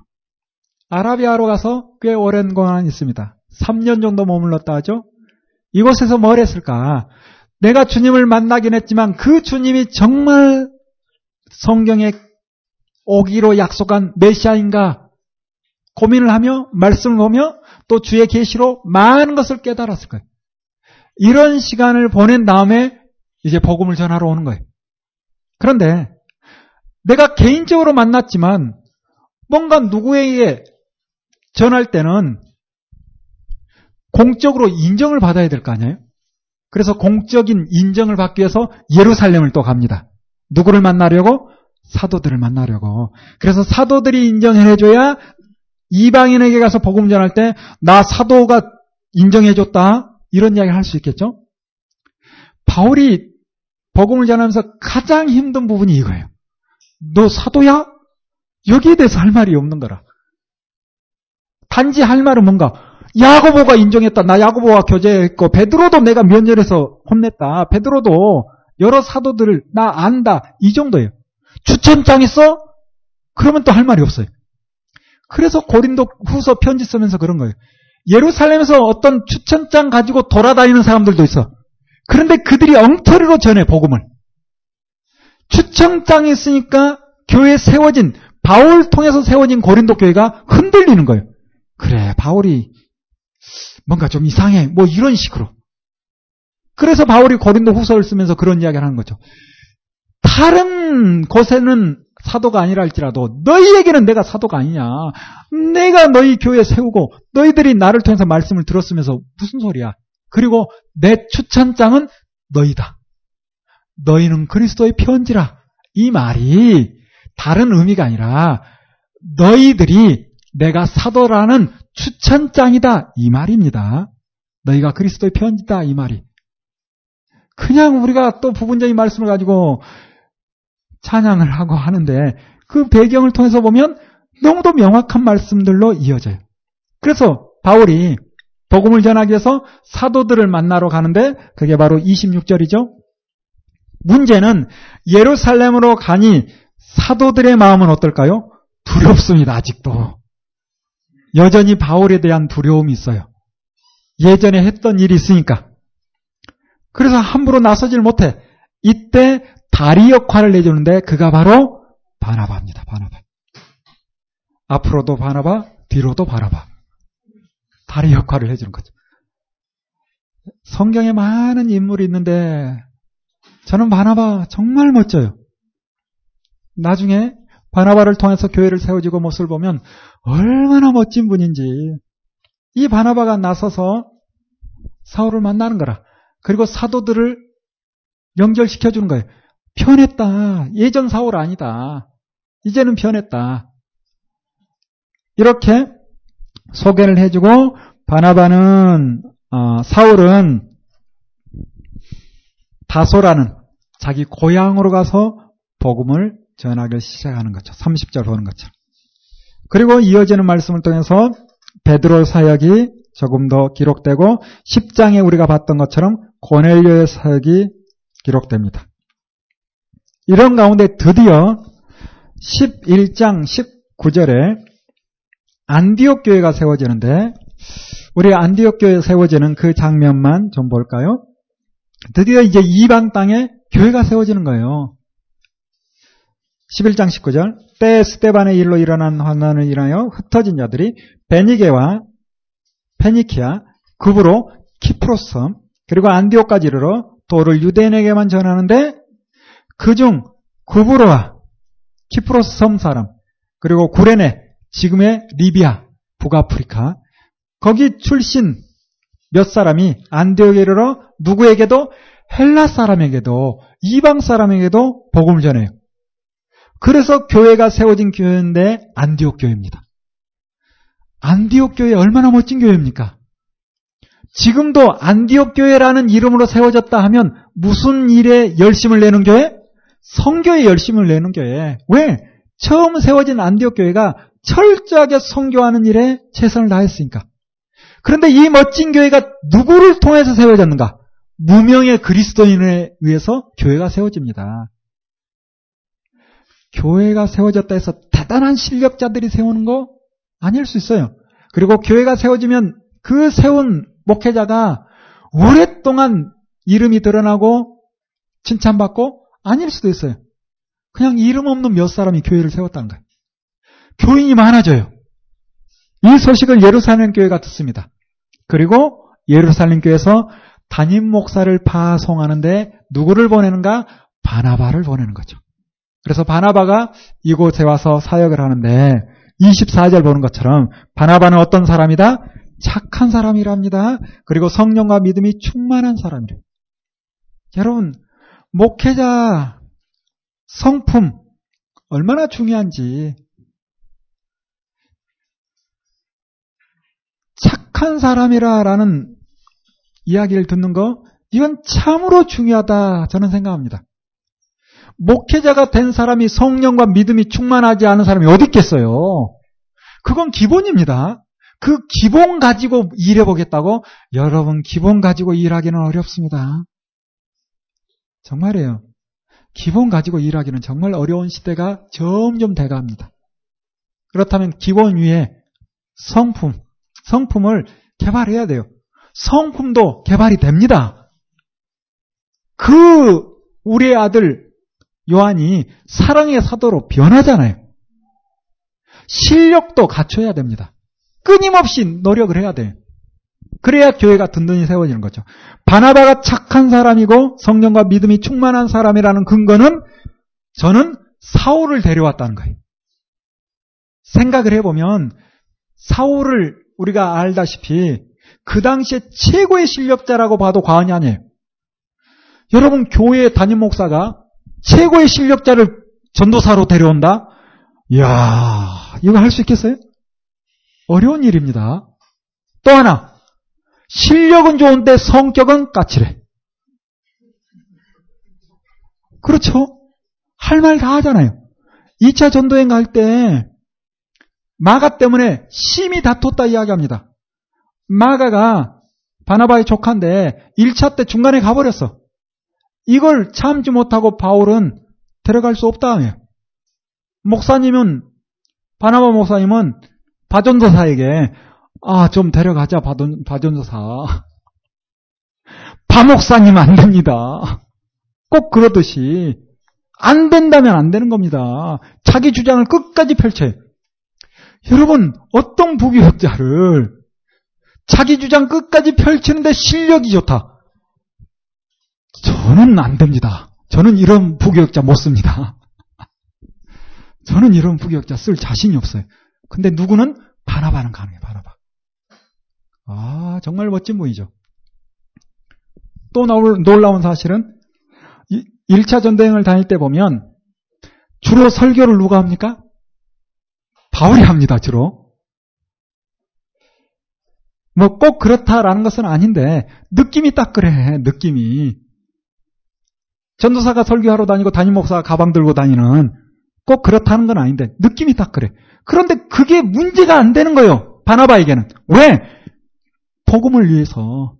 아라비아로 0.89 1.47
가서 1.47 1.89
꽤 1.99 2.13
오랜 2.13 2.53
동안 2.53 2.85
있습니다. 2.85 3.35
3년 3.63 4.03
정도 4.03 4.25
머물렀다 4.25 4.75
하죠. 4.75 5.05
이곳에서 5.71 6.19
뭘 6.19 6.37
했을까? 6.37 7.07
내가 7.63 7.85
주님을 7.85 8.25
만나긴 8.25 8.73
했지만 8.73 9.15
그 9.15 9.41
주님이 9.41 9.89
정말 9.89 10.69
성경에 11.49 12.11
오기로 13.05 13.57
약속한 13.57 14.11
메시아인가 14.17 15.07
고민을 15.95 16.29
하며 16.29 16.69
말씀을 16.73 17.15
보며 17.15 17.55
또 17.87 17.99
주의 17.99 18.27
계시로 18.27 18.81
많은 18.85 19.35
것을 19.35 19.61
깨달았을 19.61 20.09
거예요. 20.09 20.25
이런 21.15 21.59
시간을 21.59 22.09
보낸 22.09 22.45
다음에 22.45 22.99
이제 23.43 23.59
복음을 23.59 23.95
전하러 23.95 24.27
오는 24.27 24.43
거예요. 24.43 24.59
그런데 25.57 26.09
내가 27.03 27.33
개인적으로 27.35 27.93
만났지만 27.93 28.75
뭔가 29.47 29.79
누구에게 29.79 30.65
전할 31.53 31.91
때는 31.91 32.41
공적으로 34.11 34.67
인정을 34.67 35.21
받아야 35.21 35.47
될 35.47 35.63
거 35.63 35.71
아니에요? 35.71 36.02
그래서 36.73 36.97
공적인 36.97 37.67
인정을 37.69 38.15
받기 38.15 38.41
위해서 38.41 38.71
예루살렘을 38.97 39.51
또 39.51 39.61
갑니다. 39.61 40.07
누구를 40.49 40.81
만나려고? 40.81 41.51
사도들을 41.83 42.35
만나려고. 42.39 43.13
그래서 43.39 43.63
사도들이 43.63 44.27
인정을 44.27 44.65
해줘야 44.65 45.17
이방인에게 45.91 46.59
가서 46.59 46.79
복음 46.79 47.09
전할 47.09 47.35
때 47.35 47.53
나 47.79 48.01
사도가 48.01 48.63
인정해줬다 49.11 50.17
이런 50.31 50.57
이야기를 50.57 50.75
할 50.75 50.83
수 50.83 50.97
있겠죠? 50.97 51.37
바울이 52.65 53.27
복음을 53.93 54.25
전하면서 54.25 54.79
가장 54.79 55.29
힘든 55.29 55.67
부분이 55.67 55.93
이거예요. 55.95 56.27
너 57.13 57.29
사도야? 57.29 57.85
여기에 58.67 58.95
대해서 58.95 59.19
할 59.19 59.29
말이 59.31 59.55
없는 59.55 59.79
거라. 59.79 60.01
단지 61.69 62.01
할 62.01 62.23
말은 62.23 62.43
뭔가 62.45 62.92
야고보가 63.19 63.75
인정했다. 63.75 64.23
나 64.23 64.39
야고보와 64.39 64.81
교제했고 64.81 65.49
베드로도 65.49 65.99
내가 65.99 66.23
면전에서 66.23 66.99
혼냈다. 67.09 67.65
베드로도 67.69 68.49
여러 68.79 69.01
사도들을 69.01 69.63
나 69.73 69.91
안다. 69.93 70.55
이 70.59 70.73
정도예요. 70.73 71.09
추천장 71.63 72.21
있어? 72.23 72.57
그러면 73.35 73.63
또 73.63 73.71
할 73.71 73.83
말이 73.83 74.01
없어요. 74.01 74.25
그래서 75.29 75.61
고린도 75.61 76.07
후서 76.27 76.55
편지 76.55 76.85
쓰면서 76.85 77.17
그런 77.17 77.37
거예요. 77.37 77.53
예루살렘에서 78.07 78.79
어떤 78.79 79.21
추천장 79.25 79.89
가지고 79.89 80.23
돌아다니는 80.23 80.83
사람들도 80.83 81.23
있어. 81.23 81.51
그런데 82.07 82.37
그들이 82.37 82.75
엉터리로 82.75 83.37
전해 83.37 83.63
복음을. 83.63 84.03
추천장이 85.49 86.31
있으니까 86.31 86.99
교회 87.27 87.57
세워진 87.57 88.13
바울 88.41 88.89
통해서 88.89 89.21
세워진 89.21 89.61
고린도 89.61 89.95
교회가 89.95 90.43
흔들리는 90.47 91.05
거예요. 91.05 91.23
그래 91.77 92.13
바울이 92.17 92.72
뭔가 93.85 94.07
좀 94.07 94.25
이상해 94.25 94.67
뭐 94.67 94.85
이런 94.85 95.15
식으로. 95.15 95.51
그래서 96.75 97.05
바울이 97.05 97.35
고린도 97.35 97.73
후서를 97.73 98.03
쓰면서 98.03 98.35
그런 98.35 98.61
이야기를 98.61 98.83
하는 98.83 98.95
거죠. 98.95 99.17
다른 100.21 101.23
곳에는 101.25 101.99
사도가 102.23 102.61
아니라 102.61 102.83
할지라도 102.83 103.41
너희에게는 103.43 104.05
내가 104.05 104.23
사도가 104.23 104.57
아니냐. 104.57 104.87
내가 105.73 106.07
너희 106.07 106.37
교회 106.37 106.63
세우고 106.63 107.13
너희들이 107.33 107.75
나를 107.75 108.01
통해서 108.01 108.25
말씀을 108.25 108.63
들었으면서 108.63 109.19
무슨 109.39 109.59
소리야. 109.59 109.93
그리고 110.29 110.69
내 110.93 111.27
추천장은 111.31 112.07
너희다. 112.49 112.97
너희는 114.05 114.47
그리스도의 114.47 114.93
편지라. 114.97 115.57
이 115.93 116.09
말이 116.09 116.91
다른 117.35 117.71
의미가 117.73 118.05
아니라 118.05 118.63
너희들이 119.37 120.25
내가 120.53 120.85
사도라는 120.85 121.71
추천장이다. 121.93 123.13
이 123.15 123.29
말입니다. 123.29 124.09
너희가 124.63 124.93
그리스도의 124.93 125.31
편지다. 125.31 125.83
이 125.83 125.93
말이. 125.93 126.23
그냥 127.55 128.01
우리가 128.01 128.39
또 128.39 128.51
부분적인 128.51 128.95
말씀을 128.95 129.27
가지고 129.27 129.81
찬양을 131.01 131.51
하고 131.51 131.75
하는데 131.75 132.35
그 132.67 132.87
배경을 132.87 133.31
통해서 133.31 133.61
보면 133.61 133.97
너무도 134.41 134.73
명확한 134.73 135.23
말씀들로 135.23 135.93
이어져요. 135.93 136.39
그래서 137.01 137.49
바울이 137.63 138.15
복음을 138.69 139.01
전하기 139.03 139.29
위해서 139.29 139.63
사도들을 139.85 140.47
만나러 140.47 140.87
가는데 140.87 141.35
그게 141.55 141.77
바로 141.77 141.99
26절이죠. 141.99 142.89
문제는 144.03 144.67
예루살렘으로 145.07 145.95
가니 145.95 146.47
사도들의 146.77 147.55
마음은 147.55 147.89
어떨까요? 147.89 148.49
두렵습니다. 148.85 149.53
아직도. 149.53 150.22
여전히 151.35 151.75
바울에 151.75 152.21
대한 152.21 152.47
두려움이 152.47 152.91
있어요. 152.93 153.29
예전에 154.19 154.63
했던 154.63 154.99
일이 154.99 155.15
있으니까. 155.15 155.69
그래서 156.91 157.17
함부로 157.17 157.59
나서질 157.59 158.01
못해. 158.01 158.39
이때 158.81 159.43
다리 159.71 160.11
역할을 160.11 160.51
내주는데 160.51 161.01
그가 161.01 161.31
바로 161.31 161.83
바나바입니다. 162.19 162.83
바나바. 162.85 163.21
앞으로도 164.67 165.17
바나바, 165.17 165.65
뒤로도 165.89 166.25
바나바. 166.25 166.67
다리 167.87 168.13
역할을 168.13 168.49
해주는 168.49 168.71
거죠. 168.71 168.93
성경에 170.63 171.13
많은 171.13 171.69
인물이 171.69 172.03
있는데 172.05 172.83
저는 173.65 173.89
바나바 173.89 174.47
정말 174.49 174.91
멋져요. 174.91 175.37
나중에 176.75 177.33
바나바를 177.73 178.15
통해서 178.15 178.47
교회를 178.47 178.79
세워지고 178.79 179.19
모습을 179.19 179.47
보면 179.47 179.81
얼마나 180.21 180.91
멋진 180.91 181.27
분인지 181.27 181.97
이 182.75 182.87
바나바가 182.87 183.37
나서서 183.37 184.05
사울을 185.03 185.41
만나는 185.41 185.77
거라. 185.77 186.01
그리고 186.41 186.65
사도들을 186.65 187.37
연결시켜 188.39 188.91
주는 188.91 189.07
거예요. 189.07 189.23
편했다. 189.75 190.69
예전 190.75 191.09
사울 191.09 191.35
아니다. 191.35 192.09
이제는 192.63 192.95
편했다. 192.95 193.69
이렇게 195.37 195.87
소개를 196.73 197.17
해주고 197.17 197.75
바나바는 198.05 199.23
어, 199.51 199.83
사울은 199.83 200.69
다소라는 202.87 203.55
자기 203.99 204.25
고향으로 204.25 204.91
가서 204.91 205.37
복음을 205.79 206.42
전하기 206.57 206.99
시작하는 206.99 207.51
거죠. 207.51 207.73
30절 207.73 208.25
보는 208.25 208.43
것처럼. 208.43 208.71
그리고 209.69 209.99
이어지는 209.99 210.45
말씀을 210.45 210.81
통해서 210.81 211.31
베드로 211.83 212.25
사역이 212.25 212.91
조금 213.13 213.47
더 213.47 213.73
기록되고 213.73 214.41
10장에 214.65 215.25
우리가 215.25 215.47
봤던 215.47 215.77
것처럼 215.77 216.17
고넬료의 216.41 217.07
사역이 217.07 217.69
기록됩니다. 218.23 218.87
이런 220.27 220.55
가운데 220.55 220.95
드디어 220.97 221.57
11장 222.41 223.43
19절에 223.43 224.57
안디옥 225.67 226.23
교회가 226.23 226.51
세워지는데 226.51 227.33
우리 228.15 228.33
안디옥 228.33 228.77
교회 228.79 229.01
세워지는 229.01 229.55
그 229.55 229.73
장면만 229.73 230.51
좀 230.53 230.69
볼까요? 230.69 231.25
드디어 232.13 232.41
이제 232.41 232.61
이방 232.61 233.11
땅에 233.11 233.49
교회가 233.71 234.03
세워지는 234.03 234.43
거예요. 234.43 234.95
11장 236.79 237.07
19절 237.07 237.57
때 237.79 238.03
스테반의 238.03 238.57
일로 238.57 238.77
일어난 238.77 239.21
환난을 239.21 239.63
인하여 239.63 240.09
흩어진 240.13 240.57
자들이 240.57 240.95
베니게와 241.29 242.01
페니키아, 242.97 243.61
급으로 243.99 244.51
키프로섬 244.79 245.55
그리고 245.87 246.09
안디옥까지 246.09 246.67
이르러 246.67 247.11
도를 247.27 247.61
유대인에게만 247.61 248.29
전하는데 248.29 248.95
그중 249.77 250.23
구브로와 250.65 251.35
키프로스 252.09 252.57
섬 252.57 252.77
사람 252.77 253.07
그리고 253.59 253.91
구레네 253.91 254.41
지금의 254.71 255.27
리비아 255.37 255.85
북아프리카 256.19 256.95
거기 257.59 257.97
출신 257.97 258.55
몇 259.31 259.43
사람이 259.45 259.95
안디옥에 260.09 260.61
이르러 260.61 261.01
누구에게도 261.19 261.91
헬라 262.37 262.67
사람에게도 262.67 263.61
이방 263.81 264.19
사람에게도 264.19 265.11
복음을 265.11 265.41
전해요. 265.41 265.67
그래서 266.83 267.27
교회가 267.27 267.69
세워진 267.69 268.11
교회인데 268.11 268.89
안디옥 268.93 269.37
교회입니다. 269.39 269.83
안디옥 271.21 271.75
교회 271.77 271.93
얼마나 271.93 272.29
멋진 272.29 272.59
교회입니까? 272.59 273.15
지금도 274.33 274.97
안디옥 274.99 275.53
교회라는 275.53 276.09
이름으로 276.09 276.45
세워졌다 276.45 277.01
하면 277.05 277.35
무슨 277.55 278.09
일에 278.09 278.57
열심을 278.59 278.99
내는 278.99 279.23
교회? 279.23 279.55
성교에 280.01 280.65
열심을 280.65 281.07
내는 281.07 281.31
교회. 281.31 281.77
왜? 281.87 282.17
처음 282.57 282.99
세워진 282.99 283.39
안디옥 283.39 283.75
교회가 283.75 284.15
철저하게 284.41 285.19
성교하는 285.19 285.85
일에 285.85 286.19
최선을 286.33 286.67
다했으니까. 286.67 287.23
그런데 288.01 288.29
이 288.29 288.49
멋진 288.49 288.91
교회가 288.91 289.21
누구를 289.53 290.01
통해서 290.01 290.35
세워졌는가? 290.35 290.97
무명의 291.37 291.99
그리스도인에 291.99 292.91
의해서 292.99 293.47
교회가 293.57 293.87
세워집니다. 293.87 294.67
교회가 296.73 297.27
세워졌다 297.27 297.73
해서 297.73 297.93
대단한 298.11 298.55
실력자들이 298.55 299.29
세우는 299.29 299.65
거 299.65 299.89
아닐 300.39 300.65
수 300.65 300.77
있어요. 300.77 301.15
그리고 301.53 301.79
교회가 301.79 302.15
세워지면 302.15 302.75
그 303.01 303.29
세운 303.29 303.85
목회자가 304.05 304.85
오랫동안 305.31 306.31
이름이 306.65 307.01
드러나고 307.01 307.79
칭찬받고 308.43 309.25
아닐 309.43 309.69
수도 309.69 309.89
있어요. 309.89 310.15
그냥 310.93 311.17
이름 311.17 311.47
없는 311.47 311.73
몇 311.73 311.87
사람이 311.87 312.21
교회를 312.21 312.49
세웠다는 312.49 312.87
거예요. 312.87 313.03
교인이 313.99 314.35
많아져요. 314.35 314.91
이 316.03 316.17
소식을 316.17 316.61
예루살렘 316.61 317.13
교회가 317.13 317.39
듣습니다. 317.41 317.89
그리고 318.47 319.09
예루살렘 319.27 319.79
교회에서 319.79 320.29
담임 320.69 321.09
목사를 321.09 321.63
파송하는데 321.63 322.73
누구를 322.91 323.29
보내는가? 323.29 323.87
바나바를 324.23 324.83
보내는 324.83 325.13
거죠. 325.13 325.37
그래서 326.03 326.23
바나바가 326.23 326.91
이곳에 327.23 327.63
와서 327.63 327.99
사역을 327.99 328.39
하는데 328.39 328.93
24절 329.41 330.03
보는 330.03 330.21
것처럼 330.21 330.69
바나바는 330.95 331.37
어떤 331.37 331.65
사람이다? 331.65 332.17
착한 332.61 333.09
사람이랍니다. 333.09 333.99
그리고 334.25 334.49
성령과 334.49 334.99
믿음이 334.99 335.39
충만한 335.39 335.97
사람이래. 335.97 336.37
여러분, 337.57 337.93
목회자 338.51 339.59
성품 340.47 341.19
얼마나 341.89 342.27
중요한지 342.27 343.15
착한 347.35 347.99
사람이라라는 347.99 349.15
이야기를 350.05 350.45
듣는 350.47 350.73
거 350.73 351.03
이건 351.31 351.61
참으로 351.65 352.25
중요하다 352.25 353.07
저는 353.07 353.29
생각합니다. 353.29 353.83
목회자가 355.05 355.71
된 355.71 355.91
사람이 355.91 356.27
성령과 356.27 356.85
믿음이 356.87 357.29
충만하지 357.29 357.85
않은 357.85 358.05
사람이 358.05 358.25
어디 358.25 358.45
있겠어요? 358.45 359.29
그건 360.03 360.31
기본입니다. 360.31 361.23
그 361.59 361.79
기본 361.87 362.39
가지고 362.39 362.89
일해보겠다고? 362.97 363.83
여러분, 364.13 364.61
기본 364.61 365.01
가지고 365.01 365.33
일하기는 365.33 365.79
어렵습니다. 365.79 366.63
정말이에요. 368.23 368.81
기본 369.53 369.89
가지고 369.89 370.19
일하기는 370.19 370.61
정말 370.61 370.93
어려운 370.93 371.29
시대가 371.29 371.81
점점 371.91 372.53
돼갑니다. 372.53 373.11
그렇다면 374.11 374.51
기본 374.57 374.97
위에 374.97 375.31
성품, 375.95 376.53
성품을 377.05 377.65
개발해야 377.99 378.45
돼요. 378.45 378.65
성품도 379.13 380.03
개발이 380.03 380.37
됩니다. 380.37 381.09
그 382.55 383.27
우리의 383.63 383.95
아들 383.95 384.52
요한이 385.11 385.65
사랑의 385.85 386.41
사도로 386.41 386.87
변하잖아요. 386.87 387.55
실력도 389.07 389.87
갖춰야 389.87 390.33
됩니다. 390.33 390.73
끊임없이 391.23 391.85
노력을 391.85 392.35
해야 392.37 392.53
돼요. 392.53 392.73
그래야 393.61 393.91
교회가 393.91 394.27
든든히 394.27 394.65
세워지는 394.65 395.01
거죠. 395.01 395.23
바나바가 395.65 396.21
착한 396.21 396.69
사람이고 396.69 397.37
성령과 397.39 397.85
믿음이 397.85 398.19
충만한 398.19 398.67
사람이라는 398.67 399.25
근거는 399.25 399.81
저는 400.55 400.95
사울을 401.21 401.81
데려왔다는 401.81 402.35
거예요. 402.35 402.55
생각을 404.03 404.53
해보면 404.53 405.11
사울을 405.77 406.57
우리가 406.77 407.17
알다시피 407.17 408.03
그 408.43 408.61
당시에 408.61 409.01
최고의 409.11 409.67
실력자라고 409.67 410.37
봐도 410.37 410.61
과언이 410.61 410.91
아니에요. 410.91 411.19
여러분 412.51 412.89
교회 412.89 413.29
담임 413.29 413.59
목사가 413.59 414.22
최고의 414.65 415.07
실력자를 415.07 415.83
전도사로 416.13 416.65
데려온다? 416.65 417.27
이야, 417.89 418.67
이거 419.01 419.17
할 419.17 419.29
수 419.31 419.41
있겠어요? 419.41 419.75
어려운 420.87 421.23
일입니다. 421.23 421.87
또 422.63 422.71
하나, 422.71 423.13
실력은 423.89 424.57
좋은데 424.57 424.97
성격은 424.97 425.71
까칠해. 425.71 426.17
그렇죠? 429.21 429.79
할 430.37 430.59
말 430.61 430.77
다 430.79 430.93
하잖아요. 430.95 431.39
2차 432.01 432.31
전도행 432.31 432.67
갈 432.67 432.91
때 432.91 433.47
마가 434.57 434.97
때문에 434.97 435.45
심히 435.49 436.01
다퉜다 436.01 436.47
이야기합니다. 436.47 437.09
마가가 437.87 438.81
바나바의 439.25 439.65
조카인데 439.65 440.51
1차 440.57 440.95
때 440.95 441.05
중간에 441.05 441.39
가버렸어. 441.39 441.97
이걸 442.85 443.31
참지 443.31 443.71
못하고 443.71 444.17
바울은 444.17 444.79
데려갈 445.23 445.55
수 445.55 445.67
없다며. 445.67 446.15
목사님은 447.23 448.03
바나바 448.79 449.11
목사님은 449.11 449.79
바전도사에게 450.29 451.31
아 451.85 452.07
좀 452.09 452.31
데려가자 452.31 452.79
바전, 452.79 453.23
바전도사. 453.25 453.77
바 455.87 456.03
목사님 456.03 456.57
안 456.57 456.75
됩니다. 456.75 457.61
꼭 458.29 458.51
그러듯이 458.51 459.37
안 459.99 460.29
된다면 460.29 460.75
안 460.75 460.91
되는 460.91 461.09
겁니다. 461.09 461.79
자기 462.03 462.31
주장을 462.31 462.63
끝까지 462.65 463.15
펼쳐요. 463.15 463.53
여러분 464.71 465.13
어떤 465.33 465.77
부교육자를 465.77 466.91
자기 467.85 468.17
주장 468.17 468.47
끝까지 468.47 468.95
펼치는데 468.95 469.51
실력이 469.53 470.09
좋다. 470.09 470.52
저는 472.43 472.77
안 472.77 472.97
됩니다. 472.97 473.55
저는 473.69 473.97
이런 473.97 474.37
부교육자 474.37 474.81
못 474.81 474.95
씁니다. 474.95 475.57
저는 477.25 477.53
이런 477.53 477.77
부교육자 477.77 478.17
쓸 478.17 478.35
자신이 478.35 478.75
없어요. 478.75 479.03
근데 479.49 479.69
누구는 479.69 480.15
바나바는 480.45 480.91
가능해, 480.91 481.19
바나바. 481.19 481.55
아, 482.87 483.39
정말 483.43 483.69
멋진 483.69 483.97
분이죠. 483.97 484.29
또 486.13 486.25
놀라운 486.25 487.01
사실은 487.01 487.55
1차 488.69 489.01
전쟁을 489.01 489.43
다닐 489.43 489.67
때 489.67 489.77
보면 489.77 490.29
주로 491.21 491.49
설교를 491.49 491.97
누가 491.97 492.17
합니까? 492.17 492.61
바울이 493.91 494.21
합니다, 494.21 494.59
주로. 494.59 495.13
뭐 497.75 497.97
꼭 497.97 498.19
그렇다라는 498.19 498.83
것은 498.83 499.05
아닌데 499.05 499.67
느낌이 499.91 500.31
딱 500.31 500.51
그래, 500.51 500.97
느낌이. 500.99 501.82
전도사가 503.37 503.83
설교하러 503.83 504.25
다니고 504.25 504.51
담임 504.51 504.73
목사가 504.73 505.01
가방 505.01 505.33
들고 505.33 505.53
다니는 505.53 506.13
꼭 506.65 506.81
그렇다는 506.81 507.27
건 507.27 507.37
아닌데 507.37 507.73
느낌이 507.79 508.13
딱 508.13 508.31
그래. 508.31 508.51
그런데 508.85 509.15
그게 509.29 509.61
문제가 509.61 510.17
안 510.17 510.33
되는 510.33 510.55
거예요. 510.55 511.01
바나바에게는. 511.05 511.67
왜? 511.87 512.21
복음을 513.25 513.69
위해서. 513.69 514.37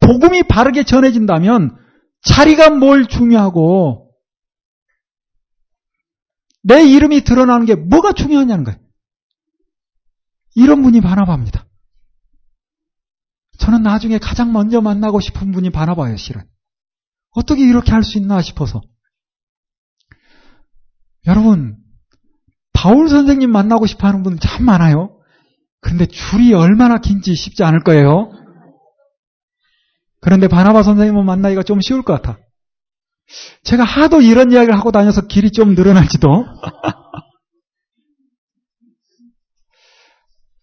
복음이 0.00 0.44
바르게 0.44 0.84
전해진다면 0.84 1.76
자리가 2.22 2.70
뭘 2.70 3.06
중요하고 3.06 4.12
내 6.62 6.84
이름이 6.84 7.24
드러나는 7.24 7.66
게 7.66 7.74
뭐가 7.74 8.12
중요하냐는 8.12 8.64
거예요. 8.64 8.78
이런 10.54 10.82
분이 10.82 11.00
바나바입니다. 11.00 11.66
저는 13.58 13.82
나중에 13.82 14.18
가장 14.18 14.52
먼저 14.52 14.80
만나고 14.80 15.20
싶은 15.20 15.52
분이 15.52 15.70
바나바예요, 15.70 16.16
실은. 16.16 16.42
어떻게 17.34 17.62
이렇게 17.62 17.92
할 17.92 18.02
수 18.02 18.18
있나 18.18 18.40
싶어서. 18.42 18.80
여러분, 21.26 21.76
바울 22.72 23.08
선생님 23.08 23.50
만나고 23.50 23.86
싶어 23.86 24.06
하는 24.08 24.22
분 24.22 24.38
참 24.38 24.64
많아요. 24.64 25.18
근데 25.80 26.06
줄이 26.06 26.54
얼마나 26.54 26.98
긴지 26.98 27.34
쉽지 27.34 27.64
않을 27.64 27.82
거예요. 27.82 28.30
그런데 30.20 30.48
바나바 30.48 30.82
선생님을 30.82 31.24
만나기가 31.24 31.62
좀 31.62 31.80
쉬울 31.80 32.02
것 32.02 32.14
같아. 32.14 32.38
제가 33.62 33.84
하도 33.84 34.20
이런 34.20 34.52
이야기를 34.52 34.76
하고 34.76 34.92
다녀서 34.92 35.26
길이 35.26 35.50
좀 35.50 35.74
늘어날지도. 35.74 36.46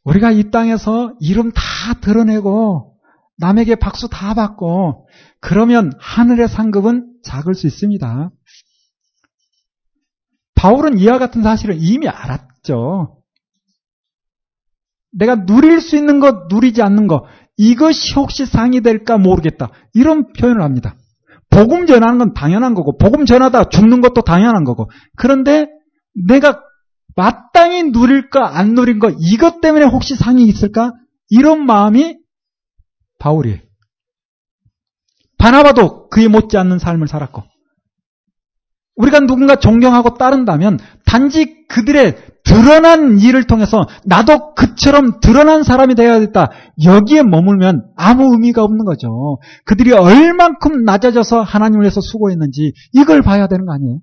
우리가 0.03 0.31
이 0.31 0.49
땅에서 0.49 1.13
이름 1.19 1.51
다 1.51 1.61
드러내고 2.01 2.90
남에게 3.41 3.75
박수 3.75 4.07
다 4.07 4.33
받고 4.33 5.07
그러면 5.41 5.91
하늘의 5.99 6.47
상급은 6.47 7.15
작을 7.23 7.55
수 7.55 7.67
있습니다. 7.67 8.31
바울은 10.55 10.99
이와 10.99 11.17
같은 11.17 11.41
사실을 11.41 11.75
이미 11.79 12.07
알았죠. 12.07 13.17
내가 15.11 15.45
누릴 15.45 15.81
수 15.81 15.97
있는 15.97 16.19
것, 16.19 16.47
누리지 16.49 16.81
않는 16.83 17.07
것, 17.07 17.25
이것이 17.57 18.13
혹시 18.15 18.45
상이 18.45 18.81
될까 18.81 19.17
모르겠다. 19.17 19.69
이런 19.93 20.31
표현을 20.33 20.61
합니다. 20.61 20.95
복음 21.49 21.85
전하는 21.85 22.17
건 22.19 22.33
당연한 22.33 22.75
거고, 22.75 22.97
복음 22.97 23.25
전하다 23.25 23.69
죽는 23.69 24.01
것도 24.01 24.21
당연한 24.21 24.63
거고, 24.63 24.89
그런데 25.17 25.67
내가 26.27 26.61
마땅히 27.15 27.91
누릴까, 27.91 28.57
안 28.57 28.73
누린 28.73 28.99
거, 28.99 29.11
이것 29.19 29.59
때문에 29.59 29.85
혹시 29.85 30.15
상이 30.15 30.45
있을까? 30.45 30.93
이런 31.29 31.65
마음이 31.65 32.20
바울이에요. 33.21 33.59
바나바도 35.37 36.09
그에 36.09 36.27
못지않는 36.27 36.79
삶을 36.79 37.07
살았고 37.07 37.43
우리가 38.95 39.21
누군가 39.21 39.55
존경하고 39.55 40.17
따른다면 40.17 40.79
단지 41.05 41.65
그들의 41.67 42.17
드러난 42.43 43.19
일을 43.19 43.45
통해서 43.45 43.87
나도 44.05 44.53
그처럼 44.53 45.19
드러난 45.21 45.63
사람이 45.63 45.95
되어야겠다. 45.95 46.51
여기에 46.83 47.23
머물면 47.23 47.93
아무 47.95 48.33
의미가 48.33 48.63
없는 48.63 48.85
거죠. 48.85 49.39
그들이 49.65 49.93
얼만큼 49.93 50.83
낮아져서 50.83 51.41
하나님을 51.41 51.83
위해서 51.83 52.01
수고했는지 52.01 52.73
이걸 52.93 53.21
봐야 53.21 53.47
되는 53.47 53.65
거 53.65 53.73
아니에요? 53.73 53.99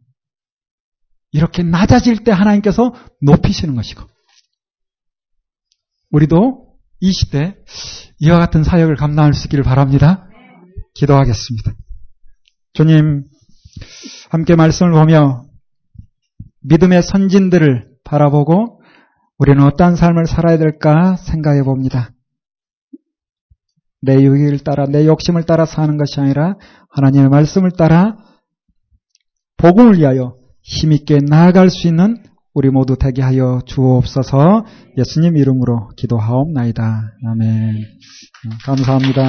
이렇게 1.33 1.63
낮아질 1.63 2.25
때 2.25 2.33
하나님께서 2.33 2.95
높이시는 3.21 3.75
것이고 3.77 4.03
우리도 6.11 6.69
이 7.01 7.13
시대 7.13 7.57
이와 8.21 8.39
같은 8.39 8.65
사역을 8.65 8.97
감당할 8.97 9.33
수 9.33 9.47
있기를 9.47 9.65
바랍니다. 9.65 10.29
기도하겠습니다. 10.95 11.73
주님, 12.73 13.25
함께 14.31 14.57
말씀을 14.57 14.93
보며 14.93 15.45
믿음의 16.63 17.03
선진들을 17.03 17.89
바라보고 18.05 18.81
우리는 19.39 19.63
어떠한 19.65 19.97
삶을 19.97 20.27
살아야 20.27 20.59
될까 20.59 21.17
생각해 21.17 21.63
봅니다. 21.63 22.11
내 24.01 24.21
유익을 24.23 24.61
따라, 24.61 24.87
내 24.87 25.07
욕심을 25.07 25.45
따라 25.45 25.65
사는 25.65 25.97
것이 25.97 26.21
아니라 26.21 26.57
하나님의 26.91 27.29
말씀을 27.29 27.71
따라 27.73 28.17
복음을 29.57 29.99
위하여 29.99 30.37
힘있게 30.63 31.19
나아갈 31.29 31.71
수 31.71 31.87
있는 31.87 32.23
우리 32.59 32.71
모두 32.71 32.97
되게 32.99 33.23
하여 33.23 33.61
주옵소서 33.67 34.65
예수님 34.97 35.37
이름으로 35.37 35.91
기도하옵나이다. 35.97 37.13
아멘. 37.31 37.85
감사합니다. 38.65 39.29